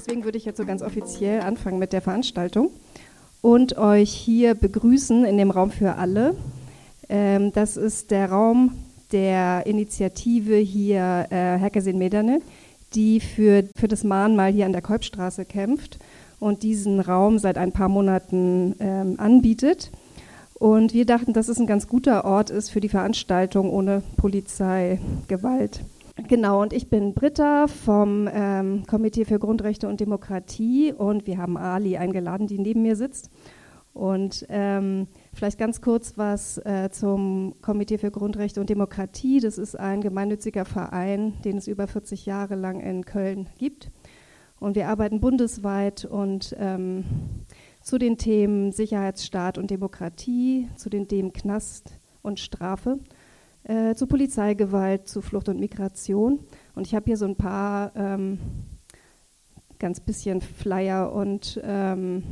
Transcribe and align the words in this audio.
deswegen 0.00 0.24
würde 0.24 0.38
ich 0.38 0.46
jetzt 0.46 0.56
so 0.56 0.64
ganz 0.64 0.82
offiziell 0.82 1.42
anfangen 1.42 1.78
mit 1.78 1.92
der 1.92 2.00
Veranstaltung 2.00 2.70
und 3.42 3.76
euch 3.76 4.10
hier 4.10 4.54
begrüßen 4.54 5.26
in 5.26 5.36
dem 5.36 5.50
Raum 5.50 5.70
für 5.70 5.96
alle. 5.96 6.34
Ähm, 7.08 7.52
das 7.52 7.76
ist 7.76 8.10
der 8.10 8.30
Raum 8.30 8.78
der 9.12 9.66
Initiative 9.66 10.56
hier 10.56 11.26
äh, 11.30 11.58
Herkesin 11.58 11.98
Medane, 11.98 12.40
die 12.94 13.20
für, 13.20 13.64
für 13.76 13.88
das 13.88 14.02
Mahnmal 14.04 14.52
hier 14.52 14.64
an 14.64 14.72
der 14.72 14.82
Kolbstraße 14.82 15.44
kämpft 15.44 15.98
und 16.38 16.62
diesen 16.62 17.00
Raum 17.00 17.38
seit 17.38 17.58
ein 17.58 17.72
paar 17.72 17.88
Monaten 17.88 18.76
ähm, 18.80 19.16
anbietet. 19.18 19.90
Und 20.54 20.94
wir 20.94 21.04
dachten, 21.04 21.34
dass 21.34 21.48
es 21.48 21.58
ein 21.58 21.66
ganz 21.66 21.88
guter 21.88 22.24
Ort 22.24 22.48
ist 22.48 22.70
für 22.70 22.80
die 22.80 22.88
Veranstaltung 22.88 23.70
ohne 23.70 24.02
Polizeigewalt. 24.16 25.80
Genau, 26.28 26.62
und 26.62 26.72
ich 26.72 26.88
bin 26.88 27.14
Britta 27.14 27.66
vom 27.66 28.28
ähm, 28.32 28.84
Komitee 28.86 29.24
für 29.24 29.38
Grundrechte 29.38 29.88
und 29.88 30.00
Demokratie 30.00 30.92
und 30.92 31.26
wir 31.26 31.38
haben 31.38 31.56
Ali 31.56 31.96
eingeladen, 31.96 32.46
die 32.46 32.58
neben 32.58 32.82
mir 32.82 32.96
sitzt. 32.96 33.30
Und 33.92 34.46
ähm, 34.48 35.08
vielleicht 35.34 35.58
ganz 35.58 35.80
kurz 35.80 36.16
was 36.16 36.58
äh, 36.58 36.90
zum 36.90 37.54
Komitee 37.60 37.98
für 37.98 38.10
Grundrechte 38.10 38.60
und 38.60 38.70
Demokratie. 38.70 39.40
Das 39.40 39.58
ist 39.58 39.78
ein 39.78 40.00
gemeinnütziger 40.00 40.64
Verein, 40.64 41.34
den 41.44 41.58
es 41.58 41.66
über 41.66 41.86
40 41.86 42.24
Jahre 42.26 42.54
lang 42.54 42.80
in 42.80 43.04
Köln 43.04 43.48
gibt. 43.58 43.90
Und 44.60 44.76
wir 44.76 44.88
arbeiten 44.88 45.20
bundesweit 45.20 46.04
und 46.04 46.54
ähm, 46.58 47.04
zu 47.82 47.98
den 47.98 48.18
Themen 48.18 48.72
Sicherheitsstaat 48.72 49.58
und 49.58 49.70
Demokratie, 49.70 50.68
zu 50.76 50.90
den 50.90 51.08
Themen 51.08 51.32
Knast 51.32 51.98
und 52.22 52.38
Strafe, 52.38 52.98
äh, 53.70 53.94
zu 53.94 54.06
Polizeigewalt, 54.06 55.06
zu 55.06 55.22
Flucht 55.22 55.48
und 55.48 55.60
Migration. 55.60 56.40
Und 56.74 56.86
ich 56.86 56.94
habe 56.94 57.04
hier 57.06 57.16
so 57.16 57.24
ein 57.24 57.36
paar 57.36 57.92
ähm, 57.94 58.38
ganz 59.78 60.00
bisschen 60.00 60.40
Flyer 60.40 61.12
und 61.12 61.60
ähm, 61.62 62.24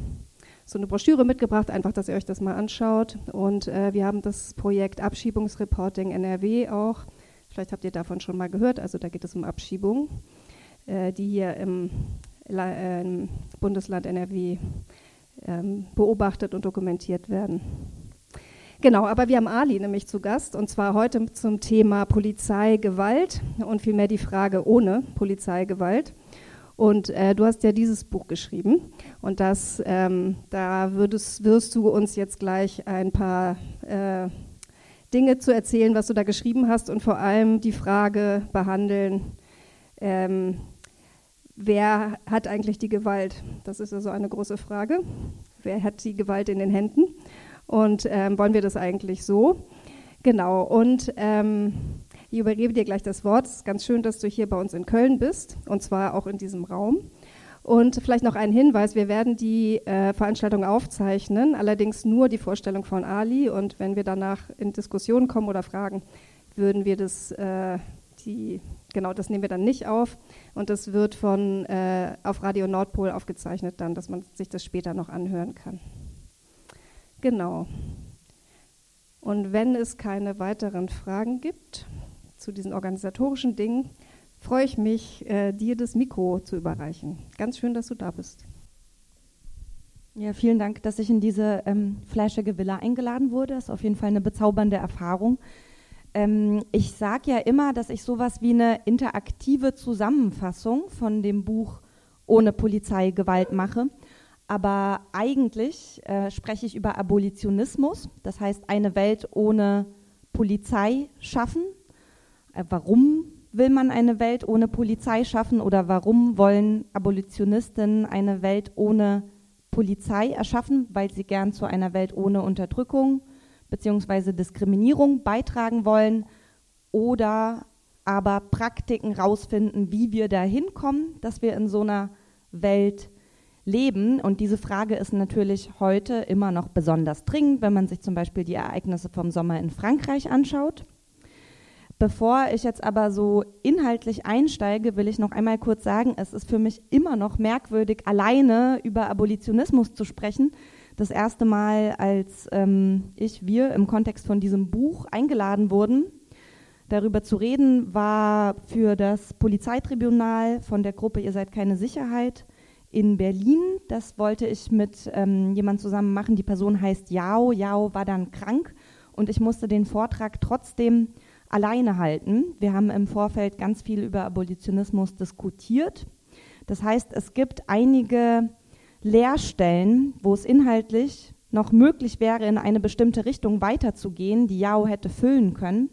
so 0.64 0.78
eine 0.78 0.88
Broschüre 0.88 1.24
mitgebracht, 1.24 1.70
einfach, 1.70 1.92
dass 1.92 2.08
ihr 2.08 2.16
euch 2.16 2.24
das 2.24 2.40
mal 2.40 2.54
anschaut. 2.54 3.18
Und 3.32 3.68
äh, 3.68 3.94
wir 3.94 4.04
haben 4.04 4.20
das 4.20 4.52
Projekt 4.54 5.00
Abschiebungsreporting 5.00 6.10
NRW 6.10 6.68
auch. 6.70 7.06
Vielleicht 7.48 7.72
habt 7.72 7.84
ihr 7.84 7.92
davon 7.92 8.20
schon 8.20 8.36
mal 8.36 8.48
gehört. 8.48 8.80
Also 8.80 8.98
da 8.98 9.08
geht 9.08 9.24
es 9.24 9.36
um 9.36 9.44
Abschiebungen, 9.44 10.08
äh, 10.86 11.12
die 11.12 11.28
hier 11.28 11.56
im, 11.56 11.90
äh, 12.48 13.00
im 13.00 13.28
Bundesland 13.60 14.06
NRW 14.06 14.58
ähm, 15.46 15.86
beobachtet 15.94 16.52
und 16.52 16.64
dokumentiert 16.64 17.28
werden. 17.28 17.60
Genau, 18.80 19.06
aber 19.06 19.26
wir 19.26 19.38
haben 19.38 19.48
Ali 19.48 19.80
nämlich 19.80 20.06
zu 20.06 20.20
Gast 20.20 20.54
und 20.54 20.68
zwar 20.68 20.94
heute 20.94 21.26
zum 21.32 21.58
Thema 21.58 22.04
Polizeigewalt 22.04 23.40
und 23.66 23.82
vielmehr 23.82 24.06
die 24.06 24.18
Frage 24.18 24.68
ohne 24.68 25.02
Polizeigewalt. 25.16 26.14
Und 26.76 27.10
äh, 27.10 27.34
du 27.34 27.44
hast 27.44 27.64
ja 27.64 27.72
dieses 27.72 28.04
Buch 28.04 28.28
geschrieben 28.28 28.92
und 29.20 29.40
das, 29.40 29.82
ähm, 29.84 30.36
da 30.50 30.92
würdest, 30.92 31.42
wirst 31.42 31.74
du 31.74 31.88
uns 31.88 32.14
jetzt 32.14 32.38
gleich 32.38 32.86
ein 32.86 33.10
paar 33.10 33.56
äh, 33.82 34.28
Dinge 35.12 35.38
zu 35.38 35.52
erzählen, 35.52 35.96
was 35.96 36.06
du 36.06 36.14
da 36.14 36.22
geschrieben 36.22 36.68
hast 36.68 36.88
und 36.88 37.02
vor 37.02 37.18
allem 37.18 37.60
die 37.60 37.72
Frage 37.72 38.42
behandeln, 38.52 39.32
ähm, 40.00 40.60
wer 41.56 42.16
hat 42.30 42.46
eigentlich 42.46 42.78
die 42.78 42.88
Gewalt? 42.88 43.42
Das 43.64 43.80
ist 43.80 43.92
also 43.92 44.10
eine 44.10 44.28
große 44.28 44.56
Frage. 44.56 45.00
Wer 45.64 45.82
hat 45.82 46.04
die 46.04 46.14
Gewalt 46.14 46.48
in 46.48 46.60
den 46.60 46.70
Händen? 46.70 47.16
Und 47.68 48.08
ähm, 48.10 48.36
wollen 48.38 48.54
wir 48.54 48.62
das 48.62 48.76
eigentlich 48.76 49.24
so? 49.24 49.68
Genau. 50.24 50.62
Und 50.62 51.12
ähm, 51.16 51.74
ich 52.30 52.40
übergebe 52.40 52.72
dir 52.72 52.84
gleich 52.84 53.04
das 53.04 53.24
Wort. 53.24 53.46
Es 53.46 53.56
ist 53.56 53.64
ganz 53.64 53.84
schön, 53.84 54.02
dass 54.02 54.18
du 54.18 54.26
hier 54.26 54.48
bei 54.48 54.56
uns 54.56 54.74
in 54.74 54.86
Köln 54.86 55.18
bist 55.18 55.56
und 55.68 55.82
zwar 55.82 56.14
auch 56.14 56.26
in 56.26 56.38
diesem 56.38 56.64
Raum. 56.64 57.10
Und 57.62 58.00
vielleicht 58.02 58.24
noch 58.24 58.34
ein 58.34 58.50
Hinweis: 58.50 58.94
Wir 58.94 59.06
werden 59.06 59.36
die 59.36 59.86
äh, 59.86 60.12
Veranstaltung 60.14 60.64
aufzeichnen, 60.64 61.54
allerdings 61.54 62.04
nur 62.04 62.28
die 62.28 62.38
Vorstellung 62.38 62.84
von 62.84 63.04
Ali. 63.04 63.48
Und 63.48 63.78
wenn 63.78 63.94
wir 63.94 64.04
danach 64.04 64.50
in 64.56 64.72
Diskussionen 64.72 65.28
kommen 65.28 65.48
oder 65.48 65.62
Fragen, 65.62 66.02
würden 66.56 66.84
wir 66.84 66.96
das 66.96 67.30
äh, 67.32 67.78
die, 68.24 68.60
genau, 68.92 69.12
das 69.12 69.30
nehmen 69.30 69.42
wir 69.42 69.48
dann 69.48 69.62
nicht 69.62 69.86
auf 69.86 70.18
und 70.54 70.70
das 70.70 70.92
wird 70.92 71.14
von 71.14 71.64
äh, 71.66 72.16
auf 72.24 72.42
Radio 72.42 72.66
Nordpol 72.66 73.10
aufgezeichnet 73.10 73.80
dann, 73.80 73.94
dass 73.94 74.08
man 74.08 74.24
sich 74.34 74.48
das 74.48 74.64
später 74.64 74.94
noch 74.94 75.08
anhören 75.08 75.54
kann. 75.54 75.78
Genau. 77.20 77.66
Und 79.20 79.52
wenn 79.52 79.74
es 79.74 79.96
keine 79.96 80.38
weiteren 80.38 80.88
Fragen 80.88 81.40
gibt 81.40 81.86
zu 82.36 82.52
diesen 82.52 82.72
organisatorischen 82.72 83.56
Dingen, 83.56 83.90
freue 84.38 84.64
ich 84.64 84.78
mich, 84.78 85.28
äh, 85.28 85.52
dir 85.52 85.76
das 85.76 85.94
Mikro 85.94 86.40
zu 86.40 86.56
überreichen. 86.56 87.18
Ganz 87.36 87.58
schön, 87.58 87.74
dass 87.74 87.88
du 87.88 87.94
da 87.94 88.10
bist. 88.10 88.44
Ja, 90.14 90.32
vielen 90.32 90.58
Dank, 90.58 90.82
dass 90.82 90.98
ich 90.98 91.10
in 91.10 91.20
diese 91.20 91.62
ähm, 91.66 91.98
flashige 92.06 92.58
Villa 92.58 92.76
eingeladen 92.76 93.30
wurde. 93.30 93.54
Das 93.54 93.64
ist 93.64 93.70
auf 93.70 93.82
jeden 93.82 93.96
Fall 93.96 94.08
eine 94.08 94.20
bezaubernde 94.20 94.76
Erfahrung. 94.76 95.38
Ähm, 96.14 96.64
ich 96.72 96.92
sage 96.92 97.30
ja 97.30 97.38
immer, 97.38 97.72
dass 97.72 97.90
ich 97.90 98.02
sowas 98.02 98.40
wie 98.40 98.50
eine 98.50 98.80
interaktive 98.84 99.74
Zusammenfassung 99.74 100.88
von 100.88 101.22
dem 101.22 101.44
Buch 101.44 101.82
Ohne 102.26 102.52
Polizeigewalt 102.52 103.52
mache. 103.52 103.86
Aber 104.48 105.02
eigentlich 105.12 106.00
äh, 106.06 106.30
spreche 106.30 106.64
ich 106.64 106.74
über 106.74 106.96
Abolitionismus, 106.96 108.08
das 108.22 108.40
heißt 108.40 108.64
eine 108.68 108.94
Welt 108.96 109.28
ohne 109.32 109.84
Polizei 110.32 111.10
schaffen. 111.20 111.62
Äh, 112.54 112.64
warum 112.70 113.26
will 113.52 113.68
man 113.68 113.90
eine 113.90 114.20
Welt 114.20 114.48
ohne 114.48 114.66
Polizei 114.66 115.24
schaffen 115.24 115.60
oder 115.60 115.86
warum 115.86 116.38
wollen 116.38 116.86
Abolitionistinnen 116.94 118.06
eine 118.06 118.40
Welt 118.40 118.72
ohne 118.74 119.24
Polizei 119.70 120.30
erschaffen? 120.30 120.86
Weil 120.90 121.10
sie 121.10 121.24
gern 121.24 121.52
zu 121.52 121.66
einer 121.66 121.92
Welt 121.92 122.16
ohne 122.16 122.40
Unterdrückung 122.40 123.20
bzw. 123.68 124.32
Diskriminierung 124.32 125.24
beitragen 125.24 125.84
wollen 125.84 126.24
oder 126.90 127.66
aber 128.06 128.40
Praktiken 128.40 129.12
rausfinden, 129.12 129.92
wie 129.92 130.10
wir 130.10 130.28
da 130.28 130.40
hinkommen, 130.40 131.20
dass 131.20 131.42
wir 131.42 131.54
in 131.54 131.68
so 131.68 131.82
einer 131.82 132.08
Welt 132.50 133.10
leben. 133.68 134.20
Und 134.20 134.40
diese 134.40 134.58
Frage 134.58 134.96
ist 134.96 135.12
natürlich 135.12 135.70
heute 135.78 136.14
immer 136.14 136.50
noch 136.50 136.68
besonders 136.68 137.24
dringend, 137.24 137.60
wenn 137.62 137.72
man 137.72 137.86
sich 137.86 138.00
zum 138.00 138.14
Beispiel 138.14 138.42
die 138.42 138.54
Ereignisse 138.54 139.08
vom 139.08 139.30
Sommer 139.30 139.60
in 139.60 139.70
Frankreich 139.70 140.30
anschaut. 140.30 140.84
Bevor 141.98 142.46
ich 142.54 142.62
jetzt 142.62 142.82
aber 142.84 143.10
so 143.10 143.44
inhaltlich 143.62 144.24
einsteige, 144.24 144.96
will 144.96 145.08
ich 145.08 145.18
noch 145.18 145.32
einmal 145.32 145.58
kurz 145.58 145.82
sagen, 145.82 146.14
es 146.16 146.32
ist 146.32 146.48
für 146.48 146.58
mich 146.58 146.80
immer 146.90 147.16
noch 147.16 147.38
merkwürdig, 147.38 148.06
alleine 148.06 148.80
über 148.84 149.10
Abolitionismus 149.10 149.94
zu 149.94 150.04
sprechen, 150.04 150.52
das 150.96 151.10
erste 151.10 151.44
Mal, 151.44 151.94
als 151.98 152.48
ähm, 152.52 153.12
ich, 153.16 153.46
wir 153.46 153.72
im 153.72 153.86
Kontext 153.86 154.26
von 154.26 154.40
diesem 154.40 154.70
Buch 154.70 155.06
eingeladen 155.10 155.70
wurden, 155.70 156.06
darüber 156.88 157.22
zu 157.22 157.36
reden, 157.36 157.92
war 157.94 158.56
für 158.66 158.96
das 158.96 159.34
Polizeitribunal 159.34 160.62
von 160.62 160.82
der 160.82 160.92
Gruppe 160.92 161.20
Ihr 161.20 161.32
seid 161.32 161.52
keine 161.52 161.76
Sicherheit 161.76 162.46
in 162.90 163.16
Berlin. 163.16 163.62
Das 163.88 164.18
wollte 164.18 164.46
ich 164.46 164.70
mit 164.70 165.10
ähm, 165.12 165.52
jemandem 165.52 165.82
zusammen 165.82 166.12
machen. 166.12 166.36
Die 166.36 166.42
Person 166.42 166.80
heißt 166.80 167.10
Yao. 167.10 167.52
Yao 167.52 167.94
war 167.94 168.04
dann 168.04 168.30
krank 168.30 168.74
und 169.12 169.28
ich 169.28 169.40
musste 169.40 169.68
den 169.68 169.84
Vortrag 169.84 170.40
trotzdem 170.40 171.08
alleine 171.48 171.98
halten. 171.98 172.54
Wir 172.60 172.72
haben 172.72 172.90
im 172.90 173.06
Vorfeld 173.06 173.58
ganz 173.58 173.82
viel 173.82 174.02
über 174.02 174.24
Abolitionismus 174.24 175.16
diskutiert. 175.16 176.06
Das 176.66 176.82
heißt, 176.82 177.12
es 177.12 177.34
gibt 177.34 177.68
einige 177.68 178.50
Leerstellen, 179.02 180.14
wo 180.22 180.34
es 180.34 180.44
inhaltlich 180.44 181.34
noch 181.50 181.72
möglich 181.72 182.20
wäre, 182.20 182.46
in 182.46 182.58
eine 182.58 182.80
bestimmte 182.80 183.24
Richtung 183.24 183.60
weiterzugehen, 183.62 184.46
die 184.46 184.58
Yao 184.58 184.86
hätte 184.86 185.08
füllen 185.08 185.54
können. 185.54 185.90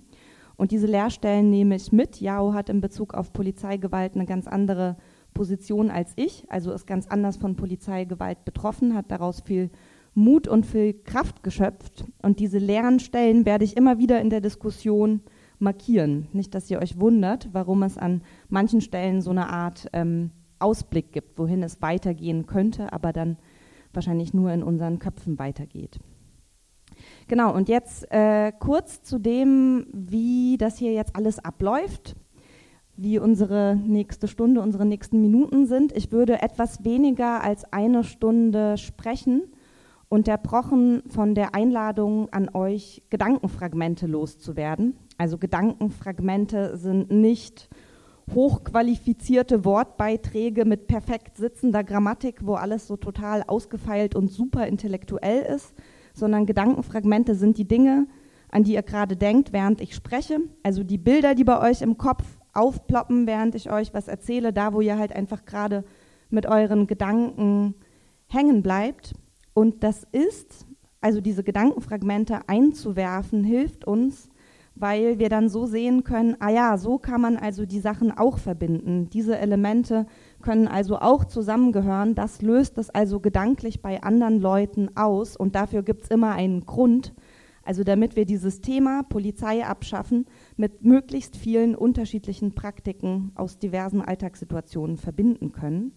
Und 0.58 0.72
diese 0.72 0.88
Leerstellen 0.88 1.50
nehme 1.50 1.76
ich 1.76 1.92
mit. 1.92 2.20
Yao 2.22 2.54
hat 2.54 2.70
in 2.70 2.82
Bezug 2.82 3.14
auf 3.14 3.34
Polizeigewalt 3.34 4.16
eine 4.16 4.26
ganz 4.26 4.48
andere 4.48 4.98
Position 5.35 5.91
als 5.91 6.14
ich, 6.16 6.46
also 6.49 6.72
ist 6.72 6.87
ganz 6.87 7.05
anders 7.05 7.37
von 7.37 7.55
Polizeigewalt 7.55 8.43
betroffen, 8.43 8.96
hat 8.96 9.11
daraus 9.11 9.41
viel 9.41 9.70
Mut 10.16 10.47
und 10.47 10.66
viel 10.66 10.93
Kraft 10.93 11.43
geschöpft. 11.43 12.05
Und 12.23 12.40
diese 12.40 12.58
leeren 12.58 12.99
Stellen 12.99 13.46
werde 13.46 13.66
ich 13.66 13.78
immer 13.78 13.99
wieder 13.99 14.20
in 14.20 14.32
der 14.32 14.41
Diskussion 14.41 15.22
markieren. 15.59 16.28
Nicht, 16.34 16.55
dass 16.55 16.72
ihr 16.72 16.79
euch 16.79 16.99
wundert, 16.99 17.49
warum 17.52 17.84
es 17.84 17.97
an 17.97 18.23
manchen 18.49 18.82
Stellen 18.82 19.22
so 19.22 19.29
eine 19.29 19.49
Art 19.49 19.87
ähm, 19.93 20.32
Ausblick 20.58 21.11
gibt, 21.11 21.38
wohin 21.38 21.61
es 21.61 21.81
weitergehen 21.81 22.47
könnte, 22.47 22.91
aber 22.91 23.14
dann 23.14 23.38
wahrscheinlich 23.93 24.34
nur 24.34 24.52
in 24.52 24.64
unseren 24.64 24.99
Köpfen 24.99 25.38
weitergeht. 25.38 25.99
Genau, 27.28 27.53
und 27.53 27.67
jetzt 27.67 28.09
äh, 28.11 28.52
kurz 28.58 29.02
zu 29.03 29.20
dem, 29.20 29.88
wie 29.91 30.58
das 30.58 30.78
hier 30.78 30.93
jetzt 30.93 31.16
alles 31.16 31.40
abläuft, 31.40 32.16
wie 32.97 33.20
unsere 33.20 33.76
nächste 33.76 34.28
Stunde, 34.28 34.62
unsere 34.62 34.86
nächsten 34.86 35.22
Minuten 35.22 35.66
sind. 35.66 35.92
Ich 35.96 36.12
würde 36.12 36.42
etwas 36.42 36.84
weniger 36.84 37.44
als 37.44 37.72
eine 37.74 38.03
Stunde 38.03 38.78
sprechen, 38.78 39.44
unterbrochen 40.08 41.03
von 41.09 41.36
der 41.36 41.56
Einladung 41.56 42.30
an 42.30 42.50
euch, 42.53 43.03
Gedankenfragmente 43.09 44.08
loszuwerden. 44.08 44.96
Also 45.18 45.38
Gedankenfragmente 45.38 46.78
sind 46.78 47.12
nicht 47.12 47.70
hochqualifizierte 48.34 49.66
Wortbeiträge 49.66 50.66
mit 50.66 50.88
perfekt 50.88 51.38
sitzender 51.38 51.84
Grammatik, 51.84 52.46
wo 52.46 52.56
alles 52.56 52.88
so 52.88 52.98
total 52.98 53.44
ausgefeilt 53.44 54.16
und 54.16 54.32
super 54.32 54.68
intellektuell 54.68 55.44
ist, 55.44 55.76
sondern 56.14 56.46
Gedankenfragmente 56.46 57.36
sind 57.36 57.58
die 57.58 57.68
Dinge, 57.68 58.08
an 58.50 58.64
die 58.64 58.74
ihr 58.74 58.84
gerade 58.84 59.16
denkt, 59.16 59.53
während 59.53 59.82
ich 59.82 59.94
spreche. 59.94 60.40
Also 60.64 60.84
die 60.84 60.98
Bilder, 60.98 61.36
die 61.36 61.44
bei 61.44 61.62
euch 61.62 61.82
im 61.82 61.98
Kopf 61.98 62.24
aufploppen, 62.55 63.28
während 63.28 63.55
ich 63.55 63.72
euch 63.72 63.93
was 63.93 64.07
erzähle, 64.07 64.53
da 64.53 64.73
wo 64.73 64.81
ihr 64.81 64.97
halt 64.97 65.13
einfach 65.13 65.46
gerade 65.46 65.84
mit 66.29 66.46
euren 66.46 66.87
Gedanken 66.87 67.75
hängen 68.28 68.61
bleibt. 68.61 69.13
Und 69.53 69.84
das 69.84 70.05
ist, 70.11 70.66
also 71.02 71.22
diese 71.22 71.43
Gedankenfragmente 71.43 72.47
einzuwerfen, 72.47 73.43
hilft 73.43 73.85
uns, 73.85 74.29
weil 74.75 75.19
wir 75.19 75.29
dann 75.29 75.47
so 75.47 75.66
sehen 75.66 76.03
können, 76.03 76.35
ah 76.40 76.49
ja, 76.49 76.78
so 76.78 76.97
kann 76.97 77.22
man 77.22 77.37
also 77.37 77.66
die 77.66 77.79
Sachen 77.79 78.11
auch 78.11 78.37
verbinden. 78.37 79.09
Diese 79.09 79.37
Elemente 79.37 80.05
können 80.41 80.67
also 80.67 80.97
auch 80.99 81.23
zusammengehören. 81.23 82.13
Das 82.13 82.41
löst 82.41 82.78
es 82.78 82.90
also 82.90 83.22
gedanklich 83.22 83.81
bei 83.81 84.03
anderen 84.03 84.40
Leuten 84.40 84.90
aus 84.96 85.37
und 85.37 85.55
dafür 85.55 85.81
gibt 85.81 86.03
es 86.03 86.09
immer 86.09 86.34
einen 86.34 86.66
Grund. 86.66 87.13
Also 87.63 87.84
damit 87.84 88.16
wir 88.16 88.25
dieses 88.25 88.61
Thema 88.61 89.03
Polizei 89.03 89.66
abschaffen 89.66 90.25
mit 90.57 90.84
möglichst 90.84 91.35
vielen 91.35 91.75
unterschiedlichen 91.75 92.53
Praktiken 92.53 93.31
aus 93.35 93.59
diversen 93.59 94.02
Alltagssituationen 94.02 94.97
verbinden 94.97 95.52
können. 95.52 95.93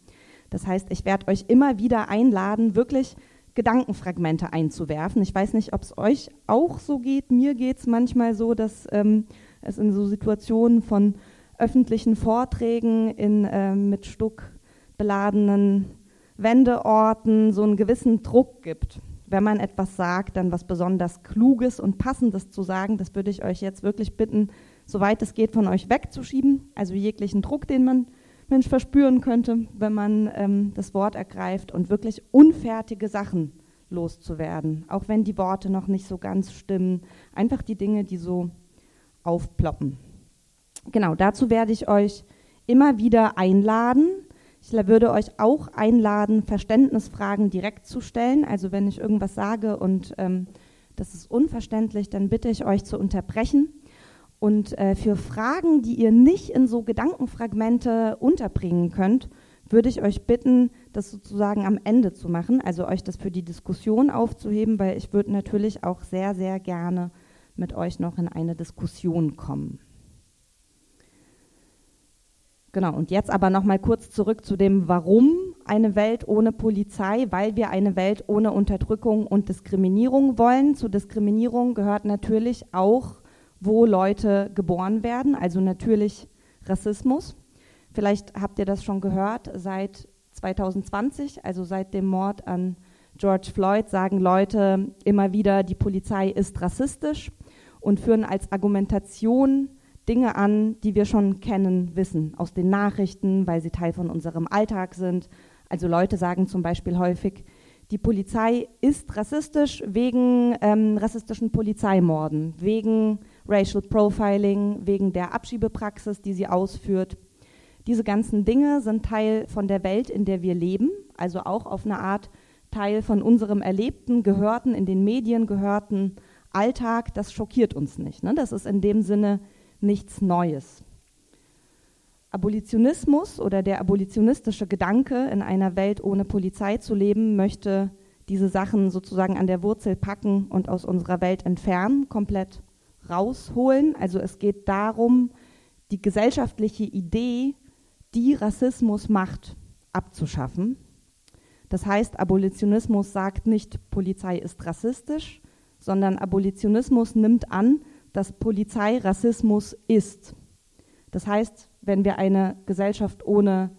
Das 0.50 0.66
heißt, 0.66 0.88
ich 0.90 1.04
werde 1.04 1.28
euch 1.28 1.44
immer 1.48 1.78
wieder 1.78 2.08
einladen, 2.08 2.74
wirklich 2.74 3.16
Gedankenfragmente 3.54 4.52
einzuwerfen. 4.52 5.20
Ich 5.22 5.34
weiß 5.34 5.54
nicht, 5.54 5.72
ob 5.72 5.82
es 5.82 5.96
euch 5.98 6.30
auch 6.46 6.78
so 6.78 6.98
geht. 6.98 7.30
Mir 7.30 7.54
geht 7.54 7.78
es 7.78 7.86
manchmal 7.86 8.34
so, 8.34 8.54
dass 8.54 8.86
ähm, 8.92 9.26
es 9.62 9.78
in 9.78 9.92
so 9.92 10.06
Situationen 10.06 10.80
von 10.80 11.16
öffentlichen 11.58 12.14
Vorträgen 12.14 13.10
in 13.10 13.44
äh, 13.44 13.74
mit 13.74 14.06
Stuck 14.06 14.44
beladenen 14.96 15.86
Wendeorten 16.36 17.52
so 17.52 17.64
einen 17.64 17.76
gewissen 17.76 18.22
Druck 18.22 18.62
gibt. 18.62 19.00
Wenn 19.30 19.44
man 19.44 19.60
etwas 19.60 19.96
sagt, 19.96 20.36
dann 20.36 20.52
was 20.52 20.64
besonders 20.64 21.22
Kluges 21.22 21.80
und 21.80 21.98
Passendes 21.98 22.50
zu 22.50 22.62
sagen, 22.62 22.96
das 22.96 23.14
würde 23.14 23.30
ich 23.30 23.44
euch 23.44 23.60
jetzt 23.60 23.82
wirklich 23.82 24.16
bitten, 24.16 24.48
soweit 24.86 25.22
es 25.22 25.34
geht, 25.34 25.52
von 25.52 25.66
euch 25.68 25.90
wegzuschieben. 25.90 26.70
Also 26.74 26.94
jeglichen 26.94 27.42
Druck, 27.42 27.66
den 27.66 27.84
man 27.84 28.06
Mensch 28.48 28.68
verspüren 28.68 29.20
könnte, 29.20 29.66
wenn 29.74 29.92
man 29.92 30.30
ähm, 30.34 30.72
das 30.74 30.94
Wort 30.94 31.14
ergreift 31.14 31.72
und 31.72 31.90
wirklich 31.90 32.22
unfertige 32.30 33.08
Sachen 33.08 33.52
loszuwerden, 33.90 34.84
auch 34.88 35.04
wenn 35.08 35.24
die 35.24 35.38
Worte 35.38 35.70
noch 35.70 35.86
nicht 35.86 36.06
so 36.06 36.18
ganz 36.18 36.52
stimmen. 36.52 37.02
Einfach 37.34 37.62
die 37.62 37.76
Dinge, 37.76 38.04
die 38.04 38.16
so 38.16 38.50
aufploppen. 39.22 39.96
Genau, 40.90 41.14
dazu 41.14 41.50
werde 41.50 41.72
ich 41.72 41.88
euch 41.88 42.24
immer 42.66 42.98
wieder 42.98 43.38
einladen. 43.38 44.08
Ich 44.70 44.86
würde 44.86 45.10
euch 45.12 45.38
auch 45.38 45.68
einladen, 45.68 46.42
Verständnisfragen 46.42 47.48
direkt 47.48 47.86
zu 47.86 48.00
stellen. 48.00 48.44
Also 48.44 48.70
wenn 48.70 48.86
ich 48.86 49.00
irgendwas 49.00 49.34
sage 49.34 49.78
und 49.78 50.14
ähm, 50.18 50.46
das 50.94 51.14
ist 51.14 51.30
unverständlich, 51.30 52.10
dann 52.10 52.28
bitte 52.28 52.48
ich 52.48 52.66
euch 52.66 52.84
zu 52.84 52.98
unterbrechen 52.98 53.68
und 54.40 54.76
äh, 54.78 54.94
für 54.94 55.16
Fragen, 55.16 55.82
die 55.82 55.94
ihr 55.94 56.12
nicht 56.12 56.50
in 56.50 56.66
so 56.66 56.82
Gedankenfragmente 56.82 58.16
unterbringen 58.16 58.90
könnt, 58.90 59.28
würde 59.68 59.88
ich 59.88 60.02
euch 60.02 60.26
bitten, 60.26 60.70
das 60.92 61.10
sozusagen 61.10 61.66
am 61.66 61.78
Ende 61.84 62.12
zu 62.12 62.28
machen, 62.28 62.60
also 62.60 62.86
euch 62.86 63.02
das 63.02 63.16
für 63.16 63.30
die 63.30 63.44
Diskussion 63.44 64.10
aufzuheben, 64.10 64.78
weil 64.78 64.96
ich 64.96 65.12
würde 65.12 65.32
natürlich 65.32 65.84
auch 65.84 66.02
sehr, 66.02 66.34
sehr 66.34 66.60
gerne 66.60 67.10
mit 67.56 67.74
euch 67.74 67.98
noch 67.98 68.16
in 68.18 68.28
eine 68.28 68.54
Diskussion 68.54 69.36
kommen. 69.36 69.80
Genau, 72.78 72.94
und 72.94 73.10
jetzt 73.10 73.28
aber 73.28 73.50
noch 73.50 73.64
mal 73.64 73.80
kurz 73.80 74.08
zurück 74.08 74.44
zu 74.44 74.56
dem 74.56 74.86
Warum 74.86 75.32
eine 75.64 75.96
Welt 75.96 76.28
ohne 76.28 76.52
Polizei, 76.52 77.26
weil 77.30 77.56
wir 77.56 77.70
eine 77.70 77.96
Welt 77.96 78.22
ohne 78.28 78.52
Unterdrückung 78.52 79.26
und 79.26 79.48
Diskriminierung 79.48 80.38
wollen. 80.38 80.76
Zu 80.76 80.88
Diskriminierung 80.88 81.74
gehört 81.74 82.04
natürlich 82.04 82.72
auch 82.72 83.16
wo 83.58 83.84
Leute 83.84 84.52
geboren 84.54 85.02
werden, 85.02 85.34
also 85.34 85.60
natürlich 85.60 86.28
Rassismus. 86.66 87.36
Vielleicht 87.94 88.40
habt 88.40 88.60
ihr 88.60 88.64
das 88.64 88.84
schon 88.84 89.00
gehört, 89.00 89.50
seit 89.56 90.06
2020, 90.34 91.44
also 91.44 91.64
seit 91.64 91.92
dem 91.94 92.06
Mord 92.06 92.46
an 92.46 92.76
George 93.16 93.50
Floyd, 93.52 93.88
sagen 93.88 94.20
Leute 94.20 94.92
immer 95.04 95.32
wieder, 95.32 95.64
die 95.64 95.74
Polizei 95.74 96.28
ist 96.28 96.62
rassistisch 96.62 97.32
und 97.80 97.98
führen 97.98 98.22
als 98.22 98.52
Argumentation 98.52 99.70
Dinge 100.08 100.36
an, 100.36 100.80
die 100.82 100.94
wir 100.94 101.04
schon 101.04 101.40
kennen, 101.40 101.94
wissen, 101.94 102.32
aus 102.36 102.54
den 102.54 102.70
Nachrichten, 102.70 103.46
weil 103.46 103.60
sie 103.60 103.70
Teil 103.70 103.92
von 103.92 104.10
unserem 104.10 104.46
Alltag 104.48 104.94
sind. 104.94 105.28
Also 105.68 105.86
Leute 105.86 106.16
sagen 106.16 106.46
zum 106.46 106.62
Beispiel 106.62 106.98
häufig, 106.98 107.44
die 107.90 107.98
Polizei 107.98 108.68
ist 108.80 109.16
rassistisch 109.16 109.82
wegen 109.86 110.54
ähm, 110.60 110.98
rassistischen 110.98 111.50
Polizeimorden, 111.50 112.54
wegen 112.58 113.20
Racial 113.48 113.82
Profiling, 113.82 114.80
wegen 114.86 115.12
der 115.12 115.34
Abschiebepraxis, 115.34 116.20
die 116.20 116.34
sie 116.34 116.46
ausführt. 116.46 117.16
Diese 117.86 118.04
ganzen 118.04 118.44
Dinge 118.44 118.82
sind 118.82 119.06
Teil 119.06 119.46
von 119.46 119.68
der 119.68 119.82
Welt, 119.84 120.10
in 120.10 120.26
der 120.26 120.42
wir 120.42 120.54
leben, 120.54 120.90
also 121.16 121.40
auch 121.40 121.64
auf 121.64 121.86
eine 121.86 121.98
Art 121.98 122.28
Teil 122.70 123.00
von 123.00 123.22
unserem 123.22 123.62
erlebten, 123.62 124.22
gehörten, 124.22 124.74
in 124.74 124.84
den 124.84 125.04
Medien 125.04 125.46
gehörten 125.46 126.16
Alltag. 126.52 127.14
Das 127.14 127.32
schockiert 127.32 127.72
uns 127.72 127.96
nicht. 127.96 128.22
Ne? 128.22 128.34
Das 128.34 128.52
ist 128.52 128.66
in 128.66 128.82
dem 128.82 129.00
Sinne 129.00 129.40
nichts 129.80 130.20
Neues. 130.20 130.84
Abolitionismus 132.30 133.40
oder 133.40 133.62
der 133.62 133.80
abolitionistische 133.80 134.66
Gedanke, 134.66 135.28
in 135.30 135.40
einer 135.42 135.76
Welt 135.76 136.02
ohne 136.02 136.24
Polizei 136.24 136.76
zu 136.76 136.94
leben, 136.94 137.36
möchte 137.36 137.90
diese 138.28 138.48
Sachen 138.48 138.90
sozusagen 138.90 139.38
an 139.38 139.46
der 139.46 139.62
Wurzel 139.62 139.96
packen 139.96 140.46
und 140.48 140.68
aus 140.68 140.84
unserer 140.84 141.20
Welt 141.20 141.46
entfernen, 141.46 142.08
komplett 142.08 142.62
rausholen. 143.08 143.96
Also 143.96 144.18
es 144.18 144.38
geht 144.38 144.68
darum, 144.68 145.30
die 145.90 146.02
gesellschaftliche 146.02 146.84
Idee, 146.84 147.54
die 148.14 148.34
Rassismus 148.34 149.08
macht, 149.08 149.56
abzuschaffen. 149.92 150.76
Das 151.70 151.86
heißt, 151.86 152.18
Abolitionismus 152.18 153.12
sagt 153.12 153.46
nicht, 153.46 153.78
Polizei 153.90 154.38
ist 154.38 154.64
rassistisch, 154.66 155.40
sondern 155.78 156.18
Abolitionismus 156.18 157.14
nimmt 157.14 157.50
an, 157.52 157.80
dass 158.18 158.32
Polizei 158.32 158.98
Rassismus 158.98 159.76
ist. 159.86 160.34
Das 161.12 161.28
heißt, 161.28 161.70
wenn 161.82 162.04
wir 162.04 162.18
eine 162.18 162.56
Gesellschaft 162.66 163.24
ohne 163.24 163.70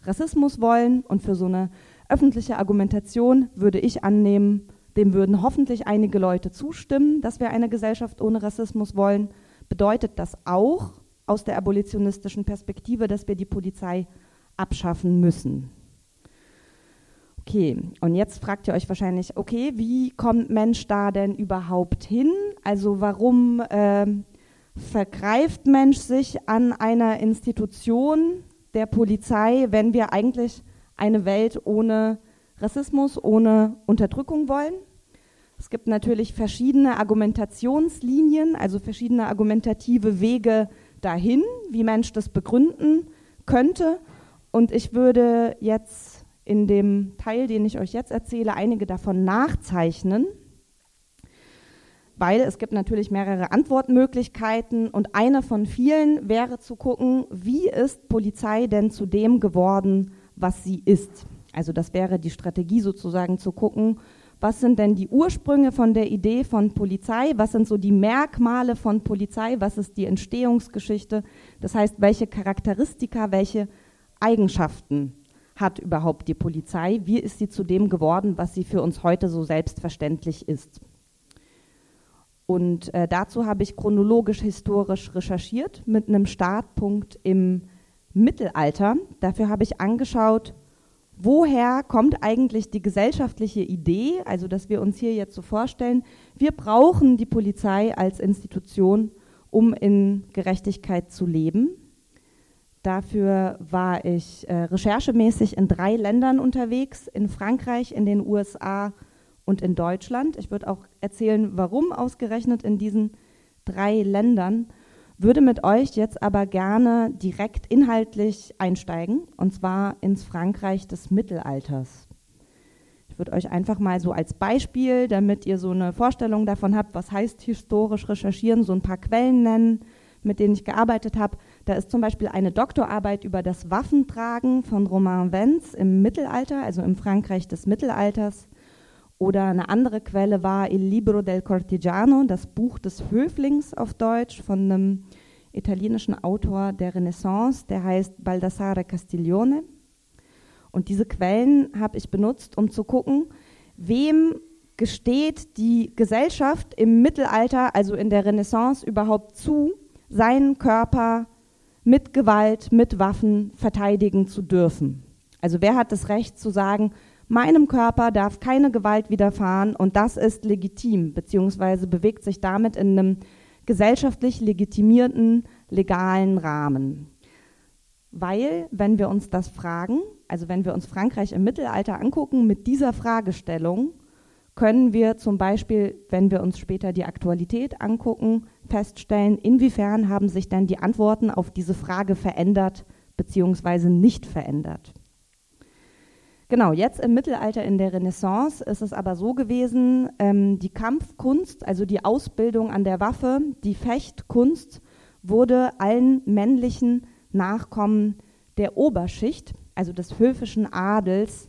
Rassismus 0.00 0.62
wollen 0.62 1.02
und 1.02 1.20
für 1.20 1.34
so 1.34 1.44
eine 1.44 1.68
öffentliche 2.08 2.56
Argumentation 2.56 3.50
würde 3.54 3.78
ich 3.78 4.02
annehmen, 4.02 4.66
dem 4.96 5.12
würden 5.12 5.42
hoffentlich 5.42 5.86
einige 5.86 6.18
Leute 6.18 6.50
zustimmen, 6.50 7.20
dass 7.20 7.38
wir 7.38 7.50
eine 7.50 7.68
Gesellschaft 7.68 8.22
ohne 8.22 8.42
Rassismus 8.42 8.96
wollen. 8.96 9.28
Bedeutet 9.68 10.12
das 10.18 10.38
auch 10.46 10.94
aus 11.26 11.44
der 11.44 11.58
abolitionistischen 11.58 12.46
Perspektive, 12.46 13.08
dass 13.08 13.28
wir 13.28 13.34
die 13.34 13.44
Polizei 13.44 14.06
abschaffen 14.56 15.20
müssen? 15.20 15.68
Okay, 17.44 17.76
und 18.00 18.14
jetzt 18.14 18.42
fragt 18.42 18.68
ihr 18.68 18.74
euch 18.74 18.88
wahrscheinlich, 18.88 19.36
okay, 19.36 19.72
wie 19.74 20.10
kommt 20.10 20.48
Mensch 20.48 20.86
da 20.86 21.10
denn 21.10 21.34
überhaupt 21.34 22.04
hin? 22.04 22.30
Also 22.62 23.00
warum 23.00 23.60
äh, 23.60 24.06
vergreift 24.76 25.66
Mensch 25.66 25.98
sich 25.98 26.48
an 26.48 26.72
einer 26.72 27.18
Institution 27.18 28.44
der 28.74 28.86
Polizei, 28.86 29.66
wenn 29.70 29.92
wir 29.92 30.12
eigentlich 30.12 30.62
eine 30.96 31.24
Welt 31.24 31.60
ohne 31.64 32.18
Rassismus, 32.58 33.22
ohne 33.22 33.76
Unterdrückung 33.86 34.48
wollen? 34.48 34.74
Es 35.58 35.68
gibt 35.68 35.88
natürlich 35.88 36.34
verschiedene 36.34 36.96
Argumentationslinien, 36.96 38.54
also 38.54 38.78
verschiedene 38.78 39.26
argumentative 39.26 40.20
Wege 40.20 40.68
dahin, 41.00 41.42
wie 41.70 41.82
Mensch 41.82 42.12
das 42.12 42.28
begründen 42.28 43.08
könnte. 43.46 43.98
Und 44.52 44.70
ich 44.70 44.92
würde 44.92 45.56
jetzt 45.60 46.11
in 46.44 46.66
dem 46.66 47.12
Teil, 47.18 47.46
den 47.46 47.64
ich 47.64 47.78
euch 47.78 47.92
jetzt 47.92 48.10
erzähle, 48.10 48.54
einige 48.54 48.86
davon 48.86 49.24
nachzeichnen 49.24 50.26
weil 52.22 52.40
es 52.40 52.58
gibt 52.58 52.72
natürlich 52.72 53.10
mehrere 53.10 53.50
Antwortmöglichkeiten 53.50 54.88
und 54.88 55.14
eine 55.14 55.42
von 55.42 55.66
vielen 55.66 56.28
wäre 56.28 56.60
zu 56.60 56.76
gucken, 56.76 57.24
wie 57.30 57.68
ist 57.68 58.08
Polizei 58.08 58.68
denn 58.68 58.92
zu 58.92 59.06
dem 59.06 59.40
geworden, 59.40 60.12
was 60.36 60.62
sie 60.62 60.82
ist. 60.84 61.26
Also 61.52 61.72
das 61.72 61.92
wäre 61.92 62.20
die 62.20 62.30
Strategie 62.30 62.80
sozusagen 62.80 63.38
zu 63.38 63.50
gucken, 63.50 63.98
was 64.40 64.60
sind 64.60 64.78
denn 64.78 64.94
die 64.94 65.08
Ursprünge 65.08 65.72
von 65.72 65.94
der 65.94 66.12
Idee 66.12 66.44
von 66.44 66.72
Polizei, 66.72 67.32
was 67.34 67.50
sind 67.50 67.66
so 67.66 67.76
die 67.76 67.90
Merkmale 67.90 68.76
von 68.76 69.02
Polizei, 69.02 69.56
was 69.58 69.76
ist 69.76 69.96
die 69.96 70.06
Entstehungsgeschichte, 70.06 71.24
das 71.60 71.74
heißt, 71.74 71.96
welche 71.98 72.28
Charakteristika, 72.28 73.32
welche 73.32 73.68
Eigenschaften 74.20 75.14
hat 75.62 75.78
überhaupt 75.78 76.28
die 76.28 76.34
Polizei, 76.34 77.00
wie 77.04 77.18
ist 77.18 77.38
sie 77.38 77.48
zu 77.48 77.64
dem 77.64 77.88
geworden, 77.88 78.36
was 78.36 78.52
sie 78.52 78.64
für 78.64 78.82
uns 78.82 79.02
heute 79.02 79.30
so 79.30 79.42
selbstverständlich 79.44 80.46
ist. 80.46 80.82
Und 82.44 82.92
äh, 82.92 83.08
dazu 83.08 83.46
habe 83.46 83.62
ich 83.62 83.76
chronologisch 83.76 84.42
historisch 84.42 85.14
recherchiert 85.14 85.82
mit 85.86 86.08
einem 86.08 86.26
Startpunkt 86.26 87.18
im 87.22 87.62
Mittelalter. 88.12 88.96
Dafür 89.20 89.48
habe 89.48 89.62
ich 89.62 89.80
angeschaut, 89.80 90.52
woher 91.16 91.82
kommt 91.82 92.22
eigentlich 92.22 92.70
die 92.70 92.82
gesellschaftliche 92.82 93.62
Idee, 93.62 94.20
also 94.26 94.48
dass 94.48 94.68
wir 94.68 94.82
uns 94.82 94.98
hier 94.98 95.14
jetzt 95.14 95.34
so 95.34 95.40
vorstellen, 95.40 96.02
wir 96.36 96.50
brauchen 96.50 97.16
die 97.16 97.26
Polizei 97.26 97.96
als 97.96 98.20
Institution, 98.20 99.12
um 99.50 99.72
in 99.72 100.24
Gerechtigkeit 100.32 101.10
zu 101.10 101.26
leben. 101.26 101.70
Dafür 102.82 103.58
war 103.60 104.04
ich 104.04 104.48
äh, 104.48 104.64
recherchemäßig 104.64 105.56
in 105.56 105.68
drei 105.68 105.96
Ländern 105.96 106.40
unterwegs, 106.40 107.06
in 107.06 107.28
Frankreich, 107.28 107.92
in 107.92 108.06
den 108.06 108.26
USA 108.26 108.92
und 109.44 109.62
in 109.62 109.74
Deutschland. 109.74 110.36
Ich 110.36 110.50
würde 110.50 110.68
auch 110.68 110.86
erzählen, 111.00 111.56
warum 111.56 111.92
ausgerechnet 111.92 112.64
in 112.64 112.78
diesen 112.78 113.12
drei 113.64 114.02
Ländern 114.02 114.66
würde 115.18 115.40
mit 115.40 115.62
euch 115.62 115.94
jetzt 115.94 116.22
aber 116.22 116.46
gerne 116.46 117.12
direkt 117.14 117.66
inhaltlich 117.66 118.54
einsteigen, 118.58 119.22
und 119.36 119.54
zwar 119.54 119.96
ins 120.00 120.24
Frankreich 120.24 120.88
des 120.88 121.10
Mittelalters. 121.10 122.08
Ich 123.08 123.18
würde 123.18 123.32
euch 123.32 123.50
einfach 123.50 123.78
mal 123.78 124.00
so 124.00 124.12
als 124.12 124.34
Beispiel, 124.34 125.06
damit 125.06 125.46
ihr 125.46 125.58
so 125.58 125.70
eine 125.70 125.92
Vorstellung 125.92 126.46
davon 126.46 126.74
habt, 126.74 126.94
was 126.94 127.12
heißt 127.12 127.42
historisch 127.42 128.08
recherchieren, 128.08 128.64
so 128.64 128.72
ein 128.72 128.80
paar 128.80 128.96
Quellen 128.96 129.42
nennen, 129.42 129.80
mit 130.22 130.38
denen 130.38 130.54
ich 130.54 130.64
gearbeitet 130.64 131.16
habe. 131.16 131.36
Da 131.64 131.74
ist 131.74 131.90
zum 131.90 132.00
Beispiel 132.00 132.28
eine 132.28 132.50
Doktorarbeit 132.50 133.24
über 133.24 133.42
das 133.42 133.70
Waffentragen 133.70 134.64
von 134.64 134.86
Romain 134.86 135.32
Vence 135.32 135.74
im 135.74 136.02
Mittelalter, 136.02 136.62
also 136.62 136.82
im 136.82 136.96
Frankreich 136.96 137.46
des 137.46 137.66
Mittelalters. 137.66 138.48
Oder 139.18 139.44
eine 139.44 139.68
andere 139.68 140.00
Quelle 140.00 140.42
war 140.42 140.72
Il 140.72 140.80
Libro 140.80 141.22
del 141.22 141.42
Cortigiano, 141.42 142.24
das 142.26 142.48
Buch 142.48 142.80
des 142.80 143.10
Höflings 143.10 143.72
auf 143.74 143.94
Deutsch 143.94 144.42
von 144.42 144.70
einem 144.70 145.04
italienischen 145.52 146.14
Autor 146.24 146.72
der 146.72 146.96
Renaissance, 146.96 147.64
der 147.68 147.84
heißt 147.84 148.14
Baldassare 148.18 148.82
Castiglione. 148.82 149.62
Und 150.72 150.88
diese 150.88 151.06
Quellen 151.06 151.68
habe 151.78 151.98
ich 151.98 152.10
benutzt, 152.10 152.58
um 152.58 152.70
zu 152.70 152.82
gucken, 152.82 153.26
wem 153.76 154.34
gesteht 154.76 155.56
die 155.58 155.94
Gesellschaft 155.94 156.74
im 156.74 157.02
Mittelalter, 157.02 157.76
also 157.76 157.94
in 157.94 158.10
der 158.10 158.24
Renaissance, 158.24 158.84
überhaupt 158.84 159.36
zu, 159.36 159.74
seinen 160.08 160.58
Körper 160.58 161.28
mit 161.84 162.12
Gewalt, 162.12 162.72
mit 162.72 162.98
Waffen 162.98 163.52
verteidigen 163.54 164.26
zu 164.26 164.42
dürfen. 164.42 165.02
Also 165.40 165.60
wer 165.60 165.74
hat 165.74 165.92
das 165.92 166.08
Recht 166.08 166.38
zu 166.38 166.50
sagen, 166.50 166.92
meinem 167.28 167.66
Körper 167.66 168.10
darf 168.10 168.40
keine 168.40 168.70
Gewalt 168.70 169.10
widerfahren 169.10 169.74
und 169.74 169.96
das 169.96 170.16
ist 170.16 170.44
legitim, 170.44 171.14
beziehungsweise 171.14 171.86
bewegt 171.86 172.22
sich 172.24 172.40
damit 172.40 172.76
in 172.76 172.98
einem 172.98 173.16
gesellschaftlich 173.66 174.40
legitimierten 174.40 175.44
legalen 175.70 176.38
Rahmen. 176.38 177.08
Weil, 178.10 178.66
wenn 178.70 178.98
wir 178.98 179.08
uns 179.08 179.30
das 179.30 179.48
fragen, 179.48 180.00
also 180.28 180.48
wenn 180.48 180.64
wir 180.64 180.74
uns 180.74 180.86
Frankreich 180.86 181.32
im 181.32 181.44
Mittelalter 181.44 181.98
angucken 181.98 182.46
mit 182.46 182.66
dieser 182.66 182.92
Fragestellung, 182.92 183.92
können 184.54 184.92
wir 184.92 185.16
zum 185.16 185.38
Beispiel, 185.38 185.94
wenn 186.10 186.30
wir 186.30 186.42
uns 186.42 186.58
später 186.58 186.92
die 186.92 187.04
Aktualität 187.04 187.80
angucken, 187.80 188.46
feststellen, 188.68 189.38
inwiefern 189.38 190.08
haben 190.08 190.28
sich 190.28 190.48
denn 190.48 190.66
die 190.66 190.78
Antworten 190.78 191.30
auf 191.30 191.50
diese 191.50 191.74
Frage 191.74 192.14
verändert 192.14 192.84
bzw. 193.16 193.88
nicht 193.88 194.26
verändert. 194.26 194.92
Genau, 196.48 196.72
jetzt 196.74 197.00
im 197.00 197.14
Mittelalter 197.14 197.64
in 197.64 197.78
der 197.78 197.94
Renaissance 197.94 198.62
ist 198.62 198.82
es 198.82 198.92
aber 198.92 199.16
so 199.16 199.32
gewesen, 199.32 200.10
ähm, 200.18 200.58
die 200.58 200.68
Kampfkunst, 200.68 201.66
also 201.66 201.86
die 201.86 202.04
Ausbildung 202.04 202.70
an 202.70 202.84
der 202.84 203.00
Waffe, 203.00 203.40
die 203.64 203.74
Fechtkunst 203.74 204.82
wurde 205.22 205.70
allen 205.78 206.20
männlichen 206.26 207.06
Nachkommen 207.30 208.18
der 208.58 208.76
Oberschicht, 208.76 209.54
also 209.74 209.94
des 209.94 210.18
höfischen 210.18 210.70
Adels, 210.70 211.48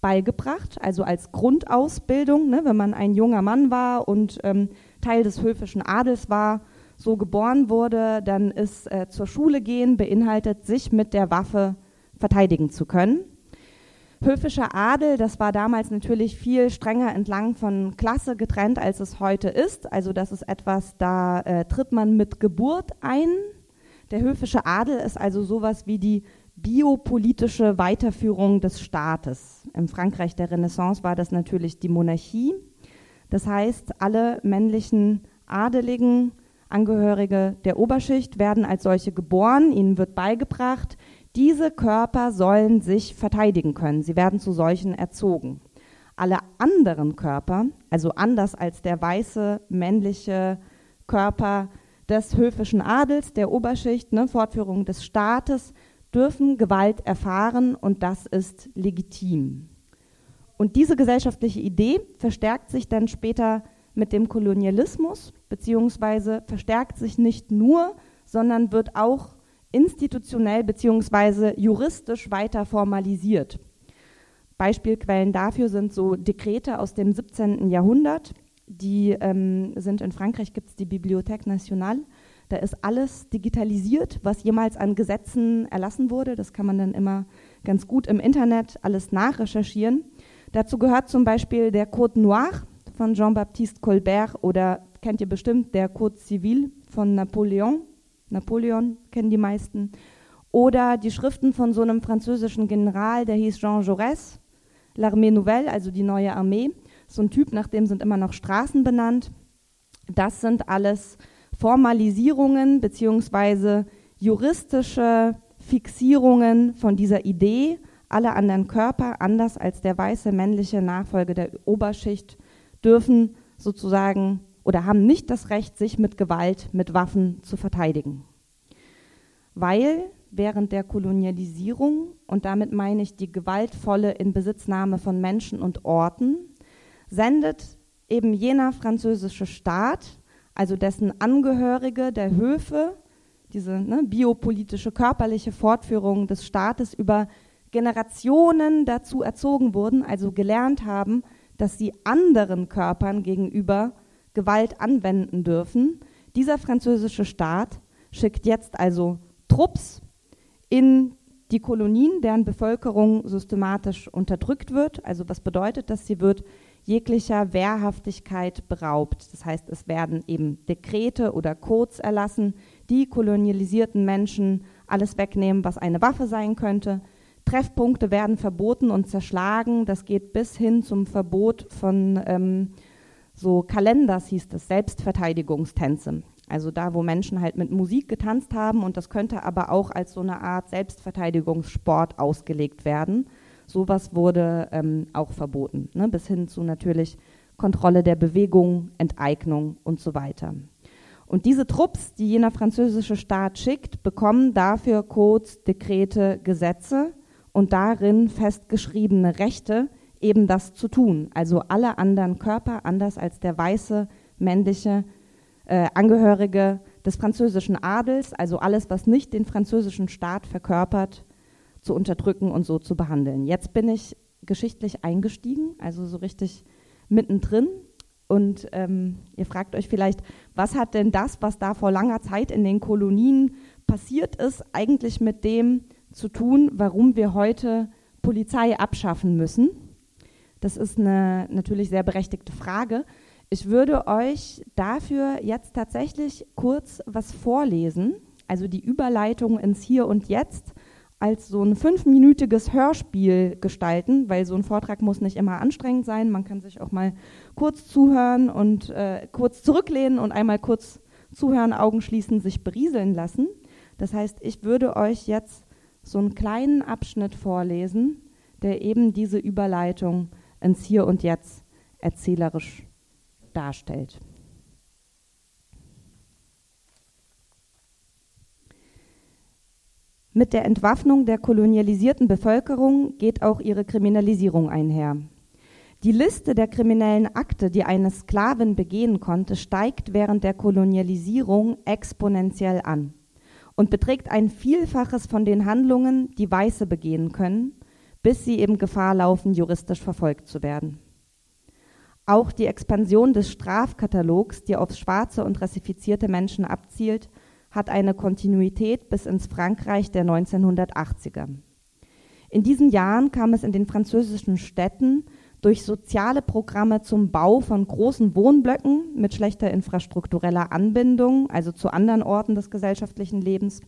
beigebracht, 0.00 0.76
also 0.80 1.02
als 1.02 1.32
Grundausbildung, 1.32 2.48
ne, 2.48 2.60
wenn 2.64 2.76
man 2.76 2.94
ein 2.94 3.14
junger 3.14 3.42
Mann 3.42 3.70
war 3.70 4.06
und 4.06 4.38
ähm, 4.44 4.68
Teil 5.04 5.22
des 5.22 5.42
höfischen 5.42 5.82
Adels 5.82 6.30
war, 6.30 6.62
so 6.96 7.16
geboren 7.16 7.68
wurde, 7.68 8.22
dann 8.22 8.50
ist 8.50 8.90
äh, 8.90 9.08
zur 9.08 9.26
Schule 9.26 9.60
gehen 9.60 9.96
beinhaltet, 9.96 10.64
sich 10.66 10.92
mit 10.92 11.12
der 11.12 11.30
Waffe 11.30 11.76
verteidigen 12.16 12.70
zu 12.70 12.86
können. 12.86 13.24
Höfischer 14.22 14.74
Adel, 14.74 15.18
das 15.18 15.38
war 15.38 15.52
damals 15.52 15.90
natürlich 15.90 16.36
viel 16.36 16.70
strenger 16.70 17.14
entlang 17.14 17.56
von 17.56 17.96
Klasse 17.96 18.36
getrennt, 18.36 18.78
als 18.78 19.00
es 19.00 19.20
heute 19.20 19.48
ist. 19.48 19.92
Also 19.92 20.14
das 20.14 20.32
ist 20.32 20.48
etwas, 20.48 20.96
da 20.96 21.40
äh, 21.40 21.66
tritt 21.66 21.92
man 21.92 22.16
mit 22.16 22.40
Geburt 22.40 22.92
ein. 23.02 23.28
Der 24.10 24.22
höfische 24.22 24.64
Adel 24.64 24.98
ist 24.98 25.20
also 25.20 25.42
sowas 25.42 25.86
wie 25.86 25.98
die 25.98 26.22
biopolitische 26.56 27.76
Weiterführung 27.76 28.60
des 28.60 28.80
Staates. 28.80 29.68
Im 29.74 29.88
Frankreich 29.88 30.34
der 30.36 30.50
Renaissance 30.50 31.02
war 31.02 31.16
das 31.16 31.30
natürlich 31.30 31.78
die 31.78 31.88
Monarchie. 31.88 32.54
Das 33.34 33.48
heißt, 33.48 34.00
alle 34.00 34.38
männlichen 34.44 35.22
Adeligen, 35.46 36.30
Angehörige 36.68 37.56
der 37.64 37.80
Oberschicht 37.80 38.38
werden 38.38 38.64
als 38.64 38.84
solche 38.84 39.10
geboren, 39.10 39.72
ihnen 39.72 39.98
wird 39.98 40.14
beigebracht, 40.14 40.96
diese 41.34 41.72
Körper 41.72 42.30
sollen 42.30 42.80
sich 42.80 43.16
verteidigen 43.16 43.74
können. 43.74 44.04
Sie 44.04 44.14
werden 44.14 44.38
zu 44.38 44.52
solchen 44.52 44.94
erzogen. 44.94 45.60
Alle 46.14 46.38
anderen 46.58 47.16
Körper, 47.16 47.66
also 47.90 48.10
anders 48.10 48.54
als 48.54 48.82
der 48.82 49.02
weiße 49.02 49.62
männliche 49.68 50.60
Körper 51.08 51.70
des 52.08 52.36
höfischen 52.36 52.82
Adels, 52.82 53.32
der 53.32 53.50
Oberschicht, 53.50 54.12
ne, 54.12 54.28
Fortführung 54.28 54.84
des 54.84 55.04
Staates, 55.04 55.74
dürfen 56.14 56.56
Gewalt 56.56 57.04
erfahren 57.04 57.74
und 57.74 58.04
das 58.04 58.26
ist 58.26 58.70
legitim. 58.76 59.73
Und 60.56 60.76
diese 60.76 60.96
gesellschaftliche 60.96 61.60
Idee 61.60 62.00
verstärkt 62.18 62.70
sich 62.70 62.88
dann 62.88 63.08
später 63.08 63.64
mit 63.94 64.12
dem 64.12 64.28
Kolonialismus, 64.28 65.32
beziehungsweise 65.48 66.42
verstärkt 66.46 66.98
sich 66.98 67.18
nicht 67.18 67.50
nur, 67.50 67.96
sondern 68.24 68.72
wird 68.72 68.96
auch 68.96 69.36
institutionell 69.72 70.64
bzw. 70.64 71.54
juristisch 71.60 72.30
weiter 72.30 72.64
formalisiert. 72.64 73.58
Beispielquellen 74.56 75.32
dafür 75.32 75.68
sind 75.68 75.92
so 75.92 76.14
Dekrete 76.14 76.78
aus 76.78 76.94
dem 76.94 77.12
17. 77.12 77.68
Jahrhundert, 77.70 78.32
die 78.66 79.16
ähm, 79.20 79.72
sind 79.76 80.00
in 80.00 80.12
Frankreich, 80.12 80.52
gibt 80.52 80.70
es 80.70 80.76
die 80.76 80.86
Bibliothèque 80.86 81.48
Nationale. 81.48 82.00
Da 82.48 82.56
ist 82.56 82.84
alles 82.84 83.28
digitalisiert, 83.30 84.20
was 84.22 84.44
jemals 84.44 84.76
an 84.76 84.94
Gesetzen 84.94 85.66
erlassen 85.66 86.10
wurde. 86.10 86.34
Das 86.34 86.52
kann 86.52 86.66
man 86.66 86.78
dann 86.78 86.94
immer 86.94 87.26
ganz 87.64 87.86
gut 87.86 88.06
im 88.06 88.20
Internet 88.20 88.78
alles 88.82 89.12
nachrecherchieren. 89.12 90.04
Dazu 90.54 90.78
gehört 90.78 91.08
zum 91.08 91.24
Beispiel 91.24 91.72
der 91.72 91.84
Code 91.84 92.20
Noir 92.20 92.48
von 92.96 93.14
Jean-Baptiste 93.14 93.80
Colbert 93.80 94.36
oder 94.40 94.84
kennt 95.02 95.20
ihr 95.20 95.28
bestimmt 95.28 95.74
der 95.74 95.88
Code 95.88 96.16
Civil 96.16 96.70
von 96.88 97.16
Napoleon. 97.16 97.80
Napoleon 98.30 98.96
kennen 99.10 99.30
die 99.30 99.36
meisten. 99.36 99.90
Oder 100.52 100.96
die 100.96 101.10
Schriften 101.10 101.52
von 101.52 101.72
so 101.72 101.82
einem 101.82 102.02
französischen 102.02 102.68
General, 102.68 103.24
der 103.24 103.34
hieß 103.34 103.58
Jean 103.58 103.82
Jaurès, 103.82 104.38
L'Armée 104.96 105.32
Nouvelle, 105.32 105.68
also 105.68 105.90
die 105.90 106.04
neue 106.04 106.32
Armee. 106.36 106.70
So 107.08 107.22
ein 107.22 107.30
Typ, 107.30 107.52
nach 107.52 107.66
dem 107.66 107.86
sind 107.86 108.00
immer 108.00 108.16
noch 108.16 108.32
Straßen 108.32 108.84
benannt. 108.84 109.32
Das 110.14 110.40
sind 110.40 110.68
alles 110.68 111.18
Formalisierungen 111.58 112.80
beziehungsweise 112.80 113.86
juristische 114.18 115.34
Fixierungen 115.58 116.74
von 116.74 116.94
dieser 116.94 117.24
Idee, 117.24 117.80
alle 118.14 118.34
anderen 118.34 118.68
Körper, 118.68 119.20
anders 119.20 119.58
als 119.58 119.80
der 119.80 119.98
weiße 119.98 120.32
männliche 120.32 120.80
Nachfolger 120.80 121.34
der 121.34 121.50
Oberschicht, 121.64 122.38
dürfen 122.84 123.34
sozusagen 123.58 124.40
oder 124.62 124.86
haben 124.86 125.04
nicht 125.04 125.30
das 125.30 125.50
Recht, 125.50 125.76
sich 125.76 125.98
mit 125.98 126.16
Gewalt, 126.16 126.68
mit 126.72 126.94
Waffen 126.94 127.42
zu 127.42 127.56
verteidigen. 127.56 128.24
Weil 129.54 130.10
während 130.30 130.72
der 130.72 130.84
Kolonialisierung, 130.84 132.12
und 132.26 132.44
damit 132.44 132.72
meine 132.72 133.02
ich 133.02 133.16
die 133.16 133.30
gewaltvolle 133.30 134.12
Inbesitznahme 134.12 134.98
von 134.98 135.20
Menschen 135.20 135.60
und 135.60 135.84
Orten, 135.84 136.36
sendet 137.08 137.78
eben 138.08 138.32
jener 138.32 138.72
französische 138.72 139.46
Staat, 139.46 140.20
also 140.54 140.76
dessen 140.76 141.20
Angehörige 141.20 142.12
der 142.12 142.30
Höfe, 142.30 142.96
diese 143.52 143.72
ne, 143.72 144.02
biopolitische 144.04 144.92
körperliche 144.92 145.52
Fortführung 145.52 146.26
des 146.26 146.44
Staates 146.44 146.94
über 146.94 147.28
Generationen 147.74 148.84
dazu 148.86 149.22
erzogen 149.22 149.74
wurden, 149.74 150.04
also 150.04 150.30
gelernt 150.30 150.86
haben, 150.86 151.24
dass 151.58 151.76
sie 151.76 151.92
anderen 152.04 152.68
Körpern 152.68 153.24
gegenüber 153.24 153.94
Gewalt 154.32 154.80
anwenden 154.80 155.42
dürfen. 155.42 155.98
Dieser 156.36 156.56
französische 156.56 157.24
Staat 157.24 157.80
schickt 158.12 158.46
jetzt 158.46 158.78
also 158.78 159.18
Trupps 159.48 160.02
in 160.68 161.16
die 161.50 161.58
Kolonien, 161.58 162.20
deren 162.22 162.44
Bevölkerung 162.44 163.26
systematisch 163.26 164.06
unterdrückt 164.06 164.72
wird. 164.72 165.04
Also 165.04 165.28
was 165.28 165.40
bedeutet 165.40 165.90
das? 165.90 166.06
Sie 166.06 166.20
wird 166.20 166.44
jeglicher 166.84 167.52
Wehrhaftigkeit 167.52 168.68
beraubt. 168.68 169.32
Das 169.32 169.44
heißt, 169.44 169.68
es 169.68 169.88
werden 169.88 170.22
eben 170.28 170.64
Dekrete 170.66 171.32
oder 171.32 171.56
Codes 171.56 171.98
erlassen, 171.98 172.54
die 172.88 173.08
kolonialisierten 173.08 174.04
Menschen 174.04 174.64
alles 174.86 175.18
wegnehmen, 175.18 175.64
was 175.64 175.76
eine 175.76 176.00
Waffe 176.00 176.28
sein 176.28 176.54
könnte. 176.54 177.00
Treffpunkte 177.44 178.10
werden 178.10 178.36
verboten 178.36 178.90
und 178.90 179.08
zerschlagen. 179.08 179.84
Das 179.84 180.04
geht 180.04 180.32
bis 180.32 180.56
hin 180.56 180.82
zum 180.82 181.06
Verbot 181.06 181.66
von 181.70 182.20
ähm, 182.26 182.70
so 183.34 183.62
Kalenders, 183.62 184.28
hieß 184.28 184.48
es, 184.52 184.68
Selbstverteidigungstänze. 184.68 186.22
Also 186.48 186.70
da, 186.70 186.94
wo 186.94 187.02
Menschen 187.02 187.40
halt 187.40 187.56
mit 187.56 187.70
Musik 187.70 188.08
getanzt 188.08 188.54
haben 188.54 188.82
und 188.82 188.96
das 188.96 189.08
könnte 189.08 189.44
aber 189.44 189.70
auch 189.70 189.90
als 189.90 190.12
so 190.12 190.20
eine 190.20 190.42
Art 190.42 190.68
Selbstverteidigungssport 190.68 192.18
ausgelegt 192.18 192.84
werden. 192.84 193.26
Sowas 193.66 194.14
wurde 194.14 194.68
ähm, 194.72 195.06
auch 195.14 195.32
verboten, 195.32 195.88
ne? 195.94 196.06
bis 196.08 196.26
hin 196.26 196.48
zu 196.48 196.62
natürlich 196.62 197.16
Kontrolle 197.56 198.02
der 198.02 198.16
Bewegung, 198.16 198.90
Enteignung 198.98 199.78
und 199.84 200.00
so 200.00 200.14
weiter. 200.14 200.54
Und 201.26 201.46
diese 201.46 201.66
Trupps, 201.66 202.12
die 202.14 202.28
jener 202.28 202.50
französische 202.50 203.16
Staat 203.16 203.58
schickt, 203.58 204.02
bekommen 204.02 204.52
dafür 204.52 205.02
Codes, 205.02 205.64
Dekrete, 205.64 206.38
Gesetze 206.44 207.14
und 207.54 207.72
darin 207.72 208.28
festgeschriebene 208.28 209.38
Rechte, 209.38 209.88
eben 210.20 210.46
das 210.46 210.74
zu 210.74 210.88
tun. 210.88 211.30
Also 211.34 211.60
alle 211.68 211.98
anderen 211.98 212.38
Körper, 212.38 212.84
anders 212.84 213.16
als 213.16 213.38
der 213.38 213.56
weiße, 213.56 214.08
männliche 214.38 215.04
äh, 215.66 215.86
Angehörige 215.94 216.80
des 217.06 217.16
französischen 217.16 217.80
Adels, 217.82 218.34
also 218.34 218.58
alles, 218.58 218.90
was 218.90 219.06
nicht 219.06 219.32
den 219.32 219.44
französischen 219.44 220.08
Staat 220.08 220.46
verkörpert, 220.46 221.24
zu 221.80 221.94
unterdrücken 221.94 222.50
und 222.50 222.66
so 222.66 222.78
zu 222.78 222.96
behandeln. 222.96 223.46
Jetzt 223.46 223.72
bin 223.72 223.88
ich 223.88 224.16
geschichtlich 224.42 225.04
eingestiegen, 225.04 225.76
also 225.78 226.06
so 226.06 226.16
richtig 226.16 226.64
mittendrin. 227.08 227.68
Und 228.26 228.66
ähm, 228.72 229.18
ihr 229.36 229.46
fragt 229.46 229.76
euch 229.76 229.88
vielleicht, 229.88 230.22
was 230.56 230.74
hat 230.74 230.94
denn 230.94 231.12
das, 231.12 231.38
was 231.40 231.58
da 231.58 231.74
vor 231.74 231.92
langer 231.92 232.20
Zeit 232.20 232.50
in 232.50 232.64
den 232.64 232.80
Kolonien 232.80 233.54
passiert 233.86 234.36
ist, 234.36 234.64
eigentlich 234.72 235.20
mit 235.20 235.44
dem 235.44 235.84
zu 236.14 236.28
tun, 236.28 236.70
warum 236.74 237.16
wir 237.16 237.34
heute 237.34 237.88
Polizei 238.22 238.78
abschaffen 238.78 239.36
müssen? 239.36 239.70
Das 240.60 240.76
ist 240.76 240.98
eine 240.98 241.46
natürlich 241.50 241.90
sehr 241.90 242.02
berechtigte 242.02 242.52
Frage. 242.52 243.04
Ich 243.50 243.66
würde 243.66 244.06
euch 244.06 244.64
dafür 244.76 245.40
jetzt 245.42 245.74
tatsächlich 245.74 246.46
kurz 246.54 247.02
was 247.06 247.32
vorlesen, 247.32 248.16
also 248.48 248.66
die 248.66 248.84
Überleitung 248.84 249.58
ins 249.58 249.82
Hier 249.82 250.06
und 250.06 250.28
Jetzt 250.28 250.72
als 251.18 251.48
so 251.48 251.62
ein 251.62 251.76
fünfminütiges 251.76 252.72
Hörspiel 252.72 253.56
gestalten, 253.60 254.28
weil 254.28 254.44
so 254.46 254.54
ein 254.54 254.62
Vortrag 254.62 255.02
muss 255.02 255.20
nicht 255.20 255.36
immer 255.36 255.60
anstrengend 255.60 256.04
sein. 256.04 256.30
Man 256.30 256.44
kann 256.44 256.60
sich 256.60 256.80
auch 256.80 256.92
mal 256.92 257.14
kurz 257.54 257.86
zuhören 257.86 258.50
und 258.50 258.90
äh, 258.90 259.26
kurz 259.32 259.62
zurücklehnen 259.62 260.18
und 260.18 260.32
einmal 260.32 260.58
kurz 260.58 261.00
zuhören, 261.32 261.72
Augen 261.72 262.00
schließen, 262.00 262.40
sich 262.40 262.62
berieseln 262.64 263.14
lassen. 263.14 263.48
Das 263.98 264.12
heißt, 264.12 264.38
ich 264.40 264.64
würde 264.64 264.96
euch 264.96 265.26
jetzt 265.26 265.63
so 266.04 266.18
einen 266.18 266.34
kleinen 266.34 266.82
Abschnitt 266.82 267.34
vorlesen, 267.34 268.22
der 268.62 268.82
eben 268.82 269.12
diese 269.12 269.38
Überleitung 269.38 270.28
ins 270.60 270.84
Hier 270.84 271.06
und 271.06 271.22
Jetzt 271.22 271.64
erzählerisch 271.98 272.86
darstellt. 273.52 274.20
Mit 280.32 280.52
der 280.52 280.64
Entwaffnung 280.64 281.26
der 281.26 281.38
kolonialisierten 281.38 282.26
Bevölkerung 282.26 283.18
geht 283.18 283.42
auch 283.42 283.60
ihre 283.60 283.84
Kriminalisierung 283.84 284.68
einher. 284.68 285.16
Die 286.02 286.12
Liste 286.12 286.54
der 286.54 286.66
kriminellen 286.66 287.26
Akte, 287.34 287.70
die 287.70 287.84
eine 287.84 288.10
Sklavin 288.10 288.74
begehen 288.74 289.20
konnte, 289.20 289.56
steigt 289.56 290.12
während 290.12 290.44
der 290.44 290.52
Kolonialisierung 290.52 291.78
exponentiell 291.84 292.82
an 292.84 293.14
und 293.76 293.90
beträgt 293.90 294.30
ein 294.30 294.48
Vielfaches 294.48 295.26
von 295.26 295.44
den 295.44 295.64
Handlungen, 295.66 296.30
die 296.36 296.50
Weiße 296.50 296.86
begehen 296.86 297.32
können, 297.32 297.72
bis 298.22 298.44
sie 298.44 298.58
eben 298.58 298.78
Gefahr 298.78 299.14
laufen, 299.14 299.52
juristisch 299.52 300.00
verfolgt 300.00 300.46
zu 300.46 300.62
werden. 300.62 300.98
Auch 302.26 302.52
die 302.52 302.66
Expansion 302.66 303.34
des 303.34 303.50
Strafkatalogs, 303.50 304.64
die 304.64 304.76
auf 304.76 304.94
schwarze 304.94 305.44
und 305.44 305.60
rassifizierte 305.60 306.28
Menschen 306.28 306.64
abzielt, 306.64 307.28
hat 307.70 307.90
eine 307.90 308.14
Kontinuität 308.14 309.10
bis 309.10 309.26
ins 309.26 309.46
Frankreich 309.46 310.10
der 310.10 310.24
1980er. 310.24 311.48
In 312.48 312.62
diesen 312.62 312.88
Jahren 312.88 313.32
kam 313.32 313.52
es 313.52 313.64
in 313.64 313.72
den 313.72 313.86
französischen 313.86 314.56
Städten 314.56 315.24
durch 315.64 315.82
soziale 315.82 316.42
Programme 316.42 317.00
zum 317.00 317.30
Bau 317.30 317.60
von 317.60 317.86
großen 317.86 318.36
Wohnblöcken 318.36 319.14
mit 319.16 319.32
schlechter 319.32 319.70
infrastruktureller 319.70 320.72
Anbindung, 320.72 321.48
also 321.48 321.72
zu 321.72 321.88
anderen 321.88 322.22
Orten 322.22 322.54
des 322.54 322.68
gesellschaftlichen 322.68 323.40
Lebens 323.40 323.80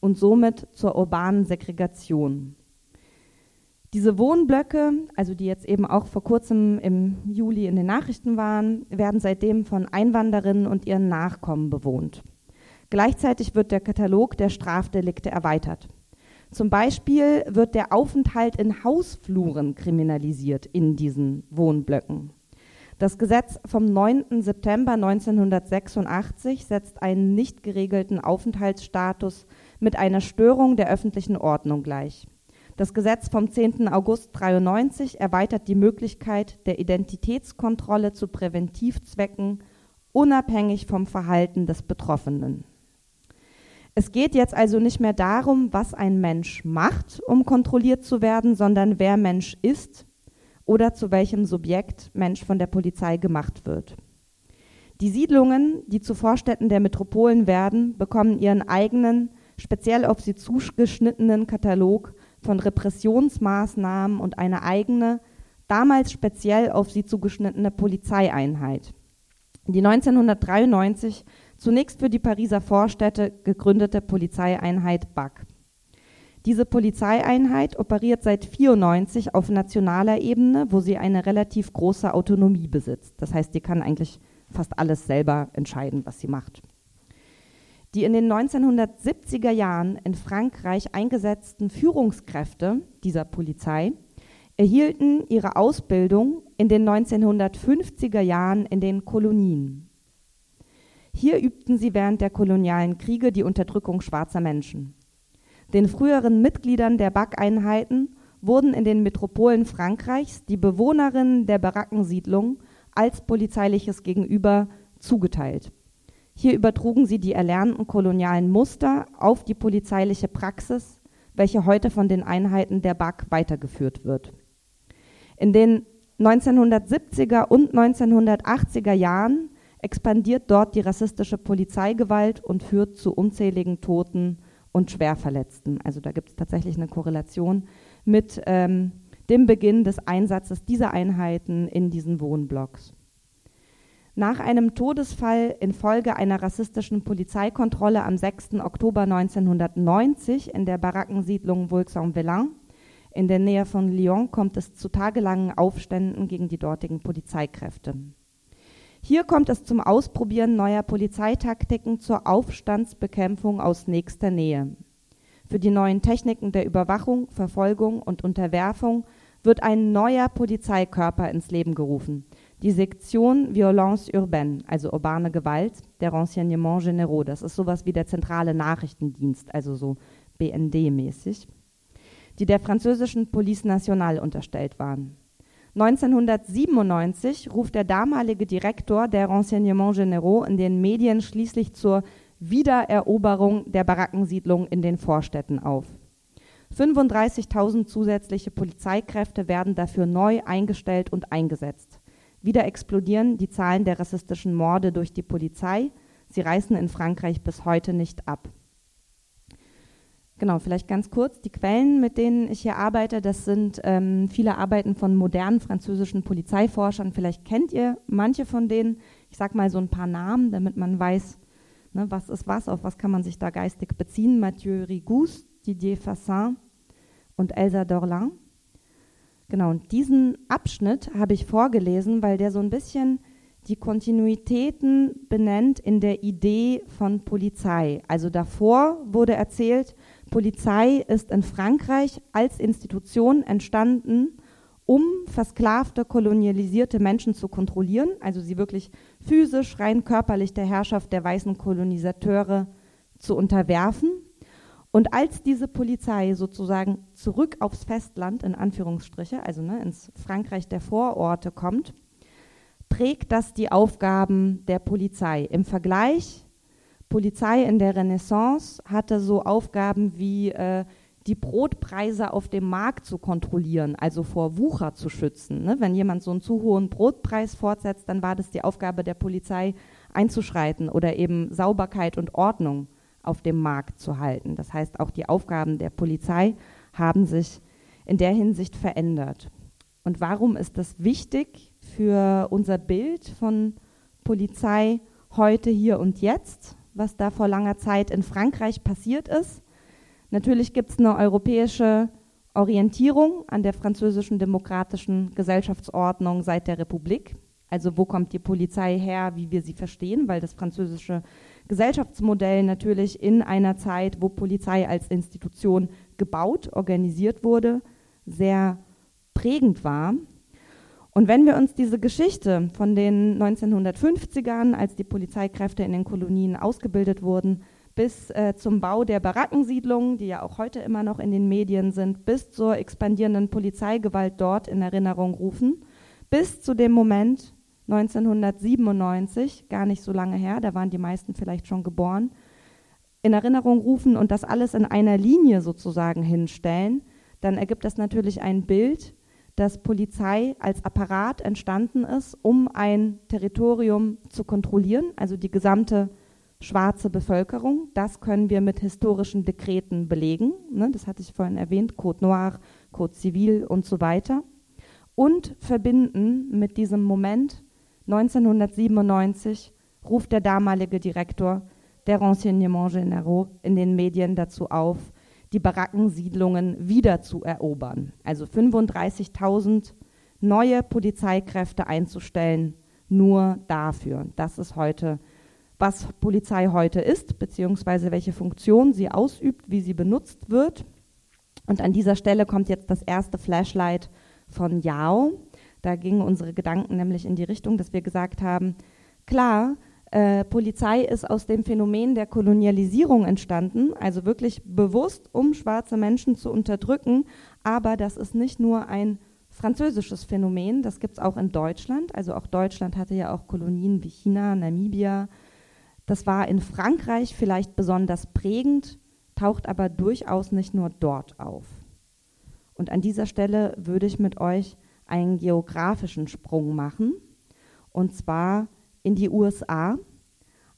und 0.00 0.16
somit 0.16 0.68
zur 0.72 0.96
urbanen 0.96 1.44
Segregation. 1.44 2.56
Diese 3.92 4.16
Wohnblöcke, 4.16 4.92
also 5.14 5.34
die 5.34 5.44
jetzt 5.44 5.68
eben 5.68 5.84
auch 5.84 6.06
vor 6.06 6.24
kurzem 6.24 6.78
im 6.78 7.18
Juli 7.26 7.66
in 7.66 7.76
den 7.76 7.84
Nachrichten 7.84 8.38
waren, 8.38 8.86
werden 8.88 9.20
seitdem 9.20 9.66
von 9.66 9.86
Einwanderinnen 9.86 10.66
und 10.66 10.86
ihren 10.86 11.08
Nachkommen 11.08 11.68
bewohnt. 11.68 12.22
Gleichzeitig 12.88 13.54
wird 13.54 13.70
der 13.70 13.80
Katalog 13.80 14.38
der 14.38 14.48
Strafdelikte 14.48 15.30
erweitert. 15.30 15.88
Zum 16.52 16.68
Beispiel 16.68 17.44
wird 17.48 17.74
der 17.74 17.94
Aufenthalt 17.94 18.56
in 18.56 18.84
Hausfluren 18.84 19.74
kriminalisiert 19.74 20.66
in 20.66 20.96
diesen 20.96 21.44
Wohnblöcken. 21.48 22.30
Das 22.98 23.16
Gesetz 23.16 23.58
vom 23.64 23.86
9. 23.86 24.42
September 24.42 24.92
1986 24.92 26.66
setzt 26.66 27.02
einen 27.02 27.34
nicht 27.34 27.62
geregelten 27.62 28.20
Aufenthaltsstatus 28.20 29.46
mit 29.80 29.96
einer 29.96 30.20
Störung 30.20 30.76
der 30.76 30.90
öffentlichen 30.90 31.38
Ordnung 31.38 31.82
gleich. 31.82 32.28
Das 32.76 32.92
Gesetz 32.92 33.30
vom 33.30 33.50
10. 33.50 33.88
August 33.88 34.28
1993 34.34 35.20
erweitert 35.20 35.68
die 35.68 35.74
Möglichkeit 35.74 36.64
der 36.66 36.78
Identitätskontrolle 36.78 38.12
zu 38.12 38.28
Präventivzwecken 38.28 39.64
unabhängig 40.12 40.84
vom 40.86 41.06
Verhalten 41.06 41.66
des 41.66 41.82
Betroffenen. 41.82 42.64
Es 43.94 44.10
geht 44.10 44.34
jetzt 44.34 44.54
also 44.54 44.78
nicht 44.78 45.00
mehr 45.00 45.12
darum, 45.12 45.72
was 45.72 45.92
ein 45.92 46.20
Mensch 46.20 46.64
macht, 46.64 47.20
um 47.26 47.44
kontrolliert 47.44 48.04
zu 48.04 48.22
werden, 48.22 48.54
sondern 48.54 48.98
wer 48.98 49.18
Mensch 49.18 49.56
ist 49.60 50.06
oder 50.64 50.94
zu 50.94 51.10
welchem 51.10 51.44
Subjekt 51.44 52.10
Mensch 52.14 52.44
von 52.44 52.58
der 52.58 52.68
Polizei 52.68 53.18
gemacht 53.18 53.66
wird. 53.66 53.96
Die 55.02 55.10
Siedlungen, 55.10 55.82
die 55.88 56.00
zu 56.00 56.14
Vorstädten 56.14 56.68
der 56.68 56.80
Metropolen 56.80 57.46
werden, 57.46 57.98
bekommen 57.98 58.38
ihren 58.38 58.62
eigenen, 58.62 59.30
speziell 59.58 60.06
auf 60.06 60.20
sie 60.20 60.34
zugeschnittenen 60.34 61.46
Katalog 61.46 62.14
von 62.40 62.60
Repressionsmaßnahmen 62.60 64.20
und 64.20 64.38
eine 64.38 64.62
eigene, 64.62 65.20
damals 65.68 66.12
speziell 66.12 66.70
auf 66.70 66.90
sie 66.90 67.04
zugeschnittene 67.04 67.70
Polizeieinheit, 67.70 68.94
die 69.66 69.84
1993 69.84 71.24
zunächst 71.62 72.00
für 72.00 72.10
die 72.10 72.18
Pariser 72.18 72.60
Vorstädte 72.60 73.32
gegründete 73.44 74.00
Polizeieinheit 74.00 75.14
BAC. 75.14 75.46
Diese 76.44 76.64
Polizeieinheit 76.64 77.78
operiert 77.78 78.24
seit 78.24 78.46
1994 78.46 79.34
auf 79.36 79.48
nationaler 79.48 80.20
Ebene, 80.20 80.66
wo 80.70 80.80
sie 80.80 80.98
eine 80.98 81.24
relativ 81.24 81.72
große 81.72 82.12
Autonomie 82.12 82.66
besitzt. 82.66 83.14
Das 83.18 83.32
heißt, 83.32 83.54
die 83.54 83.60
kann 83.60 83.80
eigentlich 83.80 84.18
fast 84.50 84.76
alles 84.76 85.06
selber 85.06 85.50
entscheiden, 85.52 86.04
was 86.04 86.18
sie 86.18 86.26
macht. 86.26 86.62
Die 87.94 88.02
in 88.02 88.12
den 88.12 88.30
1970er 88.32 89.50
Jahren 89.50 90.00
in 90.02 90.14
Frankreich 90.14 90.92
eingesetzten 90.96 91.70
Führungskräfte 91.70 92.80
dieser 93.04 93.24
Polizei 93.24 93.92
erhielten 94.56 95.24
ihre 95.28 95.54
Ausbildung 95.54 96.42
in 96.56 96.68
den 96.68 96.88
1950er 96.88 98.20
Jahren 98.20 98.66
in 98.66 98.80
den 98.80 99.04
Kolonien. 99.04 99.91
Hier 101.14 101.40
übten 101.42 101.78
sie 101.78 101.94
während 101.94 102.20
der 102.20 102.30
kolonialen 102.30 102.98
Kriege 102.98 103.32
die 103.32 103.42
Unterdrückung 103.42 104.00
schwarzer 104.00 104.40
Menschen. 104.40 104.94
Den 105.72 105.88
früheren 105.88 106.42
Mitgliedern 106.42 106.98
der 106.98 107.10
BAK-Einheiten 107.10 108.16
wurden 108.40 108.74
in 108.74 108.84
den 108.84 109.02
Metropolen 109.02 109.64
Frankreichs 109.64 110.44
die 110.44 110.56
Bewohnerinnen 110.56 111.46
der 111.46 111.58
Barackensiedlung 111.58 112.58
als 112.94 113.20
polizeiliches 113.20 114.02
Gegenüber 114.02 114.68
zugeteilt. 114.98 115.72
Hier 116.34 116.54
übertrugen 116.54 117.06
sie 117.06 117.18
die 117.18 117.32
erlernten 117.32 117.86
kolonialen 117.86 118.50
Muster 118.50 119.06
auf 119.18 119.44
die 119.44 119.54
polizeiliche 119.54 120.28
Praxis, 120.28 121.00
welche 121.34 121.66
heute 121.66 121.90
von 121.90 122.08
den 122.08 122.22
Einheiten 122.22 122.82
der 122.82 122.94
BAK 122.94 123.26
weitergeführt 123.30 124.04
wird. 124.04 124.32
In 125.38 125.52
den 125.52 125.86
1970er 126.18 127.46
und 127.48 127.74
1980er 127.74 128.92
Jahren 128.92 129.50
expandiert 129.82 130.50
dort 130.50 130.74
die 130.74 130.80
rassistische 130.80 131.38
Polizeigewalt 131.38 132.42
und 132.42 132.62
führt 132.62 132.96
zu 132.96 133.12
unzähligen 133.12 133.80
Toten 133.80 134.38
und 134.72 134.90
Schwerverletzten. 134.90 135.80
Also 135.82 136.00
da 136.00 136.12
gibt 136.12 136.30
es 136.30 136.36
tatsächlich 136.36 136.76
eine 136.76 136.88
Korrelation 136.88 137.64
mit 138.04 138.40
ähm, 138.46 138.92
dem 139.28 139.46
Beginn 139.46 139.84
des 139.84 139.98
Einsatzes 140.06 140.64
dieser 140.64 140.92
Einheiten 140.92 141.68
in 141.68 141.90
diesen 141.90 142.20
Wohnblocks. 142.20 142.94
Nach 144.14 144.40
einem 144.40 144.74
Todesfall 144.74 145.56
infolge 145.60 146.16
einer 146.16 146.42
rassistischen 146.42 147.02
Polizeikontrolle 147.02 148.04
am 148.04 148.16
6. 148.16 148.54
Oktober 148.54 149.02
1990 149.02 150.54
in 150.54 150.64
der 150.66 150.78
Barackensiedlung 150.78 151.70
Vaux-en-Velin 151.70 152.50
in 153.14 153.28
der 153.28 153.38
Nähe 153.38 153.66
von 153.66 153.90
Lyon 153.90 154.30
kommt 154.30 154.56
es 154.56 154.74
zu 154.74 154.88
tagelangen 154.88 155.56
Aufständen 155.56 156.28
gegen 156.28 156.48
die 156.48 156.58
dortigen 156.58 157.00
Polizeikräfte. 157.00 157.94
Hier 159.04 159.24
kommt 159.24 159.48
es 159.48 159.64
zum 159.64 159.80
Ausprobieren 159.80 160.54
neuer 160.54 160.84
Polizeitaktiken 160.84 161.98
zur 161.98 162.24
Aufstandsbekämpfung 162.24 163.60
aus 163.60 163.88
nächster 163.88 164.30
Nähe. 164.30 164.76
Für 165.50 165.58
die 165.58 165.70
neuen 165.70 166.02
Techniken 166.02 166.52
der 166.52 166.64
Überwachung, 166.64 167.26
Verfolgung 167.30 168.00
und 168.00 168.22
Unterwerfung 168.22 169.04
wird 169.42 169.64
ein 169.64 169.90
neuer 169.90 170.28
Polizeikörper 170.28 171.28
ins 171.32 171.50
Leben 171.50 171.74
gerufen, 171.74 172.26
die 172.62 172.70
Sektion 172.70 173.56
Violence 173.56 174.08
Urbaine, 174.14 174.62
also 174.68 174.92
urbane 174.92 175.32
Gewalt, 175.32 175.82
der 176.00 176.12
Renseignements 176.12 176.86
Généraux. 176.86 177.24
Das 177.24 177.42
ist 177.42 177.56
sowas 177.56 177.84
wie 177.84 177.92
der 177.92 178.06
zentrale 178.06 178.54
Nachrichtendienst, 178.54 179.52
also 179.52 179.74
so 179.74 179.96
BND-mäßig, 180.38 181.48
die 182.38 182.46
der 182.46 182.60
französischen 182.60 183.32
Police 183.32 183.64
Nationale 183.64 184.22
unterstellt 184.22 184.78
waren. 184.78 185.16
1997 185.74 187.50
ruft 187.50 187.74
der 187.74 187.84
damalige 187.84 188.44
Direktor 188.44 189.08
der 189.08 189.30
Renseignements 189.30 189.98
Généraux 189.98 190.46
in 190.46 190.58
den 190.58 190.82
Medien 190.82 191.22
schließlich 191.22 191.72
zur 191.72 192.02
Wiedereroberung 192.40 193.70
der 193.72 193.82
Barackensiedlung 193.82 194.66
in 194.66 194.82
den 194.82 194.98
Vorstädten 194.98 195.58
auf. 195.58 195.86
35.000 196.76 197.86
zusätzliche 197.86 198.50
Polizeikräfte 198.50 199.48
werden 199.48 199.74
dafür 199.74 200.04
neu 200.04 200.42
eingestellt 200.44 201.10
und 201.10 201.32
eingesetzt. 201.32 202.00
Wieder 202.42 202.66
explodieren 202.66 203.38
die 203.38 203.48
Zahlen 203.48 203.84
der 203.84 203.98
rassistischen 203.98 204.54
Morde 204.54 204.92
durch 204.92 205.12
die 205.12 205.22
Polizei. 205.22 205.90
Sie 206.28 206.40
reißen 206.42 206.76
in 206.76 206.88
Frankreich 206.88 207.42
bis 207.42 207.64
heute 207.64 207.94
nicht 207.94 208.28
ab. 208.28 208.48
Genau, 210.42 210.58
vielleicht 210.58 210.88
ganz 210.88 211.08
kurz. 211.08 211.40
Die 211.40 211.50
Quellen, 211.50 212.00
mit 212.00 212.18
denen 212.18 212.50
ich 212.50 212.62
hier 212.62 212.74
arbeite, 212.74 213.20
das 213.20 213.44
sind 213.44 213.80
ähm, 213.84 214.26
viele 214.26 214.58
Arbeiten 214.58 214.96
von 214.96 215.14
modernen 215.14 215.60
französischen 215.60 216.24
Polizeiforschern. 216.24 217.12
Vielleicht 217.12 217.44
kennt 217.44 217.72
ihr 217.72 217.96
manche 218.08 218.44
von 218.44 218.66
denen. 218.66 218.96
Ich 219.30 219.36
sage 219.36 219.56
mal 219.56 219.70
so 219.70 219.78
ein 219.78 219.86
paar 219.86 220.08
Namen, 220.08 220.50
damit 220.50 220.76
man 220.76 220.98
weiß, 220.98 221.38
ne, 221.92 222.06
was 222.10 222.28
ist 222.28 222.48
was, 222.48 222.68
auf 222.68 222.82
was 222.82 222.98
kann 222.98 223.12
man 223.12 223.22
sich 223.22 223.38
da 223.38 223.50
geistig 223.50 223.96
beziehen. 223.96 224.40
Mathieu 224.40 224.82
Rigous, 224.82 225.46
Didier 225.64 225.96
Fassin 225.96 226.56
und 227.36 227.56
Elsa 227.56 227.84
Dorlin. 227.84 228.32
Genau, 229.48 229.70
und 229.70 229.92
diesen 229.92 230.38
Abschnitt 230.48 231.14
habe 231.16 231.34
ich 231.34 231.46
vorgelesen, 231.46 232.20
weil 232.20 232.36
der 232.36 232.50
so 232.50 232.58
ein 232.58 232.70
bisschen 232.70 233.20
die 233.68 233.76
Kontinuitäten 233.76 235.14
benennt 235.28 235.78
in 235.78 236.00
der 236.00 236.24
Idee 236.24 236.82
von 236.88 237.20
Polizei. 237.20 238.02
Also 238.08 238.28
davor 238.28 238.98
wurde 239.06 239.34
erzählt, 239.34 239.94
Polizei 240.32 241.04
ist 241.06 241.30
in 241.30 241.42
Frankreich 241.42 242.22
als 242.32 242.58
Institution 242.58 243.42
entstanden, 243.42 244.38
um 244.86 245.02
versklavte, 245.26 246.06
kolonialisierte 246.06 246.98
Menschen 246.98 247.34
zu 247.34 247.48
kontrollieren, 247.48 248.08
also 248.20 248.40
sie 248.40 248.56
wirklich 248.56 248.90
physisch, 249.20 249.78
rein 249.78 250.04
körperlich 250.04 250.54
der 250.54 250.64
Herrschaft 250.64 251.12
der 251.12 251.22
weißen 251.22 251.58
Kolonisateure 251.58 252.66
zu 253.18 253.36
unterwerfen. 253.36 254.10
Und 254.90 255.12
als 255.12 255.42
diese 255.42 255.68
Polizei 255.68 256.34
sozusagen 256.34 257.06
zurück 257.12 257.58
aufs 257.60 257.84
Festland, 257.84 258.42
in 258.42 258.54
Anführungsstriche, 258.54 259.44
also 259.44 259.60
ne, 259.60 259.82
ins 259.82 260.10
Frankreich 260.16 260.66
der 260.66 260.80
Vororte 260.80 261.50
kommt, 261.50 261.94
prägt 262.88 263.32
das 263.32 263.52
die 263.52 263.70
Aufgaben 263.70 264.64
der 264.66 264.78
Polizei. 264.78 265.44
Im 265.44 265.66
Vergleich 265.66 266.41
Polizei 267.12 267.62
in 267.64 267.78
der 267.78 267.94
Renaissance 267.94 268.82
hatte 268.86 269.20
so 269.20 269.42
Aufgaben 269.42 270.16
wie 270.16 270.50
äh, 270.50 270.86
die 271.26 271.34
Brotpreise 271.34 272.32
auf 272.32 272.48
dem 272.48 272.64
Markt 272.64 273.04
zu 273.04 273.18
kontrollieren, 273.18 273.96
also 273.96 274.22
vor 274.22 274.56
Wucher 274.56 274.94
zu 274.94 275.10
schützen. 275.10 275.62
Ne? 275.62 275.76
Wenn 275.78 275.94
jemand 275.94 276.22
so 276.22 276.30
einen 276.30 276.40
zu 276.40 276.62
hohen 276.62 276.88
Brotpreis 276.88 277.54
fortsetzt, 277.54 278.08
dann 278.08 278.22
war 278.22 278.34
das 278.34 278.48
die 278.48 278.64
Aufgabe 278.64 279.04
der 279.04 279.12
Polizei 279.12 279.74
einzuschreiten 280.14 280.88
oder 280.88 281.16
eben 281.16 281.52
Sauberkeit 281.52 282.16
und 282.16 282.34
Ordnung 282.34 282.86
auf 283.22 283.42
dem 283.42 283.60
Markt 283.60 284.00
zu 284.00 284.18
halten. 284.18 284.56
Das 284.56 284.72
heißt, 284.72 284.98
auch 284.98 285.10
die 285.10 285.28
Aufgaben 285.28 285.76
der 285.76 285.90
Polizei 285.90 286.54
haben 286.94 287.26
sich 287.26 287.60
in 288.06 288.16
der 288.16 288.30
Hinsicht 288.30 288.74
verändert. 288.74 289.50
Und 290.02 290.22
warum 290.22 290.56
ist 290.56 290.78
das 290.78 290.94
wichtig 290.98 291.74
für 291.78 292.48
unser 292.48 292.78
Bild 292.78 293.28
von 293.38 293.74
Polizei 294.24 295.00
heute, 295.36 295.68
hier 295.68 296.00
und 296.00 296.22
jetzt? 296.22 296.78
Was 296.94 297.16
da 297.16 297.30
vor 297.30 297.48
langer 297.48 297.78
Zeit 297.78 298.10
in 298.10 298.22
Frankreich 298.22 298.84
passiert 298.84 299.28
ist. 299.28 299.62
Natürlich 300.30 300.72
gibt 300.72 300.90
es 300.90 300.98
eine 300.98 301.16
europäische 301.16 302.08
Orientierung 302.54 303.44
an 303.48 303.62
der 303.62 303.72
französischen 303.72 304.38
demokratischen 304.38 305.34
Gesellschaftsordnung 305.34 306.42
seit 306.42 306.68
der 306.68 306.78
Republik. 306.78 307.36
Also 307.68 307.96
wo 307.96 308.04
kommt 308.04 308.34
die 308.34 308.38
Polizei 308.38 308.98
her, 308.98 309.32
wie 309.34 309.50
wir 309.50 309.62
sie 309.62 309.72
verstehen, 309.72 310.28
weil 310.28 310.40
das 310.40 310.52
französische 310.52 311.22
Gesellschaftsmodell 311.68 312.62
natürlich 312.62 313.22
in 313.22 313.40
einer 313.40 313.78
Zeit, 313.78 314.18
wo 314.20 314.28
Polizei 314.28 314.86
als 314.86 315.08
Institution 315.08 315.88
gebaut, 316.18 316.70
organisiert 316.72 317.42
wurde, 317.44 317.80
sehr 318.26 318.78
prägend 319.32 319.84
war. 319.84 320.14
Und 321.14 321.28
wenn 321.28 321.44
wir 321.44 321.56
uns 321.56 321.74
diese 321.74 321.98
Geschichte 321.98 322.70
von 322.72 322.96
den 322.96 323.40
1950ern, 323.40 324.72
als 324.72 324.96
die 324.96 325.04
Polizeikräfte 325.04 325.82
in 325.82 325.92
den 325.92 326.04
Kolonien 326.04 326.56
ausgebildet 326.56 327.22
wurden, 327.22 327.62
bis 327.94 328.30
äh, 328.30 328.54
zum 328.56 328.80
Bau 328.80 329.04
der 329.04 329.20
Barackensiedlungen, 329.20 330.16
die 330.16 330.28
ja 330.28 330.42
auch 330.42 330.56
heute 330.56 330.80
immer 330.80 331.02
noch 331.02 331.18
in 331.18 331.30
den 331.30 331.48
Medien 331.48 331.92
sind, 331.92 332.24
bis 332.24 332.50
zur 332.50 332.78
expandierenden 332.78 333.50
Polizeigewalt 333.50 334.34
dort 334.38 334.68
in 334.68 334.80
Erinnerung 334.80 335.34
rufen, 335.34 335.84
bis 336.30 336.62
zu 336.62 336.72
dem 336.72 336.92
Moment 336.92 337.54
1997, 337.88 339.68
gar 339.68 339.84
nicht 339.84 340.02
so 340.02 340.12
lange 340.12 340.36
her, 340.36 340.60
da 340.60 340.72
waren 340.72 340.88
die 340.88 340.96
meisten 340.96 341.34
vielleicht 341.34 341.66
schon 341.66 341.82
geboren, 341.82 342.30
in 343.22 343.34
Erinnerung 343.34 343.80
rufen 343.80 344.16
und 344.16 344.30
das 344.30 344.44
alles 344.44 344.72
in 344.72 344.86
einer 344.86 345.18
Linie 345.18 345.60
sozusagen 345.60 346.22
hinstellen, 346.22 347.02
dann 347.42 347.58
ergibt 347.58 347.84
das 347.84 347.98
natürlich 347.98 348.40
ein 348.40 348.62
Bild, 348.62 349.14
dass 349.56 349.82
Polizei 349.82 350.56
als 350.58 350.84
Apparat 350.84 351.40
entstanden 351.42 352.04
ist, 352.04 352.36
um 352.42 352.68
ein 352.72 353.18
Territorium 353.28 354.18
zu 354.28 354.44
kontrollieren, 354.44 355.12
also 355.16 355.36
die 355.36 355.50
gesamte 355.50 356.08
schwarze 356.60 357.10
Bevölkerung. 357.10 357.88
Das 357.94 358.20
können 358.20 358.48
wir 358.48 358.60
mit 358.60 358.80
historischen 358.80 359.44
Dekreten 359.44 360.08
belegen. 360.08 360.52
Ne, 360.70 360.90
das 360.90 361.06
hatte 361.06 361.22
ich 361.22 361.32
vorhin 361.32 361.58
erwähnt, 361.58 361.96
Code 361.96 362.24
Noir, 362.24 362.60
Code 362.92 363.14
Civil 363.14 363.64
und 363.64 363.84
so 363.84 364.00
weiter. 364.00 364.42
Und 365.14 365.54
verbinden 365.58 366.58
mit 366.58 366.76
diesem 366.76 367.02
Moment 367.02 367.62
1997 368.06 369.72
ruft 370.08 370.32
der 370.32 370.40
damalige 370.40 370.98
Direktor 370.98 371.62
der 372.06 372.20
Renseignements 372.20 372.94
Généraux 372.94 373.48
in 373.62 373.76
den 373.76 373.94
Medien 373.94 374.34
dazu 374.34 374.68
auf, 374.70 375.12
die 375.52 375.58
Barackensiedlungen 375.58 376.76
wieder 376.88 377.20
zu 377.22 377.42
erobern. 377.42 378.12
Also 378.24 378.44
35.000 378.44 379.92
neue 380.40 380.82
Polizeikräfte 380.82 381.86
einzustellen, 381.86 382.74
nur 383.08 383.58
dafür. 383.68 384.26
Das 384.36 384.58
ist 384.58 384.76
heute, 384.76 385.18
was 385.78 386.08
Polizei 386.20 386.68
heute 386.68 387.00
ist, 387.00 387.38
beziehungsweise 387.38 388.10
welche 388.10 388.32
Funktion 388.32 388.92
sie 388.92 389.10
ausübt, 389.10 389.70
wie 389.70 389.80
sie 389.80 389.94
benutzt 389.94 390.50
wird. 390.50 390.86
Und 391.66 391.80
an 391.80 391.92
dieser 391.92 392.16
Stelle 392.16 392.46
kommt 392.46 392.68
jetzt 392.68 392.90
das 392.90 393.02
erste 393.02 393.38
Flashlight 393.38 394.10
von 394.48 394.80
Yao. 394.80 395.32
Da 395.82 395.96
gingen 395.96 396.22
unsere 396.22 396.52
Gedanken 396.52 396.96
nämlich 396.96 397.26
in 397.26 397.36
die 397.36 397.44
Richtung, 397.44 397.76
dass 397.76 397.92
wir 397.92 398.02
gesagt 398.02 398.42
haben, 398.42 398.76
klar, 399.26 399.76
äh, 400.12 400.44
Polizei 400.44 401.00
ist 401.00 401.28
aus 401.28 401.46
dem 401.46 401.64
Phänomen 401.64 402.14
der 402.14 402.26
Kolonialisierung 402.26 403.24
entstanden, 403.24 403.94
also 403.94 404.26
wirklich 404.26 404.62
bewusst, 404.62 405.30
um 405.32 405.54
schwarze 405.54 405.96
Menschen 405.96 406.36
zu 406.36 406.50
unterdrücken. 406.52 407.24
Aber 407.62 407.96
das 407.96 408.18
ist 408.18 408.34
nicht 408.34 408.60
nur 408.60 408.88
ein 408.88 409.18
französisches 409.48 410.24
Phänomen, 410.24 410.82
das 410.82 411.00
gibt 411.00 411.14
es 411.14 411.18
auch 411.18 411.38
in 411.38 411.50
Deutschland. 411.50 412.14
Also 412.14 412.34
auch 412.34 412.46
Deutschland 412.46 412.98
hatte 412.98 413.14
ja 413.14 413.34
auch 413.34 413.46
Kolonien 413.46 414.04
wie 414.04 414.10
China, 414.10 414.54
Namibia. 414.54 415.28
Das 416.04 416.26
war 416.26 416.46
in 416.46 416.60
Frankreich 416.60 417.34
vielleicht 417.34 417.74
besonders 417.74 418.26
prägend, 418.26 418.98
taucht 419.34 419.66
aber 419.66 419.88
durchaus 419.88 420.52
nicht 420.52 420.74
nur 420.74 420.90
dort 420.90 421.40
auf. 421.40 421.64
Und 422.74 422.90
an 422.90 423.00
dieser 423.00 423.24
Stelle 423.24 423.74
würde 423.78 424.04
ich 424.04 424.18
mit 424.18 424.38
euch 424.38 424.76
einen 425.06 425.38
geografischen 425.38 426.28
Sprung 426.28 426.74
machen. 426.74 427.14
Und 427.92 428.14
zwar 428.14 428.68
in 429.02 429.14
die 429.14 429.30
USA. 429.30 429.98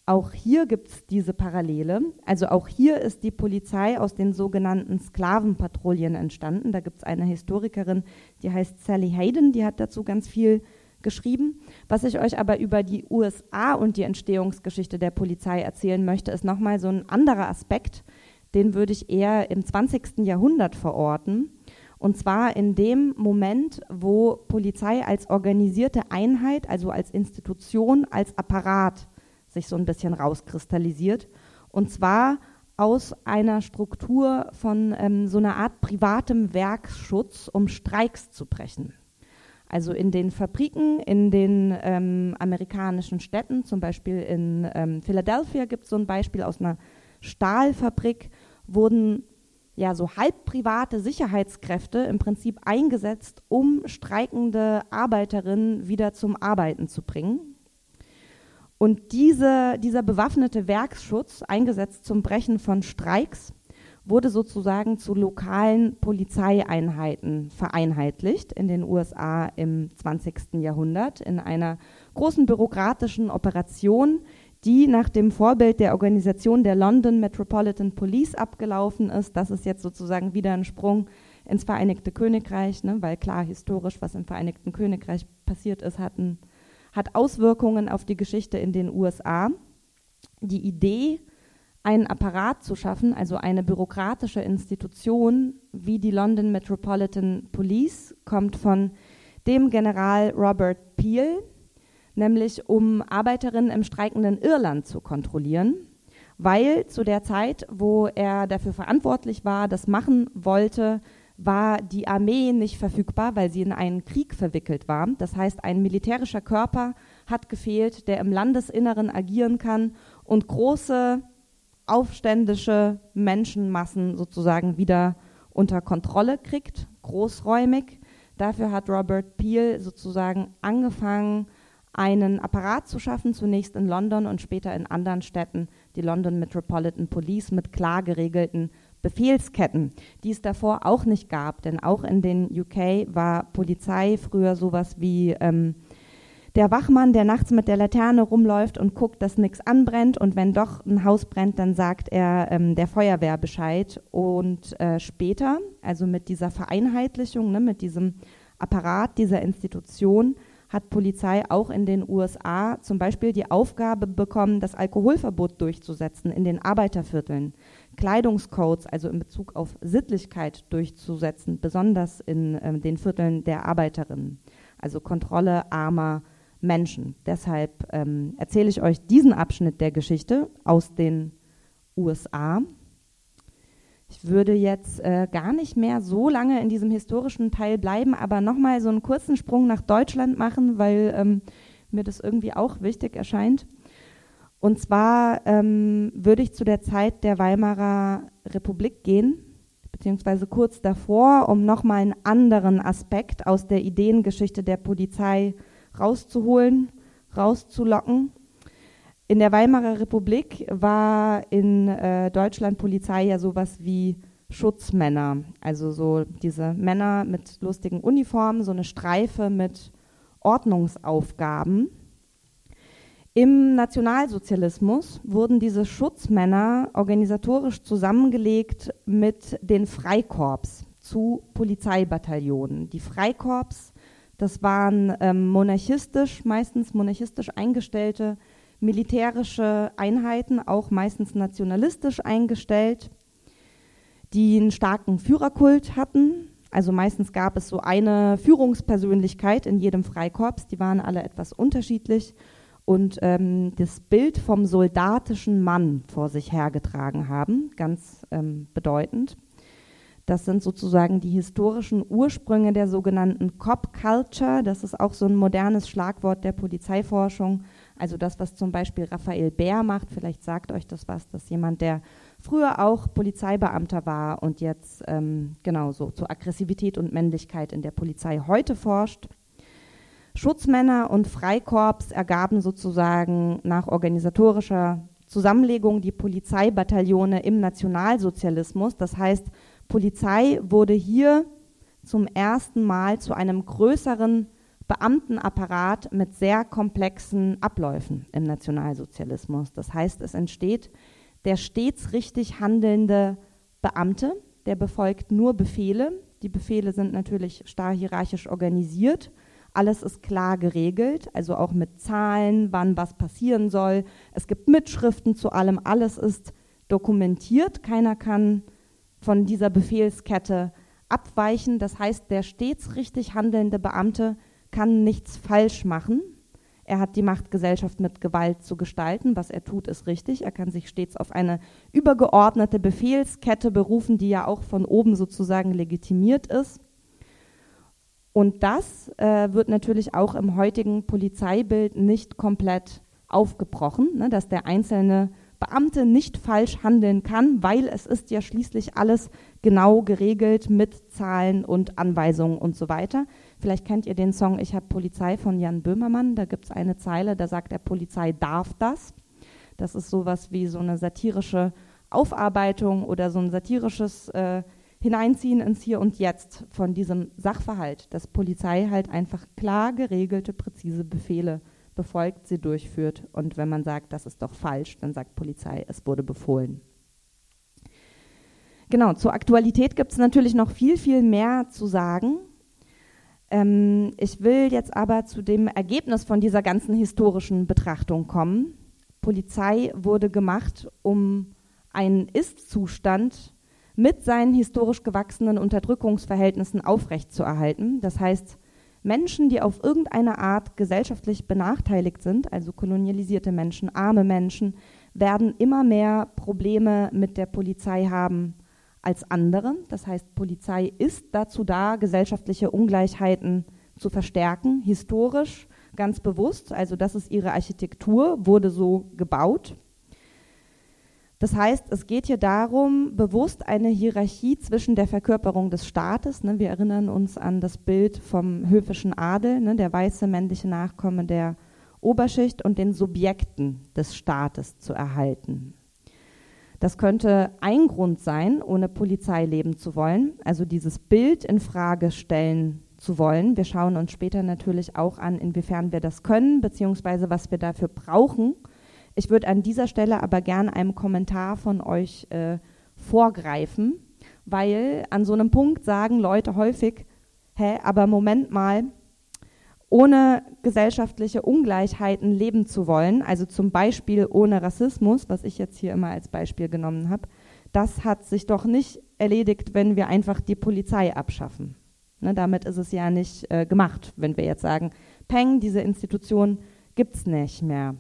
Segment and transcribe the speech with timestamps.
[0.06, 2.02] Auch hier gibt es diese Parallele.
[2.26, 6.72] Also auch hier ist die Polizei aus den sogenannten Sklavenpatrouillen entstanden.
[6.72, 8.04] Da gibt es eine Historikerin,
[8.42, 10.62] die heißt Sally Hayden, die hat dazu ganz viel
[11.00, 11.60] geschrieben.
[11.88, 16.44] Was ich euch aber über die USA und die Entstehungsgeschichte der Polizei erzählen möchte, ist
[16.44, 18.04] nochmal so ein anderer Aspekt,
[18.54, 20.18] den würde ich eher im 20.
[20.18, 21.50] Jahrhundert verorten.
[22.04, 29.08] Und zwar in dem Moment, wo Polizei als organisierte Einheit, also als Institution, als Apparat
[29.48, 31.30] sich so ein bisschen rauskristallisiert.
[31.70, 32.40] Und zwar
[32.76, 38.92] aus einer Struktur von ähm, so einer Art privatem Werkschutz, um Streiks zu brechen.
[39.66, 45.84] Also in den Fabriken, in den ähm, amerikanischen Städten, zum Beispiel in ähm, Philadelphia gibt
[45.84, 46.76] es so ein Beispiel aus einer
[47.22, 48.28] Stahlfabrik,
[48.66, 49.22] wurden
[49.76, 57.02] ja so halb private Sicherheitskräfte im Prinzip eingesetzt, um streikende Arbeiterinnen wieder zum Arbeiten zu
[57.02, 57.56] bringen.
[58.78, 63.52] Und diese, dieser bewaffnete Werksschutz, eingesetzt zum Brechen von Streiks,
[64.04, 70.54] wurde sozusagen zu lokalen Polizeieinheiten vereinheitlicht in den USA im 20.
[70.60, 71.78] Jahrhundert in einer
[72.12, 74.20] großen bürokratischen Operation,
[74.64, 79.36] die nach dem Vorbild der Organisation der London Metropolitan Police abgelaufen ist.
[79.36, 81.06] Das ist jetzt sozusagen wieder ein Sprung
[81.44, 86.38] ins Vereinigte Königreich, ne, weil klar historisch, was im Vereinigten Königreich passiert ist, hatten
[86.92, 89.50] hat Auswirkungen auf die Geschichte in den USA.
[90.40, 91.20] Die Idee,
[91.82, 98.92] einen Apparat zu schaffen, also eine bürokratische Institution wie die London Metropolitan Police, kommt von
[99.46, 101.42] dem General Robert Peel,
[102.14, 105.74] nämlich um Arbeiterinnen im streikenden Irland zu kontrollieren,
[106.38, 111.00] weil zu der Zeit, wo er dafür verantwortlich war, das machen wollte,
[111.36, 115.08] war die Armee nicht verfügbar, weil sie in einen Krieg verwickelt war.
[115.18, 116.94] Das heißt, ein militärischer Körper
[117.26, 121.22] hat gefehlt, der im Landesinneren agieren kann und große
[121.86, 125.16] aufständische Menschenmassen sozusagen wieder
[125.50, 128.00] unter Kontrolle kriegt, großräumig.
[128.38, 131.46] Dafür hat Robert Peel sozusagen angefangen,
[131.94, 137.08] einen Apparat zu schaffen, zunächst in London und später in anderen Städten, die London Metropolitan
[137.08, 138.70] Police mit klar geregelten
[139.02, 139.92] Befehlsketten,
[140.24, 141.62] die es davor auch nicht gab.
[141.62, 145.74] Denn auch in den UK war Polizei früher sowas wie ähm,
[146.54, 150.18] der Wachmann, der nachts mit der Laterne rumläuft und guckt, dass nichts anbrennt.
[150.18, 154.00] Und wenn doch ein Haus brennt, dann sagt er ähm, der Feuerwehr Bescheid.
[154.10, 158.14] Und äh, später, also mit dieser Vereinheitlichung, ne, mit diesem
[158.58, 160.36] Apparat dieser Institution,
[160.74, 166.42] hat Polizei auch in den USA zum Beispiel die Aufgabe bekommen, das Alkoholverbot durchzusetzen in
[166.42, 167.54] den Arbeitervierteln.
[167.96, 174.40] Kleidungscodes, also in Bezug auf Sittlichkeit durchzusetzen, besonders in äh, den Vierteln der Arbeiterinnen.
[174.76, 176.24] Also Kontrolle armer
[176.60, 177.14] Menschen.
[177.24, 181.30] Deshalb ähm, erzähle ich euch diesen Abschnitt der Geschichte aus den
[181.96, 182.60] USA.
[184.16, 188.40] Ich würde jetzt äh, gar nicht mehr so lange in diesem historischen Teil bleiben, aber
[188.40, 191.42] nochmal so einen kurzen Sprung nach Deutschland machen, weil ähm,
[191.90, 193.66] mir das irgendwie auch wichtig erscheint.
[194.60, 199.38] Und zwar ähm, würde ich zu der Zeit der Weimarer Republik gehen,
[199.90, 205.54] beziehungsweise kurz davor, um nochmal einen anderen Aspekt aus der Ideengeschichte der Polizei
[205.98, 206.92] rauszuholen,
[207.36, 208.30] rauszulocken.
[209.34, 214.16] In der Weimarer Republik war in äh, Deutschland Polizei ja sowas wie
[214.48, 219.90] Schutzmänner, also so diese Männer mit lustigen Uniformen, so eine Streife mit
[220.38, 221.90] Ordnungsaufgaben.
[223.34, 232.88] Im Nationalsozialismus wurden diese Schutzmänner organisatorisch zusammengelegt mit den Freikorps zu Polizeibataillonen.
[232.88, 233.94] Die Freikorps,
[234.38, 238.36] das waren ähm, monarchistisch, meistens monarchistisch eingestellte
[238.84, 243.10] militärische Einheiten, auch meistens nationalistisch eingestellt,
[244.32, 246.48] die einen starken Führerkult hatten.
[246.70, 252.34] Also meistens gab es so eine Führungspersönlichkeit in jedem Freikorps, die waren alle etwas unterschiedlich
[252.84, 259.36] und ähm, das Bild vom soldatischen Mann vor sich hergetragen haben, ganz ähm, bedeutend.
[260.26, 264.62] Das sind sozusagen die historischen Ursprünge der sogenannten Cop Culture.
[264.62, 267.64] Das ist auch so ein modernes Schlagwort der Polizeiforschung.
[267.96, 270.10] Also das, was zum Beispiel Raphael Bär macht.
[270.10, 271.28] Vielleicht sagt euch das was.
[271.28, 272.02] Das ist jemand, der
[272.40, 277.92] früher auch Polizeibeamter war und jetzt ähm, genau so zur Aggressivität und Männlichkeit in der
[277.92, 279.28] Polizei heute forscht.
[280.34, 288.96] Schutzmänner und Freikorps ergaben sozusagen nach organisatorischer Zusammenlegung die Polizeibataillone im Nationalsozialismus.
[288.96, 289.46] Das heißt,
[289.86, 291.46] Polizei wurde hier
[292.04, 294.48] zum ersten Mal zu einem größeren
[294.86, 299.72] Beamtenapparat mit sehr komplexen Abläufen im Nationalsozialismus.
[299.72, 300.90] Das heißt, es entsteht
[301.44, 303.36] der stets richtig handelnde
[303.82, 304.34] Beamte,
[304.66, 306.22] der befolgt nur Befehle.
[306.42, 309.30] Die Befehle sind natürlich starr hierarchisch organisiert
[309.76, 314.04] Alles ist klar geregelt, also auch mit Zahlen, wann was passieren soll.
[314.32, 316.52] Es gibt Mitschriften zu allem, alles ist
[316.86, 317.82] dokumentiert.
[317.82, 318.62] Keiner kann
[319.20, 320.72] von dieser Befehlskette
[321.08, 321.80] abweichen.
[321.80, 324.36] Das heißt, der stets richtig handelnde Beamte
[324.74, 326.20] kann nichts falsch machen.
[326.84, 329.36] Er hat die Macht, Gesellschaft mit Gewalt zu gestalten.
[329.36, 330.44] Was er tut, ist richtig.
[330.44, 331.60] Er kann sich stets auf eine
[331.92, 336.80] übergeordnete Befehlskette berufen, die ja auch von oben sozusagen legitimiert ist.
[338.32, 344.66] Und das äh, wird natürlich auch im heutigen Polizeibild nicht komplett aufgebrochen, ne, dass der
[344.66, 349.30] einzelne Beamte nicht falsch handeln kann, weil es ist ja schließlich alles
[349.62, 353.26] genau geregelt mit Zahlen und Anweisungen und so weiter.
[353.64, 356.34] Vielleicht kennt ihr den Song Ich habe Polizei von Jan Böhmermann.
[356.34, 359.14] Da gibt es eine Zeile, da sagt der Polizei darf das.
[359.78, 361.72] Das ist sowas wie so eine satirische
[362.10, 364.64] Aufarbeitung oder so ein satirisches äh,
[365.00, 371.02] Hineinziehen ins Hier und Jetzt von diesem Sachverhalt, dass Polizei halt einfach klar geregelte, präzise
[371.02, 371.62] Befehle
[371.94, 373.26] befolgt, sie durchführt.
[373.32, 376.82] Und wenn man sagt, das ist doch falsch, dann sagt Polizei, es wurde befohlen.
[378.90, 382.40] Genau, zur Aktualität gibt es natürlich noch viel, viel mehr zu sagen.
[383.54, 388.74] Ähm, ich will jetzt aber zu dem Ergebnis von dieser ganzen historischen Betrachtung kommen.
[389.20, 391.54] Polizei wurde gemacht, um
[391.92, 393.54] einen Ist-Zustand
[393.94, 398.00] mit seinen historisch gewachsenen Unterdrückungsverhältnissen aufrechtzuerhalten.
[398.00, 398.58] Das heißt,
[399.04, 404.74] Menschen, die auf irgendeine Art gesellschaftlich benachteiligt sind, also kolonialisierte Menschen, arme Menschen,
[405.12, 408.56] werden immer mehr Probleme mit der Polizei haben
[409.04, 409.74] als andere.
[409.88, 413.64] Das heißt, Polizei ist dazu da, gesellschaftliche Ungleichheiten
[413.98, 416.72] zu verstärken, historisch ganz bewusst.
[416.72, 419.76] Also das ist ihre Architektur, wurde so gebaut.
[421.38, 426.58] Das heißt, es geht hier darum, bewusst eine Hierarchie zwischen der Verkörperung des Staates, ne,
[426.58, 431.56] wir erinnern uns an das Bild vom höfischen Adel, ne, der weiße männliche Nachkomme der
[432.00, 435.74] Oberschicht und den Subjekten des Staates zu erhalten.
[436.84, 442.10] Das könnte ein Grund sein, ohne Polizei leben zu wollen, also dieses Bild in Frage
[442.10, 443.56] stellen zu wollen.
[443.56, 447.88] Wir schauen uns später natürlich auch an, inwiefern wir das können, beziehungsweise was wir dafür
[447.88, 448.54] brauchen,
[449.14, 452.58] ich würde an dieser Stelle aber gerne einem Kommentar von euch äh,
[452.96, 453.94] vorgreifen,
[454.44, 457.06] weil an so einem Punkt sagen Leute häufig,
[457.54, 458.84] hä, aber Moment mal,
[459.90, 465.92] ohne gesellschaftliche Ungleichheiten leben zu wollen, also zum Beispiel ohne Rassismus, was ich jetzt hier
[465.92, 467.28] immer als Beispiel genommen habe,
[467.72, 471.76] das hat sich doch nicht erledigt, wenn wir einfach die Polizei abschaffen.
[472.20, 474.90] Ne, damit ist es ja nicht äh, gemacht, wenn wir jetzt sagen,
[475.28, 476.58] Peng, diese Institution
[476.94, 477.96] gibt es nicht mehr.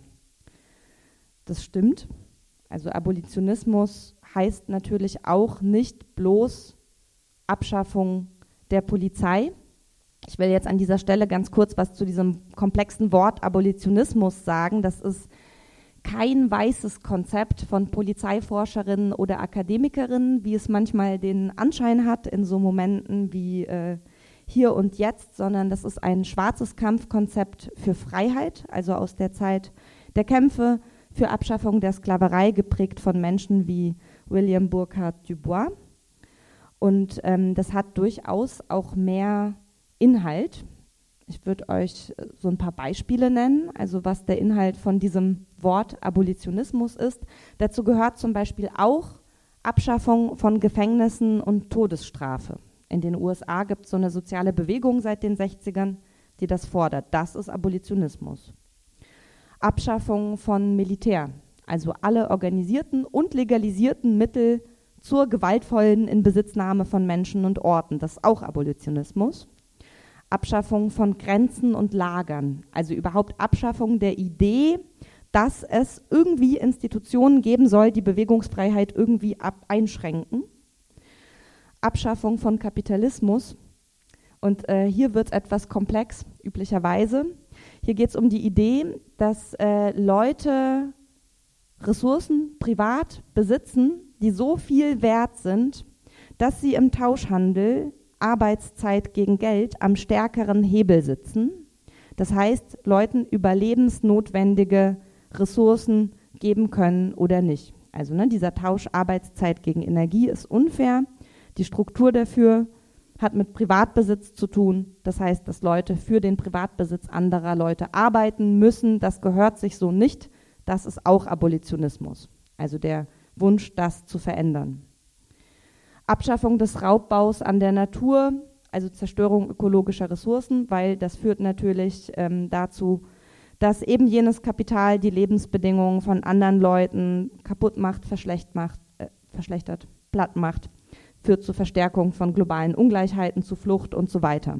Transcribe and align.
Das 1.44 1.62
stimmt. 1.62 2.08
Also 2.68 2.90
Abolitionismus 2.90 4.16
heißt 4.34 4.68
natürlich 4.68 5.26
auch 5.26 5.60
nicht 5.60 6.16
bloß 6.16 6.76
Abschaffung 7.46 8.28
der 8.70 8.80
Polizei. 8.80 9.52
Ich 10.26 10.38
will 10.38 10.48
jetzt 10.48 10.66
an 10.66 10.78
dieser 10.78 10.98
Stelle 10.98 11.26
ganz 11.26 11.50
kurz 11.50 11.76
was 11.76 11.94
zu 11.94 12.04
diesem 12.04 12.40
komplexen 12.54 13.12
Wort 13.12 13.42
Abolitionismus 13.42 14.44
sagen. 14.44 14.82
Das 14.82 15.00
ist 15.00 15.28
kein 16.02 16.50
weißes 16.50 17.02
Konzept 17.02 17.62
von 17.62 17.90
Polizeiforscherinnen 17.90 19.12
oder 19.12 19.40
Akademikerinnen, 19.40 20.44
wie 20.44 20.54
es 20.54 20.68
manchmal 20.68 21.18
den 21.18 21.56
Anschein 21.58 22.06
hat 22.06 22.26
in 22.26 22.44
so 22.44 22.58
Momenten 22.58 23.32
wie 23.32 23.64
äh, 23.64 23.98
hier 24.46 24.74
und 24.74 24.98
jetzt, 24.98 25.36
sondern 25.36 25.70
das 25.70 25.84
ist 25.84 26.02
ein 26.02 26.24
schwarzes 26.24 26.76
Kampfkonzept 26.76 27.72
für 27.76 27.94
Freiheit, 27.94 28.64
also 28.68 28.94
aus 28.94 29.16
der 29.16 29.32
Zeit 29.32 29.72
der 30.14 30.24
Kämpfe 30.24 30.80
für 31.10 31.30
Abschaffung 31.30 31.80
der 31.80 31.92
Sklaverei, 31.92 32.50
geprägt 32.50 33.00
von 33.00 33.20
Menschen 33.20 33.66
wie 33.66 33.96
William 34.26 34.68
Burkhard 34.68 35.28
Dubois. 35.28 35.68
Und 36.78 37.20
ähm, 37.24 37.54
das 37.54 37.72
hat 37.72 37.96
durchaus 37.96 38.62
auch 38.68 38.94
mehr 38.94 39.54
Inhalt. 40.04 40.66
Ich 41.26 41.46
würde 41.46 41.70
euch 41.70 42.12
äh, 42.18 42.26
so 42.38 42.48
ein 42.48 42.58
paar 42.58 42.72
Beispiele 42.72 43.30
nennen, 43.30 43.70
also 43.74 44.04
was 44.04 44.26
der 44.26 44.38
Inhalt 44.38 44.76
von 44.76 44.98
diesem 44.98 45.46
Wort 45.56 45.96
Abolitionismus 46.02 46.94
ist. 46.94 47.22
Dazu 47.56 47.84
gehört 47.84 48.18
zum 48.18 48.34
Beispiel 48.34 48.68
auch 48.76 49.22
Abschaffung 49.62 50.36
von 50.36 50.60
Gefängnissen 50.60 51.40
und 51.40 51.70
Todesstrafe. 51.70 52.58
In 52.90 53.00
den 53.00 53.16
USA 53.16 53.64
gibt 53.64 53.86
es 53.86 53.92
so 53.92 53.96
eine 53.96 54.10
soziale 54.10 54.52
Bewegung 54.52 55.00
seit 55.00 55.22
den 55.22 55.38
60ern, 55.38 55.96
die 56.40 56.46
das 56.46 56.66
fordert. 56.66 57.06
Das 57.10 57.34
ist 57.34 57.48
Abolitionismus. 57.48 58.52
Abschaffung 59.60 60.36
von 60.36 60.76
Militär, 60.76 61.30
also 61.64 61.94
alle 62.02 62.28
organisierten 62.30 63.06
und 63.06 63.32
legalisierten 63.32 64.18
Mittel 64.18 64.62
zur 65.00 65.28
gewaltvollen 65.28 66.08
Inbesitznahme 66.08 66.84
von 66.84 67.06
Menschen 67.06 67.46
und 67.46 67.60
Orten, 67.60 67.98
das 67.98 68.12
ist 68.12 68.24
auch 68.24 68.42
Abolitionismus. 68.42 69.48
Abschaffung 70.34 70.90
von 70.90 71.16
Grenzen 71.16 71.76
und 71.76 71.94
Lagern, 71.94 72.64
also 72.72 72.92
überhaupt 72.92 73.40
Abschaffung 73.40 74.00
der 74.00 74.18
Idee, 74.18 74.80
dass 75.30 75.62
es 75.62 76.02
irgendwie 76.10 76.56
Institutionen 76.56 77.40
geben 77.40 77.68
soll, 77.68 77.92
die 77.92 78.02
Bewegungsfreiheit 78.02 78.92
irgendwie 78.96 79.36
einschränken. 79.68 80.42
Abschaffung 81.80 82.38
von 82.38 82.58
Kapitalismus. 82.58 83.56
Und 84.40 84.68
äh, 84.68 84.90
hier 84.90 85.14
wird 85.14 85.28
es 85.28 85.32
etwas 85.32 85.68
komplex, 85.68 86.26
üblicherweise. 86.42 87.26
Hier 87.84 87.94
geht 87.94 88.08
es 88.08 88.16
um 88.16 88.28
die 88.28 88.44
Idee, 88.44 89.00
dass 89.16 89.54
äh, 89.54 89.92
Leute 89.92 90.92
Ressourcen 91.80 92.56
privat 92.58 93.22
besitzen, 93.34 94.14
die 94.20 94.32
so 94.32 94.56
viel 94.56 95.00
wert 95.00 95.36
sind, 95.36 95.84
dass 96.38 96.60
sie 96.60 96.74
im 96.74 96.90
Tauschhandel 96.90 97.92
Arbeitszeit 98.24 99.12
gegen 99.12 99.38
Geld 99.38 99.82
am 99.82 99.96
stärkeren 99.96 100.62
Hebel 100.62 101.02
sitzen. 101.02 101.50
Das 102.16 102.32
heißt, 102.32 102.78
Leuten 102.84 103.26
überlebensnotwendige 103.26 104.96
Ressourcen 105.34 106.14
geben 106.40 106.70
können 106.70 107.12
oder 107.12 107.42
nicht. 107.42 107.74
Also 107.92 108.14
ne, 108.14 108.26
dieser 108.28 108.54
Tausch 108.54 108.88
Arbeitszeit 108.92 109.62
gegen 109.62 109.82
Energie 109.82 110.28
ist 110.28 110.46
unfair. 110.46 111.04
Die 111.58 111.64
Struktur 111.64 112.12
dafür 112.12 112.66
hat 113.18 113.34
mit 113.34 113.52
Privatbesitz 113.52 114.34
zu 114.34 114.46
tun. 114.46 114.96
Das 115.02 115.20
heißt, 115.20 115.46
dass 115.46 115.62
Leute 115.62 115.94
für 115.94 116.20
den 116.20 116.36
Privatbesitz 116.36 117.08
anderer 117.08 117.54
Leute 117.54 117.92
arbeiten 117.92 118.58
müssen. 118.58 119.00
Das 119.00 119.20
gehört 119.20 119.58
sich 119.58 119.76
so 119.76 119.92
nicht. 119.92 120.30
Das 120.64 120.86
ist 120.86 121.04
auch 121.04 121.26
Abolitionismus. 121.26 122.30
Also 122.56 122.78
der 122.78 123.06
Wunsch, 123.36 123.74
das 123.74 124.06
zu 124.06 124.18
verändern. 124.18 124.82
Abschaffung 126.06 126.58
des 126.58 126.82
Raubbaus 126.82 127.42
an 127.42 127.60
der 127.60 127.72
Natur, 127.72 128.32
also 128.70 128.88
Zerstörung 128.88 129.50
ökologischer 129.50 130.10
Ressourcen, 130.10 130.70
weil 130.70 130.96
das 130.96 131.16
führt 131.16 131.40
natürlich 131.40 132.12
ähm, 132.16 132.50
dazu, 132.50 133.02
dass 133.58 133.82
eben 133.82 134.06
jenes 134.06 134.42
Kapital 134.42 134.98
die 134.98 135.10
Lebensbedingungen 135.10 136.00
von 136.00 136.24
anderen 136.24 136.60
Leuten 136.60 137.30
kaputt 137.44 137.78
macht, 137.78 138.04
verschlecht 138.04 138.54
macht, 138.54 138.80
äh, 138.98 139.06
verschlechtert, 139.30 139.86
platt 140.12 140.36
macht, 140.36 140.68
führt 141.22 141.42
zur 141.42 141.54
Verstärkung 141.54 142.12
von 142.12 142.34
globalen 142.34 142.74
Ungleichheiten, 142.74 143.42
zu 143.42 143.56
Flucht 143.56 143.94
und 143.94 144.10
so 144.10 144.22
weiter. 144.22 144.58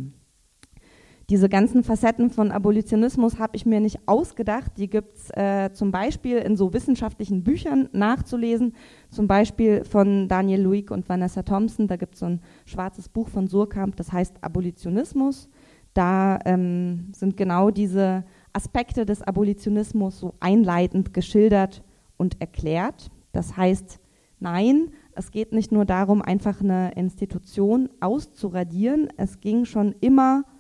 Diese 1.30 1.48
ganzen 1.48 1.82
Facetten 1.82 2.28
von 2.28 2.50
Abolitionismus 2.50 3.38
habe 3.38 3.56
ich 3.56 3.64
mir 3.64 3.80
nicht 3.80 4.00
ausgedacht. 4.06 4.72
Die 4.76 4.90
gibt 4.90 5.16
es 5.16 5.30
äh, 5.30 5.72
zum 5.72 5.90
Beispiel 5.90 6.36
in 6.38 6.56
so 6.56 6.74
wissenschaftlichen 6.74 7.42
Büchern 7.42 7.88
nachzulesen, 7.92 8.74
zum 9.10 9.26
Beispiel 9.26 9.84
von 9.84 10.28
Daniel 10.28 10.60
Luick 10.60 10.90
und 10.90 11.08
Vanessa 11.08 11.42
Thompson. 11.42 11.88
Da 11.88 11.96
gibt 11.96 12.14
es 12.14 12.20
so 12.20 12.26
ein 12.26 12.40
schwarzes 12.66 13.08
Buch 13.08 13.28
von 13.28 13.46
Surkamp, 13.46 13.96
das 13.96 14.12
heißt 14.12 14.36
Abolitionismus. 14.42 15.48
Da 15.94 16.40
ähm, 16.44 17.12
sind 17.14 17.38
genau 17.38 17.70
diese 17.70 18.24
Aspekte 18.52 19.06
des 19.06 19.22
Abolitionismus 19.22 20.18
so 20.18 20.34
einleitend 20.40 21.14
geschildert 21.14 21.82
und 22.18 22.38
erklärt. 22.40 23.10
Das 23.32 23.56
heißt, 23.56 23.98
nein, 24.40 24.90
es 25.14 25.30
geht 25.30 25.52
nicht 25.52 25.72
nur 25.72 25.86
darum, 25.86 26.20
einfach 26.20 26.60
eine 26.60 26.92
Institution 26.96 27.88
auszuradieren. 28.00 29.08
Es 29.16 29.40
ging 29.40 29.64
schon 29.64 29.94
immer 30.00 30.44
um 30.46 30.53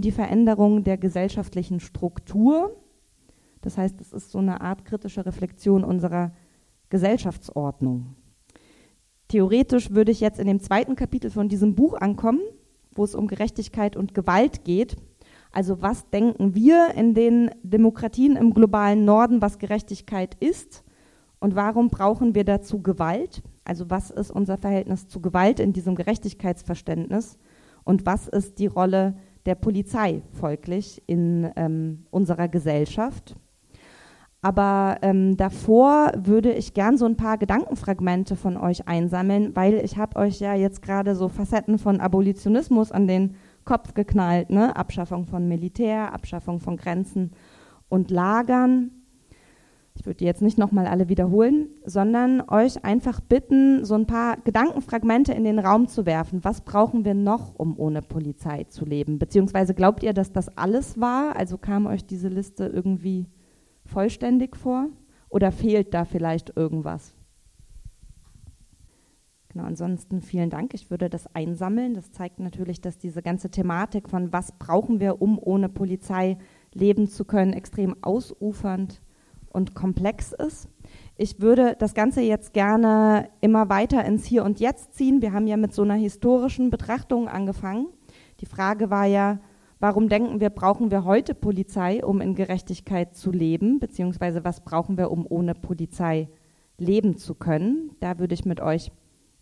die 0.00 0.12
Veränderung 0.12 0.84
der 0.84 0.98
gesellschaftlichen 0.98 1.80
Struktur. 1.80 2.76
Das 3.60 3.76
heißt, 3.78 4.00
es 4.00 4.12
ist 4.12 4.30
so 4.30 4.38
eine 4.38 4.60
Art 4.60 4.84
kritische 4.84 5.24
Reflexion 5.26 5.84
unserer 5.84 6.32
Gesellschaftsordnung. 6.88 8.16
Theoretisch 9.28 9.92
würde 9.92 10.10
ich 10.10 10.20
jetzt 10.20 10.40
in 10.40 10.46
dem 10.46 10.60
zweiten 10.60 10.96
Kapitel 10.96 11.30
von 11.30 11.48
diesem 11.48 11.74
Buch 11.74 11.94
ankommen, 11.94 12.40
wo 12.92 13.04
es 13.04 13.14
um 13.14 13.28
Gerechtigkeit 13.28 13.96
und 13.96 14.14
Gewalt 14.14 14.64
geht. 14.64 14.96
Also 15.52 15.82
was 15.82 16.08
denken 16.10 16.54
wir 16.54 16.94
in 16.94 17.14
den 17.14 17.50
Demokratien 17.62 18.36
im 18.36 18.54
globalen 18.54 19.04
Norden, 19.04 19.40
was 19.40 19.58
Gerechtigkeit 19.58 20.36
ist 20.40 20.84
und 21.38 21.54
warum 21.56 21.88
brauchen 21.88 22.34
wir 22.34 22.44
dazu 22.44 22.82
Gewalt? 22.82 23.42
Also 23.64 23.88
was 23.88 24.10
ist 24.10 24.30
unser 24.30 24.58
Verhältnis 24.58 25.08
zu 25.08 25.20
Gewalt 25.20 25.60
in 25.60 25.72
diesem 25.72 25.94
Gerechtigkeitsverständnis 25.94 27.38
und 27.84 28.06
was 28.06 28.28
ist 28.28 28.58
die 28.58 28.66
Rolle 28.66 29.12
der 29.12 29.29
Polizei 29.54 30.22
folglich 30.32 31.02
in 31.06 31.50
ähm, 31.56 32.06
unserer 32.10 32.48
Gesellschaft. 32.48 33.36
Aber 34.42 34.98
ähm, 35.02 35.36
davor 35.36 36.12
würde 36.16 36.52
ich 36.52 36.72
gern 36.72 36.96
so 36.96 37.04
ein 37.04 37.16
paar 37.16 37.36
Gedankenfragmente 37.36 38.36
von 38.36 38.56
euch 38.56 38.88
einsammeln, 38.88 39.54
weil 39.54 39.74
ich 39.74 39.98
habe 39.98 40.18
euch 40.18 40.40
ja 40.40 40.54
jetzt 40.54 40.80
gerade 40.80 41.14
so 41.14 41.28
Facetten 41.28 41.78
von 41.78 42.00
Abolitionismus 42.00 42.90
an 42.90 43.06
den 43.06 43.36
Kopf 43.66 43.92
geknallt, 43.92 44.48
ne? 44.48 44.74
Abschaffung 44.74 45.26
von 45.26 45.46
Militär, 45.46 46.14
Abschaffung 46.14 46.58
von 46.58 46.78
Grenzen 46.78 47.32
und 47.90 48.10
Lagern 48.10 48.90
ich 49.94 50.06
würde 50.06 50.18
die 50.18 50.24
jetzt 50.24 50.42
nicht 50.42 50.56
nochmal 50.56 50.86
alle 50.86 51.08
wiederholen, 51.08 51.68
sondern 51.84 52.40
euch 52.48 52.84
einfach 52.84 53.20
bitten, 53.20 53.84
so 53.84 53.94
ein 53.94 54.06
paar 54.06 54.36
Gedankenfragmente 54.38 55.32
in 55.32 55.44
den 55.44 55.58
Raum 55.58 55.88
zu 55.88 56.06
werfen. 56.06 56.44
Was 56.44 56.62
brauchen 56.62 57.04
wir 57.04 57.14
noch, 57.14 57.54
um 57.58 57.78
ohne 57.78 58.00
Polizei 58.00 58.64
zu 58.64 58.84
leben? 58.84 59.18
Beziehungsweise 59.18 59.74
glaubt 59.74 60.02
ihr, 60.02 60.12
dass 60.12 60.32
das 60.32 60.56
alles 60.56 61.00
war? 61.00 61.36
Also 61.36 61.58
kam 61.58 61.86
euch 61.86 62.06
diese 62.06 62.28
Liste 62.28 62.66
irgendwie 62.66 63.26
vollständig 63.84 64.56
vor? 64.56 64.88
Oder 65.28 65.52
fehlt 65.52 65.92
da 65.92 66.04
vielleicht 66.04 66.56
irgendwas? 66.56 67.14
Genau, 69.48 69.64
ansonsten 69.64 70.22
vielen 70.22 70.48
Dank. 70.48 70.72
Ich 70.74 70.90
würde 70.90 71.10
das 71.10 71.34
einsammeln. 71.34 71.94
Das 71.94 72.12
zeigt 72.12 72.38
natürlich, 72.38 72.80
dass 72.80 72.98
diese 72.98 73.20
ganze 73.20 73.50
Thematik 73.50 74.08
von 74.08 74.32
was 74.32 74.52
brauchen 74.52 75.00
wir, 75.00 75.20
um 75.20 75.38
ohne 75.38 75.68
Polizei 75.68 76.38
leben 76.72 77.08
zu 77.08 77.24
können, 77.24 77.52
extrem 77.52 77.96
ausufernd 78.02 78.92
ist 78.92 79.09
und 79.50 79.74
komplex 79.74 80.32
ist. 80.32 80.68
Ich 81.16 81.40
würde 81.40 81.76
das 81.78 81.94
Ganze 81.94 82.22
jetzt 82.22 82.54
gerne 82.54 83.28
immer 83.40 83.68
weiter 83.68 84.04
ins 84.04 84.24
Hier 84.24 84.44
und 84.44 84.58
Jetzt 84.58 84.94
ziehen. 84.94 85.20
Wir 85.20 85.32
haben 85.32 85.46
ja 85.46 85.56
mit 85.56 85.74
so 85.74 85.82
einer 85.82 85.94
historischen 85.94 86.70
Betrachtung 86.70 87.28
angefangen. 87.28 87.88
Die 88.40 88.46
Frage 88.46 88.90
war 88.90 89.04
ja, 89.04 89.38
warum 89.80 90.08
denken 90.08 90.40
wir, 90.40 90.50
brauchen 90.50 90.90
wir 90.90 91.04
heute 91.04 91.34
Polizei, 91.34 92.04
um 92.04 92.20
in 92.20 92.34
Gerechtigkeit 92.34 93.14
zu 93.14 93.30
leben, 93.30 93.80
beziehungsweise 93.80 94.44
was 94.44 94.60
brauchen 94.60 94.96
wir, 94.96 95.10
um 95.10 95.26
ohne 95.28 95.54
Polizei 95.54 96.28
leben 96.78 97.16
zu 97.16 97.34
können? 97.34 97.90
Da 98.00 98.18
würde 98.18 98.34
ich 98.34 98.44
mit 98.44 98.60
euch 98.60 98.90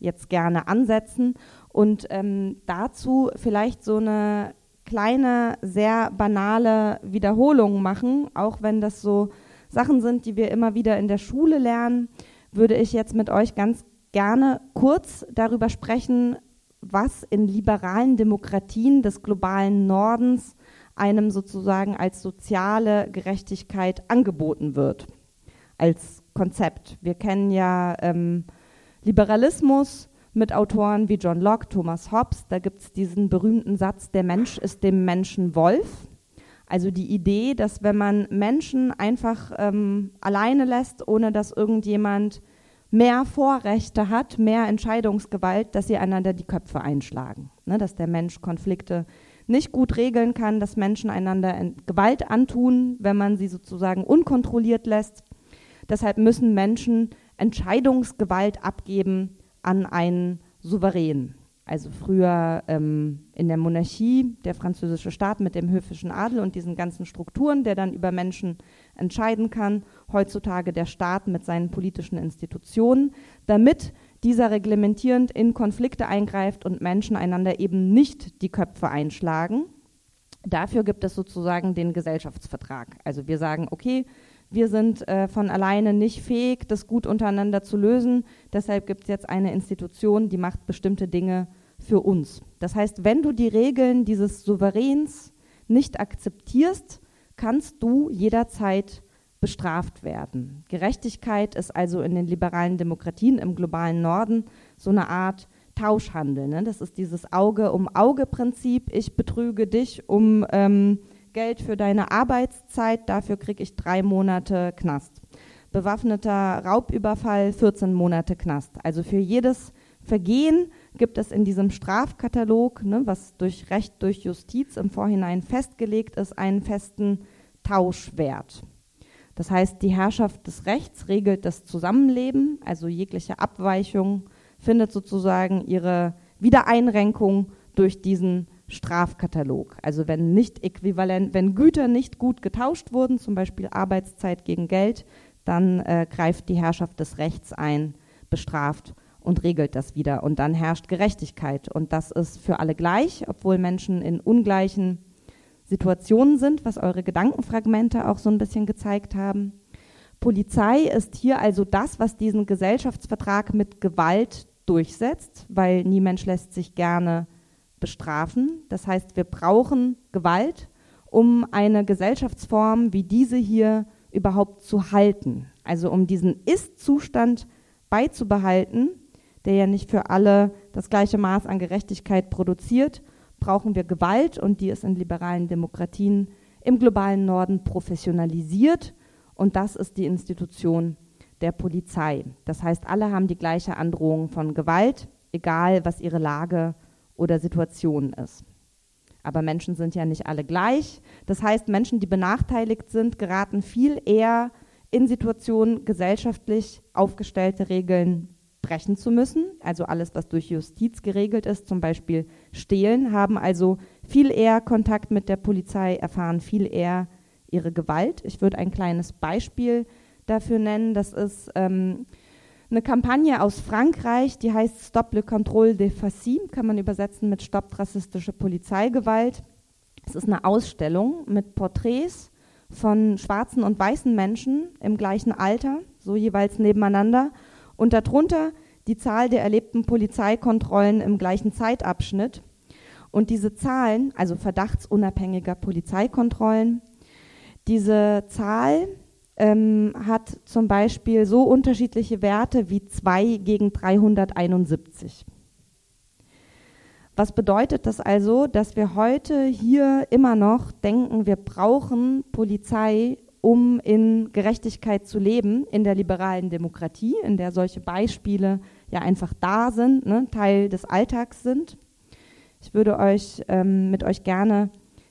jetzt 0.00 0.28
gerne 0.28 0.68
ansetzen 0.68 1.34
und 1.68 2.06
ähm, 2.11 2.56
dazu 2.66 3.30
vielleicht 3.36 3.84
so 3.84 3.96
eine 3.96 4.54
kleine, 4.84 5.59
sehr 5.61 6.11
banale 6.11 6.98
Wiederholung 7.02 7.82
machen, 7.82 8.30
auch 8.34 8.62
wenn 8.62 8.80
das 8.80 9.02
so 9.02 9.28
Sachen 9.69 10.01
sind, 10.01 10.27
die 10.27 10.37
wir 10.37 10.51
immer 10.51 10.75
wieder 10.75 10.99
in 10.99 11.09
der 11.09 11.19
Schule 11.19 11.59
lernen, 11.59 12.09
würde 12.53 12.77
ich 12.77 12.93
jetzt 12.93 13.14
mit 13.14 13.31
euch 13.31 13.55
ganz 13.55 13.85
gerne 14.12 14.61
kurz 14.75 15.27
darüber 15.33 15.69
sprechen, 15.69 16.37
was 16.81 17.25
in 17.25 17.47
liberalen 17.47 18.16
Demokratien 18.16 19.03
des 19.03 19.23
globalen 19.23 19.87
Nordens 19.87 20.57
einem 20.95 21.31
sozusagen 21.31 21.97
als 21.97 22.23
soziale 22.23 23.11
Gerechtigkeit 23.11 24.09
angeboten 24.11 24.75
wird, 24.75 25.07
als 25.77 26.23
Konzept. 26.35 26.99
Wir 27.01 27.14
kennen 27.14 27.51
ja 27.51 27.95
ähm, 28.01 28.45
Liberalismus 29.03 30.09
mit 30.35 30.53
Autoren 30.53 31.09
wie 31.09 31.14
John 31.14 31.41
Locke, 31.41 31.69
Thomas 31.69 32.12
Hobbes. 32.12 32.47
Da 32.49 32.59
gibt 32.59 32.81
es 32.81 32.93
diesen 32.93 33.29
berühmten 33.29 33.77
Satz, 33.77 34.11
der 34.11 34.23
Mensch 34.23 34.59
ist 34.59 34.83
dem 34.83 35.05
Menschen 35.05 35.55
Wolf. 35.55 36.07
Also 36.69 36.91
die 36.91 37.07
Idee, 37.07 37.55
dass 37.55 37.83
wenn 37.83 37.97
man 37.97 38.29
Menschen 38.31 38.93
einfach 38.93 39.53
ähm, 39.57 40.11
alleine 40.21 40.64
lässt, 40.64 41.07
ohne 41.09 41.33
dass 41.33 41.51
irgendjemand 41.51 42.43
mehr 42.91 43.25
Vorrechte 43.25 44.09
hat, 44.09 44.39
mehr 44.39 44.66
Entscheidungsgewalt, 44.66 45.75
dass 45.75 45.87
sie 45.87 45.97
einander 45.97 46.33
die 46.33 46.45
Köpfe 46.45 46.81
einschlagen. 46.81 47.51
Ne, 47.64 47.79
dass 47.79 47.95
der 47.95 48.07
Mensch 48.07 48.41
Konflikte 48.41 49.07
nicht 49.47 49.73
gut 49.73 49.97
regeln 49.97 50.35
kann, 50.35 50.61
dass 50.61 50.77
Menschen 50.77 51.09
einander 51.09 51.73
Gewalt 51.87 52.31
antun, 52.31 52.97
wenn 52.99 53.16
man 53.16 53.37
sie 53.37 53.49
sozusagen 53.49 54.05
unkontrolliert 54.05 54.87
lässt. 54.87 55.25
Deshalb 55.89 56.19
müssen 56.19 56.53
Menschen 56.53 57.11
Entscheidungsgewalt 57.39 58.62
abgeben 58.62 59.39
an 59.62 59.87
einen 59.87 60.41
Souverän. 60.61 61.35
Also 61.69 61.91
früher 61.91 62.64
ähm, 62.66 63.27
in 63.35 63.47
der 63.47 63.59
Monarchie, 63.59 64.35
der 64.45 64.55
französische 64.55 65.11
Staat 65.11 65.41
mit 65.41 65.55
dem 65.55 65.69
höfischen 65.69 66.11
Adel 66.11 66.41
und 66.41 66.55
diesen 66.55 66.77
ganzen 66.77 67.05
Strukturen, 67.05 67.62
der 67.62 67.75
dann 67.75 67.93
über 67.93 68.11
Menschen 68.11 68.57
entscheiden 68.95 69.51
kann. 69.51 69.85
Heutzutage 70.11 70.73
der 70.73 70.87
Staat 70.87 71.29
mit 71.29 71.45
seinen 71.45 71.71
politischen 71.71 72.16
Institutionen, 72.16 73.12
damit 73.47 73.93
dieser 74.25 74.51
reglementierend 74.51 75.31
in 75.31 75.53
Konflikte 75.53 76.09
eingreift 76.09 76.64
und 76.64 76.81
Menschen 76.81 77.16
einander 77.16 77.61
eben 77.61 77.93
nicht 77.93 78.41
die 78.41 78.49
Köpfe 78.49 78.89
einschlagen. 78.89 79.66
Dafür 80.45 80.85
gibt 80.85 81.05
es 81.05 81.14
sozusagen 81.14 81.75
den 81.75 81.93
Gesellschaftsvertrag. 81.93 82.97
Also 83.05 83.29
wir 83.29 83.37
sagen, 83.37 83.66
okay, 83.71 84.07
wir 84.51 84.69
sind 84.69 85.07
äh, 85.07 85.29
von 85.29 85.51
alleine 85.51 85.93
nicht 85.93 86.23
fähig, 86.23 86.66
das 86.66 86.87
gut 86.87 87.07
untereinander 87.07 87.62
zu 87.62 87.77
lösen. 87.77 88.25
Deshalb 88.55 88.87
gibt 88.87 89.03
es 89.03 89.09
jetzt 89.09 89.29
eine 89.29 89.53
Institution, 89.53 90.31
die 90.31 90.39
macht 90.39 90.64
bestimmte 90.64 91.07
Dinge 91.07 91.49
für 91.81 92.01
uns. 92.01 92.43
Das 92.59 92.74
heißt, 92.74 93.05
wenn 93.05 93.22
du 93.22 93.33
die 93.33 93.49
Regeln 93.49 94.05
dieses 94.05 94.45
Souveräns 94.45 95.33
nicht 95.68 96.01
akzeptierst, 96.01 97.01
kannst 97.37 97.83
du 97.83 98.11
jederzeit 98.11 99.03
bestraft 99.41 100.03
werden. 100.03 100.64
Gerechtigkeit 100.68 101.55
ist 101.55 101.74
also 101.74 102.03
in 102.03 102.14
den 102.14 102.26
liberalen 102.26 102.76
Demokratien 102.76 103.39
im 103.39 103.55
globalen 103.55 104.03
Norden 104.03 104.45
so 104.76 104.91
eine 104.91 105.09
Art 105.09 105.49
Tauschhandel. 105.76 106.49
Ne? 106.49 106.64
Das 106.64 106.81
ist 106.81 106.99
dieses 106.99 107.33
Auge-um-Auge-Prinzip. 107.33 108.91
Ich 108.93 109.14
betrüge 109.14 109.68
dich 109.68 110.09
um 110.09 110.45
ähm, 110.51 110.99
Geld 111.33 111.61
für 111.61 111.76
deine 111.76 112.11
Arbeitszeit, 112.11 113.09
dafür 113.09 113.37
kriege 113.37 113.62
ich 113.62 113.76
drei 113.76 114.03
Monate 114.03 114.72
Knast. 114.74 115.20
Bewaffneter 115.70 116.64
Raubüberfall, 116.64 117.53
14 117.53 117.93
Monate 117.93 118.35
Knast. 118.35 118.72
Also 118.83 119.05
für 119.05 119.18
jedes 119.18 119.72
Vergehen 120.01 120.72
gibt 120.97 121.18
es 121.18 121.32
in 121.32 121.45
diesem 121.45 121.70
Strafkatalog, 121.70 122.84
ne, 122.84 123.03
was 123.05 123.36
durch 123.36 123.70
Recht, 123.70 123.95
durch 124.01 124.24
Justiz 124.24 124.76
im 124.76 124.91
Vorhinein 124.91 125.43
festgelegt 125.43 126.16
ist, 126.16 126.39
einen 126.39 126.62
festen 126.62 127.20
Tauschwert. 127.62 128.62
Das 129.34 129.51
heißt, 129.51 129.82
die 129.82 129.95
Herrschaft 129.95 130.47
des 130.47 130.66
Rechts 130.66 131.09
regelt 131.09 131.45
das 131.45 131.64
Zusammenleben, 131.64 132.59
also 132.64 132.89
jegliche 132.89 133.39
Abweichung 133.39 134.24
findet 134.59 134.91
sozusagen 134.91 135.61
ihre 135.64 136.14
Wiedereinrenkung 136.41 137.53
durch 137.74 138.03
diesen 138.03 138.49
Strafkatalog. 138.66 139.76
Also 139.82 140.09
wenn 140.09 140.34
nicht 140.34 140.64
äquivalent, 140.64 141.34
wenn 141.34 141.55
Güter 141.55 141.86
nicht 141.86 142.18
gut 142.18 142.43
getauscht 142.43 142.93
wurden, 142.93 143.18
zum 143.18 143.34
Beispiel 143.34 143.68
Arbeitszeit 143.70 144.45
gegen 144.45 144.66
Geld, 144.66 145.07
dann 145.45 145.80
äh, 145.80 146.07
greift 146.11 146.49
die 146.49 146.57
Herrschaft 146.57 146.99
des 147.01 147.18
Rechts 147.18 147.53
ein, 147.53 147.95
bestraft 148.30 148.95
und 149.29 149.45
regelt 149.45 149.76
das 149.76 149.95
wieder. 149.95 150.22
Und 150.22 150.39
dann 150.39 150.55
herrscht 150.55 150.89
Gerechtigkeit. 150.89 151.70
Und 151.70 151.93
das 151.93 152.11
ist 152.11 152.39
für 152.39 152.61
alle 152.61 152.74
gleich, 152.74 153.29
obwohl 153.29 153.59
Menschen 153.59 154.01
in 154.01 154.20
ungleichen 154.20 155.05
Situationen 155.64 156.39
sind, 156.39 156.64
was 156.64 156.79
eure 156.79 157.03
Gedankenfragmente 157.03 158.09
auch 158.09 158.16
so 158.16 158.31
ein 158.31 158.39
bisschen 158.39 158.64
gezeigt 158.64 159.14
haben. 159.14 159.53
Polizei 160.18 160.81
ist 160.81 161.14
hier 161.14 161.41
also 161.41 161.66
das, 161.66 162.01
was 162.01 162.16
diesen 162.16 162.47
Gesellschaftsvertrag 162.47 163.53
mit 163.53 163.83
Gewalt 163.83 164.49
durchsetzt, 164.64 165.45
weil 165.51 165.85
nie 165.85 166.01
Mensch 166.01 166.24
lässt 166.24 166.55
sich 166.55 166.74
gerne 166.74 167.26
bestrafen. 167.81 168.62
Das 168.70 168.87
heißt, 168.87 169.14
wir 169.14 169.24
brauchen 169.24 169.99
Gewalt, 170.11 170.70
um 171.05 171.47
eine 171.51 171.85
Gesellschaftsform 171.85 172.95
wie 172.95 173.05
diese 173.05 173.37
hier 173.37 173.85
überhaupt 174.11 174.62
zu 174.62 174.91
halten. 174.91 175.49
Also 175.64 175.91
um 175.91 176.07
diesen 176.07 176.41
Ist-Zustand 176.47 177.47
beizubehalten, 177.91 178.91
der 179.45 179.55
ja 179.55 179.66
nicht 179.66 179.91
für 179.91 180.11
alle 180.11 180.53
das 180.72 180.91
gleiche 180.91 181.18
Maß 181.18 181.47
an 181.47 181.59
Gerechtigkeit 181.59 182.30
produziert, 182.30 183.03
brauchen 183.41 183.74
wir 183.74 183.84
Gewalt 183.84 184.39
und 184.39 184.61
die 184.61 184.70
ist 184.70 184.84
in 184.84 184.97
liberalen 184.97 185.49
Demokratien 185.49 186.28
im 186.62 186.78
globalen 186.78 187.24
Norden 187.24 187.64
professionalisiert 187.64 188.95
und 189.34 189.57
das 189.57 189.76
ist 189.76 189.97
die 189.97 190.07
Institution 190.07 190.97
der 191.41 191.53
Polizei. 191.53 192.24
Das 192.45 192.62
heißt, 192.62 192.89
alle 192.89 193.12
haben 193.12 193.28
die 193.28 193.39
gleiche 193.39 193.76
Androhung 193.76 194.28
von 194.28 194.55
Gewalt, 194.55 195.09
egal 195.32 195.84
was 195.84 196.01
ihre 196.01 196.18
Lage 196.18 196.74
oder 197.14 197.39
Situation 197.39 198.12
ist. 198.12 198.45
Aber 199.22 199.43
Menschen 199.43 199.76
sind 199.76 199.95
ja 199.95 200.05
nicht 200.05 200.26
alle 200.26 200.45
gleich. 200.45 201.01
Das 201.26 201.43
heißt, 201.43 201.68
Menschen, 201.68 202.01
die 202.01 202.07
benachteiligt 202.07 202.91
sind, 202.91 203.18
geraten 203.18 203.62
viel 203.62 204.01
eher 204.05 204.51
in 204.91 205.07
Situationen, 205.07 205.84
gesellschaftlich 205.84 206.80
aufgestellte 206.95 207.68
Regeln 207.68 208.34
brechen 208.69 208.97
zu 208.97 209.11
müssen. 209.11 209.47
Also 209.61 209.85
alles, 209.85 210.14
was 210.14 210.29
durch 210.29 210.51
Justiz 210.51 211.01
geregelt 211.01 211.47
ist, 211.47 211.66
zum 211.66 211.81
Beispiel 211.81 212.27
Stehlen, 212.53 213.12
haben 213.12 213.39
also 213.39 213.79
viel 214.07 214.31
eher 214.31 214.61
Kontakt 214.61 215.11
mit 215.11 215.31
der 215.31 215.37
Polizei, 215.37 215.97
erfahren 215.97 216.41
viel 216.41 216.71
eher 216.71 217.09
ihre 217.51 217.73
Gewalt. 217.73 218.23
Ich 218.25 218.43
würde 218.43 218.59
ein 218.59 218.71
kleines 218.71 219.14
Beispiel 219.14 219.87
dafür 220.27 220.59
nennen. 220.59 220.93
Das 220.93 221.14
ist 221.14 221.51
ähm, 221.55 222.05
eine 222.71 222.83
Kampagne 222.83 223.41
aus 223.43 223.59
Frankreich, 223.59 224.39
die 224.39 224.53
heißt 224.53 224.83
Stop 224.83 225.14
le 225.14 225.23
contrôle 225.23 225.75
des 225.75 225.95
fascistes, 225.95 226.51
kann 226.51 226.66
man 226.66 226.77
übersetzen 226.77 227.31
mit 227.31 227.41
Stoppt 227.43 227.79
rassistische 227.79 228.35
Polizeigewalt. 228.35 229.43
Es 230.07 230.14
ist 230.14 230.27
eine 230.27 230.45
Ausstellung 230.45 231.25
mit 231.27 231.55
Porträts 231.55 232.31
von 232.71 233.16
schwarzen 233.16 233.62
und 233.62 233.79
weißen 233.79 234.14
Menschen 234.14 234.69
im 234.81 234.99
gleichen 234.99 235.33
Alter, 235.33 235.79
so 236.01 236.16
jeweils 236.16 236.59
nebeneinander, 236.59 237.31
und 237.79 237.95
darunter 237.95 238.53
die 238.87 238.99
Zahl 238.99 239.31
der 239.31 239.43
erlebten 239.43 239.85
Polizeikontrollen 239.85 241.01
im 241.01 241.16
gleichen 241.16 241.53
Zeitabschnitt. 241.53 242.43
Und 243.11 243.31
diese 243.31 243.55
Zahlen, 243.55 244.12
also 244.16 244.37
verdachtsunabhängiger 244.37 245.55
Polizeikontrollen, 245.55 246.83
diese 247.66 248.24
Zahl 248.29 248.89
ähm, 249.37 249.95
hat 250.07 250.41
zum 250.45 250.68
Beispiel 250.68 251.24
so 251.24 251.45
unterschiedliche 251.45 252.20
Werte 252.20 252.68
wie 252.68 252.85
2 252.85 253.39
gegen 253.39 253.72
371. 253.72 255.24
Was 257.14 257.33
bedeutet 257.33 257.87
das 257.87 258.01
also, 258.01 258.47
dass 258.47 258.76
wir 258.76 258.95
heute 258.95 259.45
hier 259.45 260.07
immer 260.11 260.37
noch 260.37 260.72
denken, 260.72 261.26
wir 261.26 261.37
brauchen 261.37 262.24
Polizei, 262.33 263.18
um 263.41 263.80
in 263.80 264.30
Gerechtigkeit 264.32 265.07
zu 265.07 265.18
leben, 265.18 265.64
in 265.70 265.84
der 265.84 265.95
liberalen 265.95 266.51
Demokratie, 266.51 267.14
in 267.22 267.36
der 267.36 267.53
solche 267.53 267.80
Beispiele 267.80 268.61
ja 268.91 269.01
einfach 269.01 269.32
da 269.41 269.70
sind, 269.70 270.07
ne, 270.07 270.26
Teil 270.30 270.68
des 270.68 270.84
Alltags 270.84 271.43
sind? 271.43 271.78
Ich 272.61 272.74
würde 272.74 272.99
euch 272.99 273.43
ähm, 273.49 273.91
mit 273.91 274.03
euch 274.03 274.24
gerne 274.24 274.70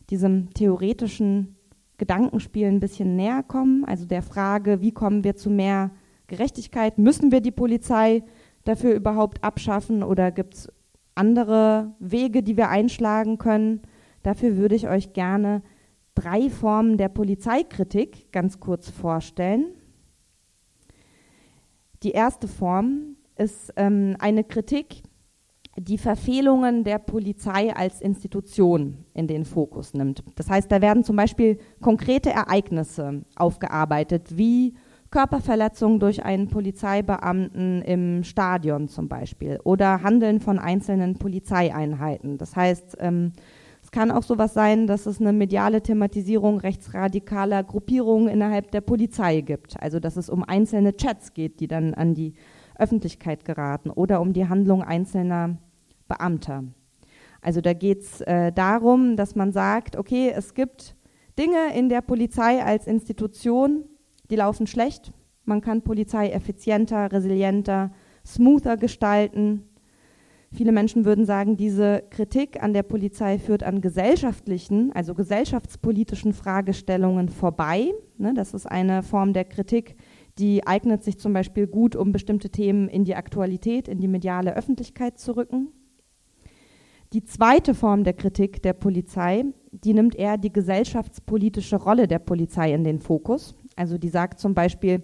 diesem 0.09 0.53
theoretischen 0.53 1.55
Gedankenspiel 1.97 2.67
ein 2.67 2.79
bisschen 2.79 3.15
näher 3.15 3.43
kommen, 3.43 3.83
also 3.85 4.05
der 4.05 4.21
Frage, 4.21 4.81
wie 4.81 4.91
kommen 4.91 5.23
wir 5.23 5.35
zu 5.35 5.49
mehr 5.49 5.91
Gerechtigkeit? 6.27 6.97
Müssen 6.97 7.31
wir 7.31 7.41
die 7.41 7.51
Polizei 7.51 8.23
dafür 8.65 8.93
überhaupt 8.93 9.43
abschaffen 9.43 10.03
oder 10.03 10.31
gibt 10.31 10.53
es 10.53 10.71
andere 11.15 11.95
Wege, 11.99 12.43
die 12.43 12.57
wir 12.57 12.69
einschlagen 12.69 13.37
können? 13.37 13.81
Dafür 14.23 14.57
würde 14.57 14.75
ich 14.75 14.87
euch 14.87 15.13
gerne 15.13 15.63
drei 16.17 16.49
Formen 16.49 16.97
der 16.97 17.09
Polizeikritik 17.09 18.31
ganz 18.31 18.59
kurz 18.59 18.89
vorstellen. 18.89 19.67
Die 22.01 22.11
erste 22.11 22.47
Form 22.47 23.17
ist 23.35 23.71
ähm, 23.75 24.15
eine 24.19 24.43
Kritik, 24.43 25.03
die 25.77 25.99
Verfehlungen 25.99 26.83
der 26.83 26.97
Polizei 26.97 27.75
als 27.75 28.01
Institution 28.01 29.05
in 29.13 29.27
den 29.27 29.45
Fokus 29.45 29.93
nimmt. 29.93 30.23
Das 30.35 30.49
heißt, 30.49 30.71
da 30.71 30.81
werden 30.81 31.03
zum 31.03 31.15
Beispiel 31.15 31.59
konkrete 31.81 32.31
Ereignisse 32.31 33.23
aufgearbeitet, 33.35 34.37
wie 34.37 34.73
Körperverletzungen 35.11 35.99
durch 35.99 36.25
einen 36.25 36.47
Polizeibeamten 36.47 37.83
im 37.83 38.23
Stadion 38.23 38.87
zum 38.87 39.07
Beispiel 39.07 39.59
oder 39.63 40.01
Handeln 40.01 40.39
von 40.39 40.57
einzelnen 40.57 41.15
Polizeieinheiten. 41.15 42.39
Das 42.39 42.55
heißt, 42.55 42.97
ähm, 42.99 43.33
kann 43.97 44.11
auch 44.11 44.21
sowas 44.21 44.53
sein, 44.53 44.85
dass 44.85 45.07
es 45.07 45.19
eine 45.19 45.33
mediale 45.33 45.81
Thematisierung 45.81 46.59
rechtsradikaler 46.59 47.63
Gruppierungen 47.63 48.27
innerhalb 48.27 48.69
der 48.69 48.81
Polizei 48.81 49.41
gibt. 49.41 49.81
Also 49.81 49.99
dass 49.99 50.17
es 50.17 50.29
um 50.29 50.43
einzelne 50.43 50.95
Chats 50.95 51.33
geht, 51.33 51.59
die 51.59 51.67
dann 51.67 51.95
an 51.95 52.13
die 52.13 52.35
Öffentlichkeit 52.77 53.43
geraten 53.43 53.89
oder 53.89 54.21
um 54.21 54.33
die 54.33 54.47
Handlung 54.47 54.83
einzelner 54.83 55.57
Beamter. 56.07 56.65
Also 57.41 57.59
da 57.59 57.73
geht 57.73 58.01
es 58.01 58.21
äh, 58.21 58.51
darum, 58.51 59.15
dass 59.15 59.33
man 59.33 59.51
sagt, 59.51 59.95
okay, 59.95 60.31
es 60.31 60.53
gibt 60.53 60.95
Dinge 61.39 61.75
in 61.75 61.89
der 61.89 62.01
Polizei 62.01 62.63
als 62.63 62.85
Institution, 62.85 63.85
die 64.29 64.35
laufen 64.35 64.67
schlecht. 64.67 65.11
Man 65.43 65.61
kann 65.61 65.81
Polizei 65.81 66.29
effizienter, 66.29 67.11
resilienter, 67.11 67.89
smoother 68.23 68.77
gestalten. 68.77 69.66
Viele 70.51 70.71
Menschen 70.71 71.03
würden 71.03 71.25
sagen, 71.25 71.57
diese 71.57 72.03
Kritik 72.09 72.63
an 72.63 72.73
der 72.73 72.83
Polizei 72.83 73.37
führt 73.37 73.63
an 73.63 73.81
gesellschaftlichen, 73.81 74.93
also 74.93 75.13
gesellschaftspolitischen 75.13 76.31
Fragestellungen 76.33 77.27
vorbei. 77.29 77.93
Ne, 78.17 78.33
das 78.33 78.53
ist 78.53 78.65
eine 78.65 79.03
Form 79.03 79.33
der 79.33 79.43
Kritik, 79.43 79.97
die 80.39 80.65
eignet 80.65 81.03
sich 81.03 81.19
zum 81.19 81.33
Beispiel 81.33 81.67
gut, 81.67 81.95
um 81.95 82.11
bestimmte 82.11 82.49
Themen 82.49 82.87
in 82.87 83.03
die 83.03 83.15
Aktualität, 83.15 83.87
in 83.87 83.99
die 83.99 84.07
mediale 84.07 84.55
Öffentlichkeit 84.55 85.19
zu 85.19 85.35
rücken. 85.35 85.69
Die 87.13 87.23
zweite 87.23 87.73
Form 87.73 88.03
der 88.03 88.13
Kritik 88.13 88.61
der 88.63 88.73
Polizei, 88.73 89.45
die 89.71 89.93
nimmt 89.93 90.15
eher 90.15 90.37
die 90.37 90.51
gesellschaftspolitische 90.51 91.77
Rolle 91.77 92.07
der 92.07 92.19
Polizei 92.19 92.73
in 92.73 92.83
den 92.83 92.99
Fokus. 92.99 93.55
Also 93.77 93.97
die 93.97 94.09
sagt 94.09 94.39
zum 94.39 94.53
Beispiel, 94.53 95.03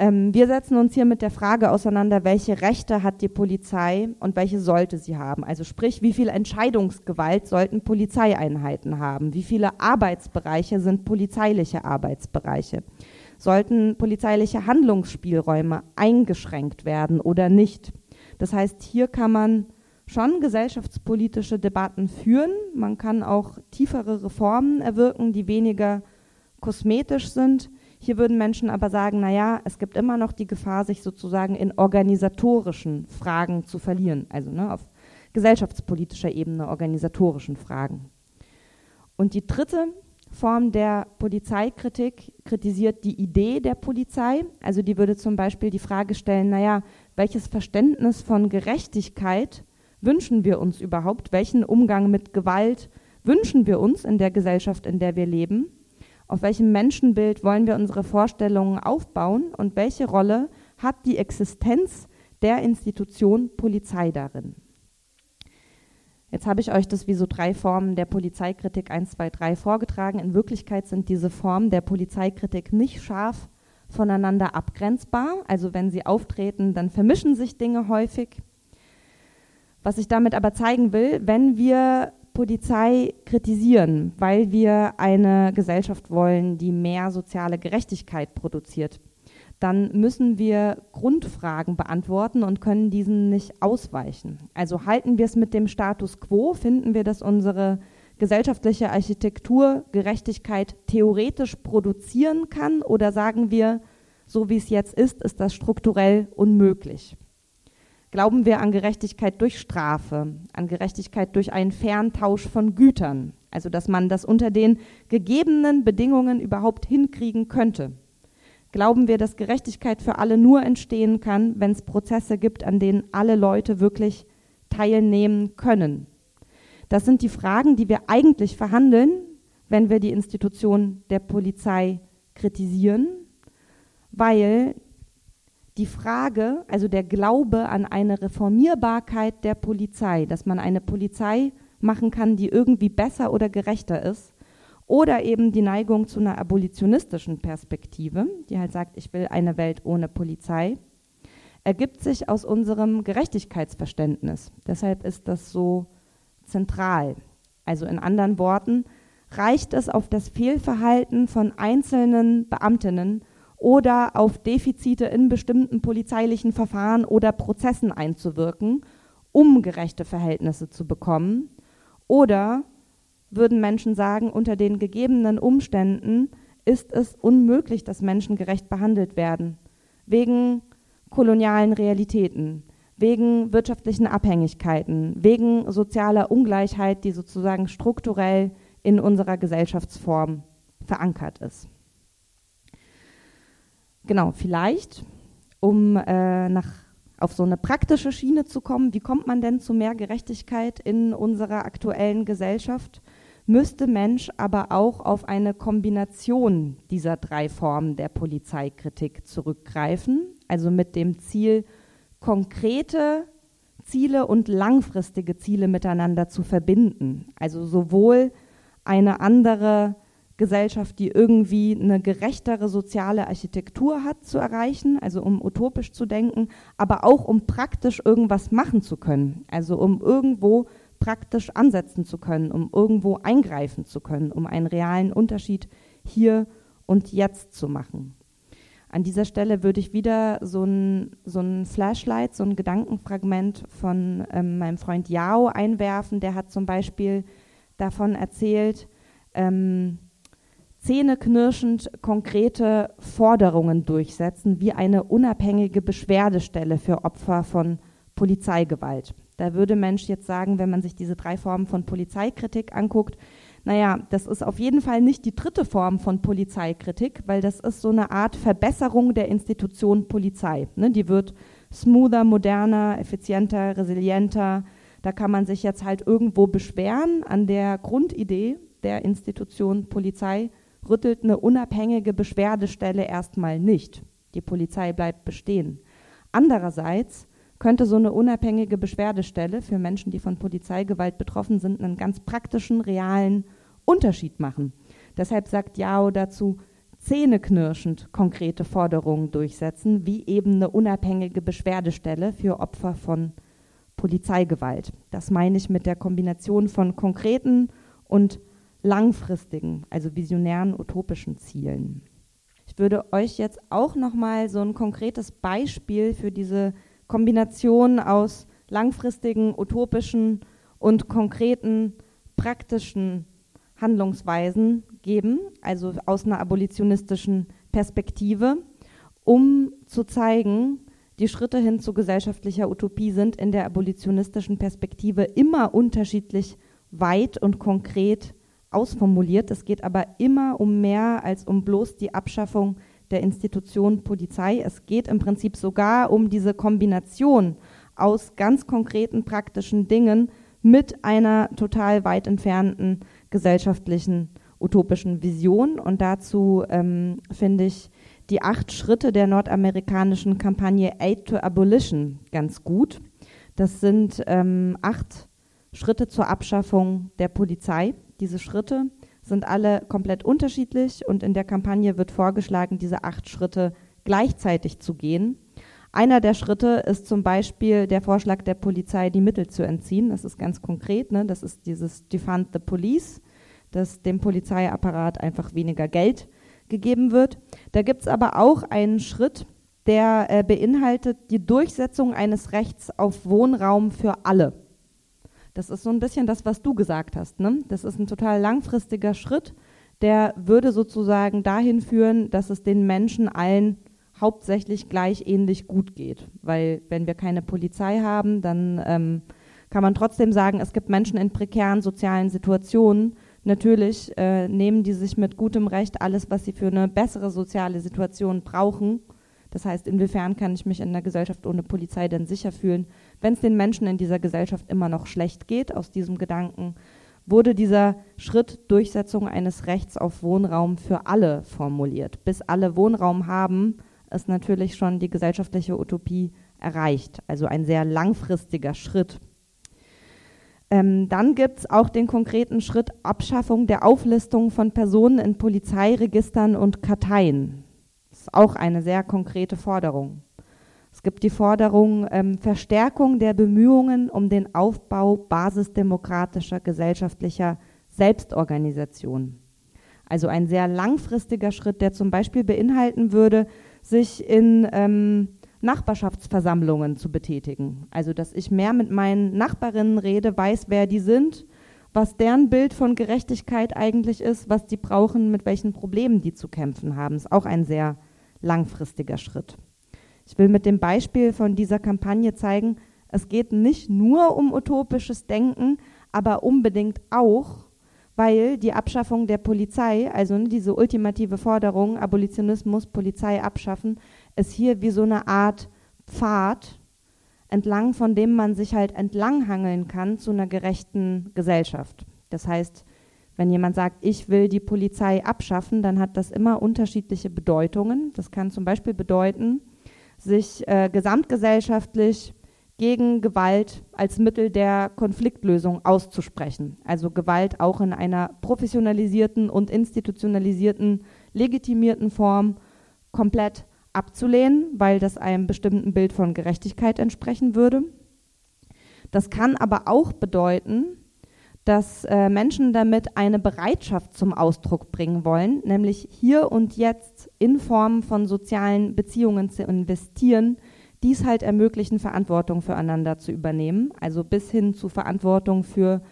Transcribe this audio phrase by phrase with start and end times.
[0.00, 4.34] ähm, wir setzen uns hier mit der Frage auseinander, welche Rechte hat die Polizei und
[4.34, 5.44] welche sollte sie haben.
[5.44, 9.34] Also sprich, wie viel Entscheidungsgewalt sollten Polizeieinheiten haben?
[9.34, 12.82] Wie viele Arbeitsbereiche sind polizeiliche Arbeitsbereiche?
[13.36, 17.92] Sollten polizeiliche Handlungsspielräume eingeschränkt werden oder nicht?
[18.38, 19.66] Das heißt, hier kann man
[20.06, 22.52] schon gesellschaftspolitische Debatten führen.
[22.74, 26.02] Man kann auch tiefere Reformen erwirken, die weniger
[26.60, 27.70] kosmetisch sind.
[28.02, 31.72] Hier würden Menschen aber sagen, naja, es gibt immer noch die Gefahr, sich sozusagen in
[31.76, 34.88] organisatorischen Fragen zu verlieren, also ne, auf
[35.34, 38.10] gesellschaftspolitischer Ebene organisatorischen Fragen.
[39.16, 39.88] Und die dritte
[40.30, 44.46] Form der Polizeikritik kritisiert die Idee der Polizei.
[44.62, 46.82] Also die würde zum Beispiel die Frage stellen, naja,
[47.16, 49.62] welches Verständnis von Gerechtigkeit
[50.00, 51.32] wünschen wir uns überhaupt?
[51.32, 52.88] Welchen Umgang mit Gewalt
[53.24, 55.66] wünschen wir uns in der Gesellschaft, in der wir leben?
[56.30, 62.06] Auf welchem Menschenbild wollen wir unsere Vorstellungen aufbauen und welche Rolle hat die Existenz
[62.40, 64.54] der Institution Polizei darin?
[66.30, 70.20] Jetzt habe ich euch das wie so drei Formen der Polizeikritik 1, 2, 3 vorgetragen.
[70.20, 73.48] In Wirklichkeit sind diese Formen der Polizeikritik nicht scharf
[73.88, 75.34] voneinander abgrenzbar.
[75.48, 78.40] Also wenn sie auftreten, dann vermischen sich Dinge häufig.
[79.82, 86.58] Was ich damit aber zeigen will, wenn wir Polizei kritisieren, weil wir eine Gesellschaft wollen,
[86.58, 89.00] die mehr soziale Gerechtigkeit produziert,
[89.60, 94.38] dann müssen wir Grundfragen beantworten und können diesen nicht ausweichen.
[94.54, 97.78] Also halten wir es mit dem Status quo, finden wir, dass unsere
[98.18, 103.80] gesellschaftliche Architektur Gerechtigkeit theoretisch produzieren kann oder sagen wir,
[104.26, 107.16] so wie es jetzt ist, ist das strukturell unmöglich.
[108.10, 113.68] Glauben wir an Gerechtigkeit durch Strafe, an Gerechtigkeit durch einen fairen Tausch von Gütern, also
[113.68, 117.92] dass man das unter den gegebenen Bedingungen überhaupt hinkriegen könnte
[118.72, 123.04] glauben wir, dass Gerechtigkeit für alle nur entstehen kann, wenn es Prozesse gibt, an denen
[123.12, 124.26] alle Leute wirklich
[124.68, 126.06] teilnehmen können.
[126.88, 129.10] Das sind die Fragen, die wir eigentlich verhandeln,
[129.68, 132.00] wenn wir die Institution der Polizei
[132.34, 133.08] kritisieren,
[134.10, 134.74] weil
[135.78, 142.10] die Frage, also der Glaube an eine Reformierbarkeit der Polizei, dass man eine Polizei machen
[142.10, 144.34] kann, die irgendwie besser oder gerechter ist,
[144.86, 149.82] oder eben die Neigung zu einer abolitionistischen Perspektive, die halt sagt, ich will eine Welt
[149.84, 150.78] ohne Polizei,
[151.62, 154.50] ergibt sich aus unserem Gerechtigkeitsverständnis.
[154.66, 155.86] Deshalb ist das so
[156.44, 157.14] zentral.
[157.64, 158.84] Also in anderen Worten,
[159.30, 163.22] reicht es auf das Fehlverhalten von einzelnen Beamtinnen
[163.60, 168.80] oder auf Defizite in bestimmten polizeilichen Verfahren oder Prozessen einzuwirken,
[169.32, 171.50] um gerechte Verhältnisse zu bekommen?
[172.08, 172.64] Oder
[173.30, 176.30] würden Menschen sagen, unter den gegebenen Umständen
[176.64, 179.58] ist es unmöglich, dass Menschen gerecht behandelt werden.
[180.06, 180.62] Wegen
[181.10, 182.62] kolonialen Realitäten,
[182.96, 188.52] wegen wirtschaftlichen Abhängigkeiten, wegen sozialer Ungleichheit, die sozusagen strukturell
[188.82, 190.44] in unserer Gesellschaftsform
[190.82, 191.68] verankert ist.
[194.06, 195.04] Genau, vielleicht,
[195.60, 196.68] um äh, nach,
[197.18, 201.12] auf so eine praktische Schiene zu kommen, wie kommt man denn zu mehr Gerechtigkeit in
[201.14, 203.02] unserer aktuellen Gesellschaft?
[203.50, 210.94] müsste Mensch aber auch auf eine Kombination dieser drei Formen der Polizeikritik zurückgreifen, also mit
[210.94, 211.64] dem Ziel,
[212.20, 213.26] konkrete
[213.82, 217.32] Ziele und langfristige Ziele miteinander zu verbinden.
[217.40, 218.30] Also sowohl
[218.84, 219.96] eine andere
[220.40, 226.48] Gesellschaft, die irgendwie eine gerechtere soziale Architektur hat, zu erreichen, also um utopisch zu denken,
[226.78, 230.66] aber auch um praktisch irgendwas machen zu können, also um irgendwo
[230.98, 235.68] praktisch ansetzen zu können, um irgendwo eingreifen zu können, um einen realen Unterschied
[236.04, 236.46] hier
[236.86, 238.14] und jetzt zu machen.
[238.88, 244.26] An dieser Stelle würde ich wieder so ein, so ein Flashlight, so ein Gedankenfragment von
[244.32, 246.18] ähm, meinem Freund Yao einwerfen.
[246.18, 247.24] Der hat zum Beispiel
[247.76, 248.88] davon erzählt,
[249.34, 249.98] ähm,
[250.80, 257.78] zähneknirschend konkrete Forderungen durchsetzen, wie eine unabhängige Beschwerdestelle für Opfer von
[258.14, 259.14] Polizeigewalt.
[259.36, 263.16] Da würde Mensch jetzt sagen, wenn man sich diese drei Formen von Polizeikritik anguckt,
[263.64, 267.82] naja, das ist auf jeden Fall nicht die dritte Form von Polizeikritik, weil das ist
[267.82, 270.68] so eine Art Verbesserung der Institution Polizei.
[270.76, 270.90] Ne?
[270.90, 271.34] Die wird
[271.72, 274.64] smoother, moderner, effizienter, resilienter.
[275.02, 277.22] Da kann man sich jetzt halt irgendwo beschweren.
[277.26, 280.50] An der Grundidee der Institution Polizei
[280.88, 284.02] rüttelt eine unabhängige Beschwerdestelle erstmal nicht.
[284.34, 285.80] Die Polizei bleibt bestehen.
[286.32, 287.26] Andererseits
[287.58, 292.80] könnte so eine unabhängige Beschwerdestelle für Menschen, die von Polizeigewalt betroffen sind, einen ganz praktischen,
[292.80, 293.44] realen
[293.84, 294.72] Unterschied machen.
[295.16, 296.56] Deshalb sagt Jao dazu,
[296.98, 303.32] zähneknirschend konkrete Forderungen durchsetzen, wie eben eine unabhängige Beschwerdestelle für Opfer von
[303.96, 304.92] Polizeigewalt.
[305.10, 307.68] Das meine ich mit der Kombination von konkreten
[308.04, 308.40] und
[308.82, 312.02] langfristigen, also visionären, utopischen Zielen.
[312.66, 316.72] Ich würde euch jetzt auch noch mal so ein konkretes Beispiel für diese
[317.08, 320.40] Kombination aus langfristigen, utopischen
[320.78, 321.94] und konkreten,
[322.36, 323.26] praktischen
[323.76, 328.58] Handlungsweisen geben, also aus einer abolitionistischen Perspektive,
[329.24, 330.80] um zu zeigen,
[331.18, 336.56] die Schritte hin zu gesellschaftlicher Utopie sind in der abolitionistischen Perspektive immer unterschiedlich
[336.90, 338.34] weit und konkret
[338.70, 339.50] ausformuliert.
[339.50, 342.76] Es geht aber immer um mehr als um bloß die Abschaffung
[343.10, 344.60] der Institution Polizei.
[344.60, 347.56] Es geht im Prinzip sogar um diese Kombination
[347.96, 350.30] aus ganz konkreten praktischen Dingen
[350.62, 353.00] mit einer total weit entfernten
[353.30, 355.80] gesellschaftlichen utopischen Vision.
[355.80, 357.90] Und dazu ähm, finde ich
[358.28, 363.00] die acht Schritte der nordamerikanischen Kampagne Aid to Abolition ganz gut.
[363.56, 365.28] Das sind ähm, acht
[365.72, 367.94] Schritte zur Abschaffung der Polizei.
[368.20, 368.90] Diese Schritte
[369.22, 373.72] sind alle komplett unterschiedlich und in der Kampagne wird vorgeschlagen, diese acht Schritte
[374.04, 375.38] gleichzeitig zu gehen.
[375.92, 380.10] Einer der Schritte ist zum Beispiel der Vorschlag der Polizei, die Mittel zu entziehen.
[380.10, 381.10] Das ist ganz konkret.
[381.10, 381.26] Ne?
[381.26, 383.20] Das ist dieses Defund the Police,
[383.72, 386.28] dass dem Polizeiapparat einfach weniger Geld
[386.68, 387.38] gegeben wird.
[387.72, 389.46] Da gibt es aber auch einen Schritt,
[389.86, 394.52] der äh, beinhaltet die Durchsetzung eines Rechts auf Wohnraum für alle.
[395.60, 397.38] Das ist so ein bisschen das, was du gesagt hast.
[397.38, 397.58] Ne?
[397.68, 399.54] Das ist ein total langfristiger Schritt,
[400.00, 403.76] der würde sozusagen dahin führen, dass es den Menschen allen
[404.18, 406.26] hauptsächlich gleich ähnlich gut geht.
[406.40, 409.20] Weil wenn wir keine Polizei haben, dann ähm,
[409.68, 413.16] kann man trotzdem sagen, es gibt Menschen in prekären sozialen Situationen.
[413.44, 417.80] Natürlich äh, nehmen die sich mit gutem Recht alles, was sie für eine bessere soziale
[417.80, 419.00] Situation brauchen.
[419.50, 422.86] Das heißt, inwiefern kann ich mich in einer Gesellschaft ohne Polizei denn sicher fühlen,
[423.20, 425.74] wenn es den Menschen in dieser Gesellschaft immer noch schlecht geht?
[425.74, 426.74] Aus diesem Gedanken
[427.26, 432.24] wurde dieser Schritt Durchsetzung eines Rechts auf Wohnraum für alle formuliert.
[432.24, 433.76] Bis alle Wohnraum haben,
[434.10, 437.22] ist natürlich schon die gesellschaftliche Utopie erreicht.
[437.26, 439.20] Also ein sehr langfristiger Schritt.
[440.70, 446.54] Ähm, dann gibt es auch den konkreten Schritt Abschaffung der Auflistung von Personen in Polizeiregistern
[446.54, 447.64] und Karteien.
[448.10, 450.22] Das ist auch eine sehr konkrete Forderung.
[451.00, 457.56] Es gibt die Forderung ähm, Verstärkung der Bemühungen um den Aufbau basisdemokratischer gesellschaftlicher
[457.88, 459.38] Selbstorganisation.
[460.04, 463.46] Also ein sehr langfristiger Schritt, der zum Beispiel beinhalten würde,
[463.80, 465.28] sich in ähm,
[465.62, 467.86] Nachbarschaftsversammlungen zu betätigen.
[467.90, 471.46] Also dass ich mehr mit meinen Nachbarinnen rede, weiß, wer die sind,
[471.94, 476.48] was deren Bild von Gerechtigkeit eigentlich ist, was die brauchen, mit welchen Problemen die zu
[476.48, 477.14] kämpfen haben.
[477.16, 477.96] Ist auch ein sehr
[478.42, 479.56] langfristiger Schritt.
[480.30, 482.76] Ich will mit dem Beispiel von dieser Kampagne zeigen,
[483.08, 485.78] es geht nicht nur um utopisches Denken,
[486.12, 487.70] aber unbedingt auch
[488.20, 493.98] weil die Abschaffung der Polizei, also ne, diese ultimative Forderung, Abolitionismus, Polizei abschaffen,
[494.36, 495.70] ist hier wie so eine Art
[496.06, 496.78] Pfad,
[497.48, 502.04] entlang von dem man sich halt entlanghangeln kann zu einer gerechten Gesellschaft.
[502.28, 502.84] Das heißt,
[503.38, 508.12] wenn jemand sagt, ich will die Polizei abschaffen, dann hat das immer unterschiedliche Bedeutungen.
[508.12, 509.62] Das kann zum Beispiel bedeuten,
[510.22, 512.34] sich äh, gesamtgesellschaftlich
[512.78, 516.78] gegen Gewalt als Mittel der Konfliktlösung auszusprechen.
[516.84, 521.04] Also Gewalt auch in einer professionalisierten und institutionalisierten,
[521.34, 522.56] legitimierten Form
[523.12, 527.82] komplett abzulehnen, weil das einem bestimmten Bild von Gerechtigkeit entsprechen würde.
[529.10, 530.96] Das kann aber auch bedeuten,
[531.64, 537.58] dass äh, Menschen damit eine Bereitschaft zum Ausdruck bringen wollen, nämlich hier und jetzt in
[537.58, 540.56] Form von sozialen Beziehungen zu investieren,
[541.02, 546.02] dies halt ermöglichen, Verantwortung füreinander zu übernehmen, also bis hin zu Verantwortung für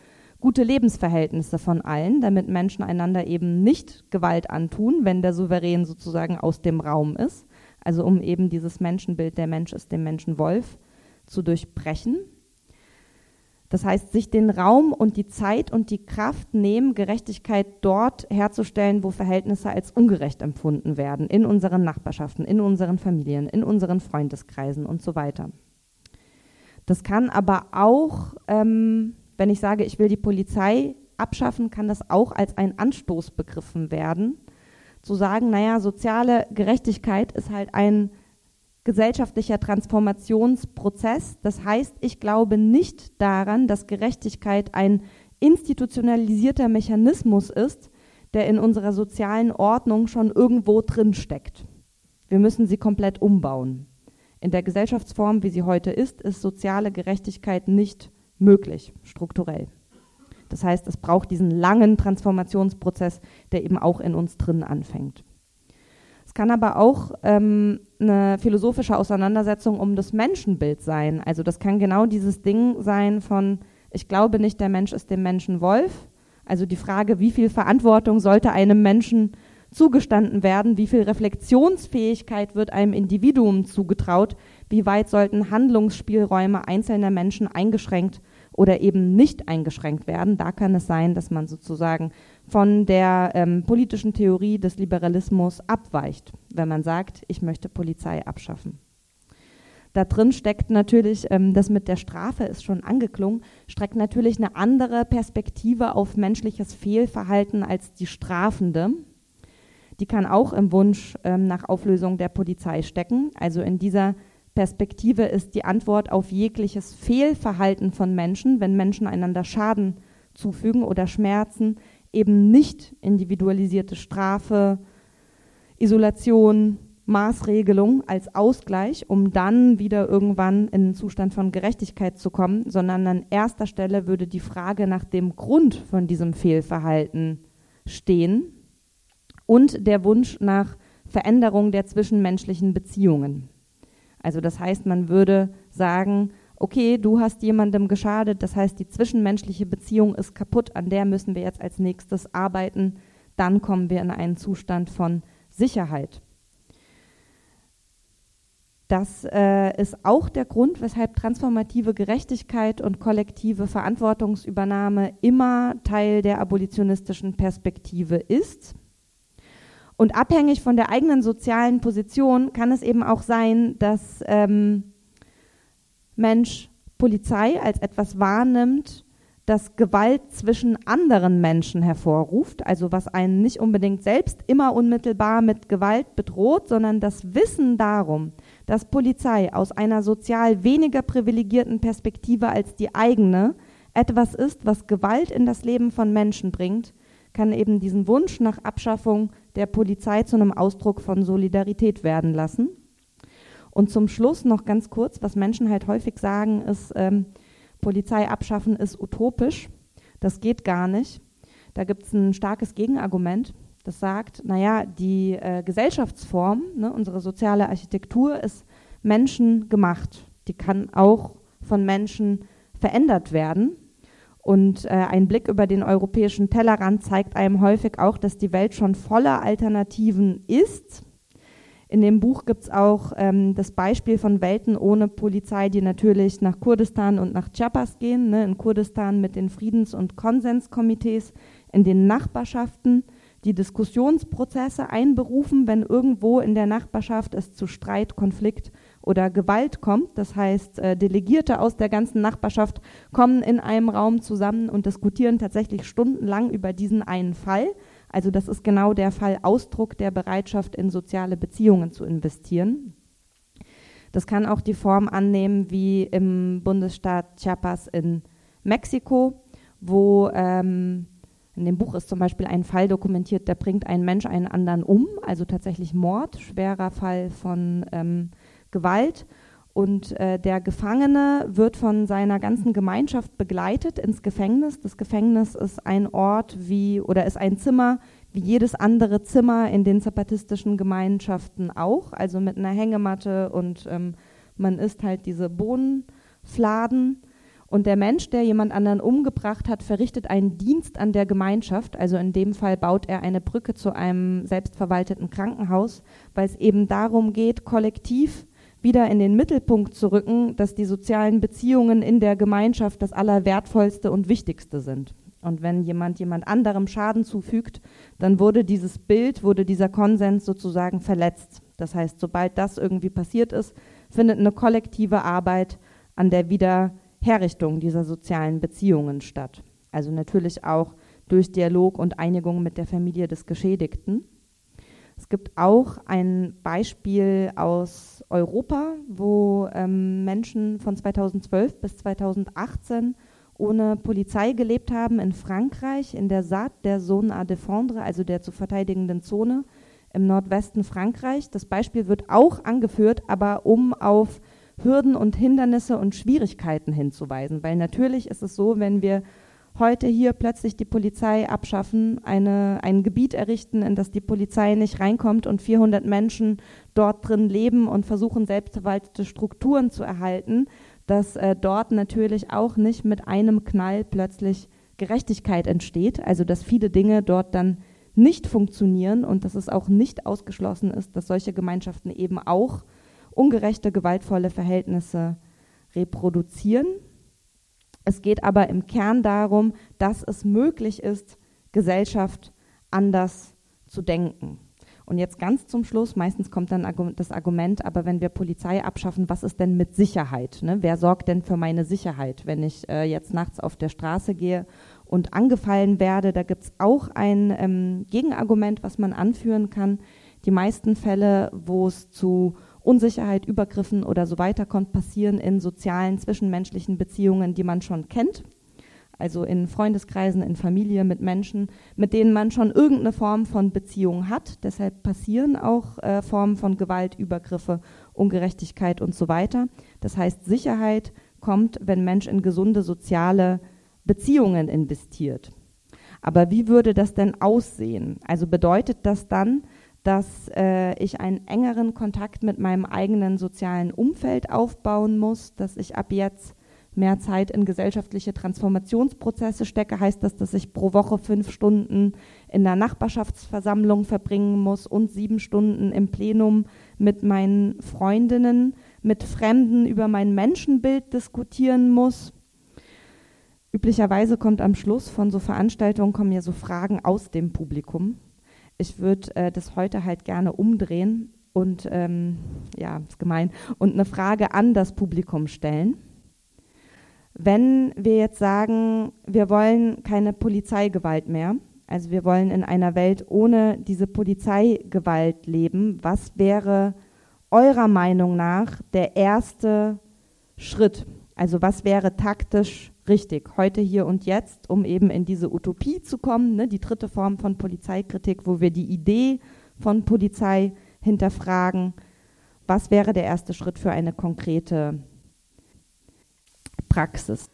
[0.41, 6.39] gute Lebensverhältnisse von allen, damit Menschen einander eben nicht Gewalt antun, wenn der Souverän sozusagen
[6.39, 7.47] aus dem Raum ist,
[7.83, 10.79] also um eben dieses Menschenbild, der Mensch ist dem Menschen Wolf,
[11.27, 12.19] zu durchbrechen.
[13.69, 19.05] Das heißt, sich den Raum und die Zeit und die Kraft nehmen, Gerechtigkeit dort herzustellen,
[19.05, 24.87] wo Verhältnisse als ungerecht empfunden werden, in unseren Nachbarschaften, in unseren Familien, in unseren Freundeskreisen
[24.87, 25.51] und so weiter.
[26.87, 32.09] Das kann aber auch, ähm, wenn ich sage, ich will die Polizei abschaffen, kann das
[32.09, 34.39] auch als ein Anstoß begriffen werden,
[35.03, 38.11] zu sagen, naja, soziale Gerechtigkeit ist halt ein
[38.89, 41.37] gesellschaftlicher Transformationsprozess.
[41.43, 45.03] Das heißt, ich glaube nicht daran, dass Gerechtigkeit ein
[45.41, 47.91] institutionalisierter Mechanismus ist,
[48.33, 51.67] der in unserer sozialen Ordnung schon irgendwo drin steckt.
[52.29, 53.89] Wir müssen sie komplett umbauen.
[54.41, 59.69] In der Gesellschaftsform, wie sie heute ist, ist soziale Gerechtigkeit nicht möglich, strukturell.
[60.49, 63.21] Das heißt, es braucht diesen langen Transformationsprozess,
[63.53, 65.25] der eben auch in uns drin anfängt.
[66.25, 71.21] Es kann aber auch ähm, eine philosophische Auseinandersetzung um das Menschenbild sein.
[71.25, 73.59] Also das kann genau dieses Ding sein von,
[73.91, 76.09] ich glaube nicht, der Mensch ist dem Menschen Wolf.
[76.45, 79.33] Also die Frage, wie viel Verantwortung sollte einem Menschen
[79.71, 84.37] zugestanden werden, wie viel Reflexionsfähigkeit wird einem Individuum zugetraut,
[84.71, 88.23] wie weit sollten Handlungsspielräume einzelner Menschen eingeschränkt
[88.59, 90.37] oder eben nicht eingeschränkt werden.
[90.37, 92.11] Da kann es sein, dass man sozusagen
[92.49, 98.81] von der ähm, politischen Theorie des Liberalismus abweicht, wenn man sagt, ich möchte Polizei abschaffen.
[99.93, 104.57] Da drin steckt natürlich, ähm, das mit der Strafe ist schon angeklungen, steckt natürlich eine
[104.57, 108.91] andere Perspektive auf menschliches Fehlverhalten als die strafende.
[110.01, 113.31] Die kann auch im Wunsch ähm, nach Auflösung der Polizei stecken.
[113.39, 114.17] Also in dieser
[114.59, 119.99] Perspektive ist die Antwort auf jegliches Fehlverhalten von Menschen, wenn Menschen einander Schaden
[120.35, 121.77] zufügen oder Schmerzen,
[122.13, 124.81] eben nicht individualisierte Strafe,
[125.79, 132.69] Isolation, Maßregelung als Ausgleich, um dann wieder irgendwann in einen Zustand von Gerechtigkeit zu kommen,
[132.69, 137.45] sondern an erster Stelle würde die Frage nach dem Grund von diesem Fehlverhalten
[137.87, 138.55] stehen
[139.47, 143.51] und der Wunsch nach Veränderung der zwischenmenschlichen Beziehungen.
[144.23, 149.67] Also das heißt, man würde sagen, okay, du hast jemandem geschadet, das heißt, die zwischenmenschliche
[149.67, 152.97] Beziehung ist kaputt, an der müssen wir jetzt als nächstes arbeiten,
[153.37, 156.21] dann kommen wir in einen Zustand von Sicherheit.
[158.89, 166.41] Das äh, ist auch der Grund, weshalb transformative Gerechtigkeit und kollektive Verantwortungsübernahme immer Teil der
[166.41, 168.75] abolitionistischen Perspektive ist.
[169.99, 174.93] Und abhängig von der eigenen sozialen Position kann es eben auch sein, dass ähm,
[176.15, 179.05] Mensch Polizei als etwas wahrnimmt,
[179.45, 185.69] das Gewalt zwischen anderen Menschen hervorruft, also was einen nicht unbedingt selbst immer unmittelbar mit
[185.69, 188.33] Gewalt bedroht, sondern das Wissen darum,
[188.67, 193.57] dass Polizei aus einer sozial weniger privilegierten Perspektive als die eigene
[193.95, 196.95] etwas ist, was Gewalt in das Leben von Menschen bringt,
[197.33, 202.71] kann eben diesen Wunsch nach Abschaffung der Polizei zu einem Ausdruck von Solidarität werden lassen.
[203.71, 207.27] Und zum Schluss noch ganz kurz, was Menschen halt häufig sagen, ist, ähm,
[207.81, 209.69] Polizei abschaffen ist utopisch.
[210.21, 211.21] Das geht gar nicht.
[211.75, 213.55] Da gibt es ein starkes Gegenargument,
[213.85, 218.65] das sagt, naja, die äh, Gesellschaftsform, ne, unsere soziale Architektur ist
[219.03, 220.31] menschengemacht.
[220.47, 222.45] Die kann auch von Menschen
[222.79, 223.77] verändert werden.
[224.49, 228.73] Und äh, ein Blick über den europäischen Tellerrand zeigt einem häufig auch, dass die Welt
[228.73, 231.03] schon voller Alternativen ist.
[231.91, 236.41] In dem Buch gibt es auch ähm, das Beispiel von Welten ohne Polizei, die natürlich
[236.41, 238.31] nach Kurdistan und nach Chiapas gehen.
[238.31, 238.43] Ne?
[238.43, 241.35] In Kurdistan mit den Friedens- und Konsenskomitees,
[241.71, 243.05] in den Nachbarschaften,
[243.45, 248.73] die Diskussionsprozesse einberufen, wenn irgendwo in der Nachbarschaft es zu Streit, Konflikt
[249.09, 250.17] oder Gewalt kommt.
[250.17, 252.81] Das heißt, äh, Delegierte aus der ganzen Nachbarschaft
[253.13, 257.69] kommen in einem Raum zusammen und diskutieren tatsächlich stundenlang über diesen einen Fall
[258.09, 262.95] also das ist genau der Fall Ausdruck der Bereitschaft, in soziale Beziehungen zu investieren.
[264.13, 268.23] Das kann auch die Form annehmen wie im Bundesstaat Chiapas in
[268.63, 269.43] Mexiko,
[269.81, 271.07] wo ähm,
[271.55, 274.83] in dem Buch ist zum Beispiel ein Fall dokumentiert, da bringt ein Mensch einen anderen
[274.83, 278.31] um, also tatsächlich Mord, schwerer Fall von ähm,
[278.71, 279.27] Gewalt.
[279.73, 284.81] Und äh, der Gefangene wird von seiner ganzen Gemeinschaft begleitet ins Gefängnis.
[284.81, 288.01] Das Gefängnis ist ein Ort wie oder ist ein Zimmer
[288.33, 294.15] wie jedes andere Zimmer in den zapatistischen Gemeinschaften auch, also mit einer Hängematte und ähm,
[294.57, 297.23] man isst halt diese Bohnenfladen.
[297.71, 301.99] Und der Mensch, der jemand anderen umgebracht hat, verrichtet einen Dienst an der Gemeinschaft.
[301.99, 306.03] Also in dem Fall baut er eine Brücke zu einem selbstverwalteten Krankenhaus,
[306.35, 308.47] weil es eben darum geht, kollektiv
[308.81, 314.11] wieder in den Mittelpunkt zu rücken, dass die sozialen Beziehungen in der Gemeinschaft das Allerwertvollste
[314.11, 315.15] und Wichtigste sind.
[315.41, 317.81] Und wenn jemand jemand anderem Schaden zufügt,
[318.19, 321.63] dann wurde dieses Bild, wurde dieser Konsens sozusagen verletzt.
[321.77, 323.73] Das heißt, sobald das irgendwie passiert ist,
[324.11, 325.79] findet eine kollektive Arbeit
[326.17, 329.63] an der Wiederherrichtung dieser sozialen Beziehungen statt.
[329.93, 330.95] Also natürlich auch
[331.29, 334.25] durch Dialog und Einigung mit der Familie des Geschädigten.
[335.17, 343.17] Es gibt auch ein Beispiel aus Europa, wo ähm, Menschen von 2012 bis 2018
[343.57, 348.41] ohne Polizei gelebt haben in Frankreich, in der Saat der Zone à défendre, also der
[348.41, 349.65] zu verteidigenden Zone
[350.15, 351.51] im Nordwesten Frankreich.
[351.51, 354.41] Das Beispiel wird auch angeführt, aber um auf
[354.81, 357.63] Hürden und Hindernisse und Schwierigkeiten hinzuweisen.
[357.63, 359.23] Weil natürlich ist es so, wenn wir
[359.79, 365.01] heute hier plötzlich die Polizei abschaffen, eine, ein Gebiet errichten, in das die Polizei nicht
[365.01, 366.59] reinkommt und 400 Menschen
[366.95, 370.67] dort drin leben und versuchen, selbstverwaltete Strukturen zu erhalten,
[371.07, 376.91] dass äh, dort natürlich auch nicht mit einem Knall plötzlich Gerechtigkeit entsteht, also dass viele
[376.91, 377.79] Dinge dort dann
[378.15, 382.85] nicht funktionieren und dass es auch nicht ausgeschlossen ist, dass solche Gemeinschaften eben auch
[383.31, 385.37] ungerechte, gewaltvolle Verhältnisse
[385.95, 386.87] reproduzieren
[388.09, 391.37] es geht aber im Kern darum, dass es möglich ist,
[391.73, 392.55] Gesellschaft
[392.91, 393.55] anders
[393.87, 394.59] zu denken.
[395.05, 396.87] Und jetzt ganz zum Schluss, meistens kommt dann
[397.17, 400.61] das Argument, aber wenn wir Polizei abschaffen, was ist denn mit Sicherheit?
[400.63, 400.79] Ne?
[400.81, 404.67] Wer sorgt denn für meine Sicherheit, wenn ich äh, jetzt nachts auf der Straße gehe
[405.05, 406.33] und angefallen werde?
[406.33, 409.99] Da gibt es auch ein ähm, Gegenargument, was man anführen kann.
[410.47, 416.19] Die meisten Fälle, wo es zu Unsicherheit, Übergriffen oder so weiter kommt, passieren in sozialen,
[416.19, 418.45] zwischenmenschlichen Beziehungen, die man schon kennt.
[419.19, 424.29] also in Freundeskreisen, in Familie, mit Menschen, mit denen man schon irgendeine Form von Beziehung
[424.29, 424.63] hat.
[424.63, 427.81] Deshalb passieren auch äh, Formen von Gewalt, Übergriffe,
[428.13, 429.67] Ungerechtigkeit und so weiter.
[430.01, 433.61] Das heißt, Sicherheit kommt, wenn Mensch in gesunde soziale
[434.05, 435.51] Beziehungen investiert.
[436.21, 438.19] Aber wie würde das denn aussehen?
[438.27, 439.63] Also bedeutet das dann,
[440.03, 445.97] dass äh, ich einen engeren Kontakt mit meinem eigenen sozialen Umfeld aufbauen muss, dass ich
[445.97, 446.55] ab jetzt
[446.99, 452.13] mehr Zeit in gesellschaftliche Transformationsprozesse stecke, heißt das, dass ich pro Woche fünf Stunden
[452.49, 456.67] in der Nachbarschaftsversammlung verbringen muss und sieben Stunden im Plenum
[456.99, 462.35] mit meinen Freundinnen, mit Fremden über mein Menschenbild diskutieren muss.
[463.71, 468.17] Üblicherweise kommt am Schluss von so Veranstaltungen kommen ja so Fragen aus dem Publikum.
[468.79, 472.39] Ich würde äh, das heute halt gerne umdrehen und ähm,
[472.77, 475.97] ja, ist gemein und eine Frage an das Publikum stellen
[477.39, 481.55] wenn wir jetzt sagen, wir wollen keine Polizeigewalt mehr,
[481.87, 486.95] also wir wollen in einer Welt ohne diese Polizeigewalt leben, was wäre
[487.51, 490.01] eurer Meinung nach der erste
[490.57, 491.07] Schritt?
[491.37, 496.19] Also was wäre taktisch richtig, heute, hier und jetzt, um eben in diese Utopie zu
[496.19, 499.41] kommen, ne, die dritte Form von Polizeikritik, wo wir die Idee
[499.79, 501.95] von Polizei hinterfragen.
[502.67, 504.99] Was wäre der erste Schritt für eine konkrete
[506.89, 507.51] Praxis.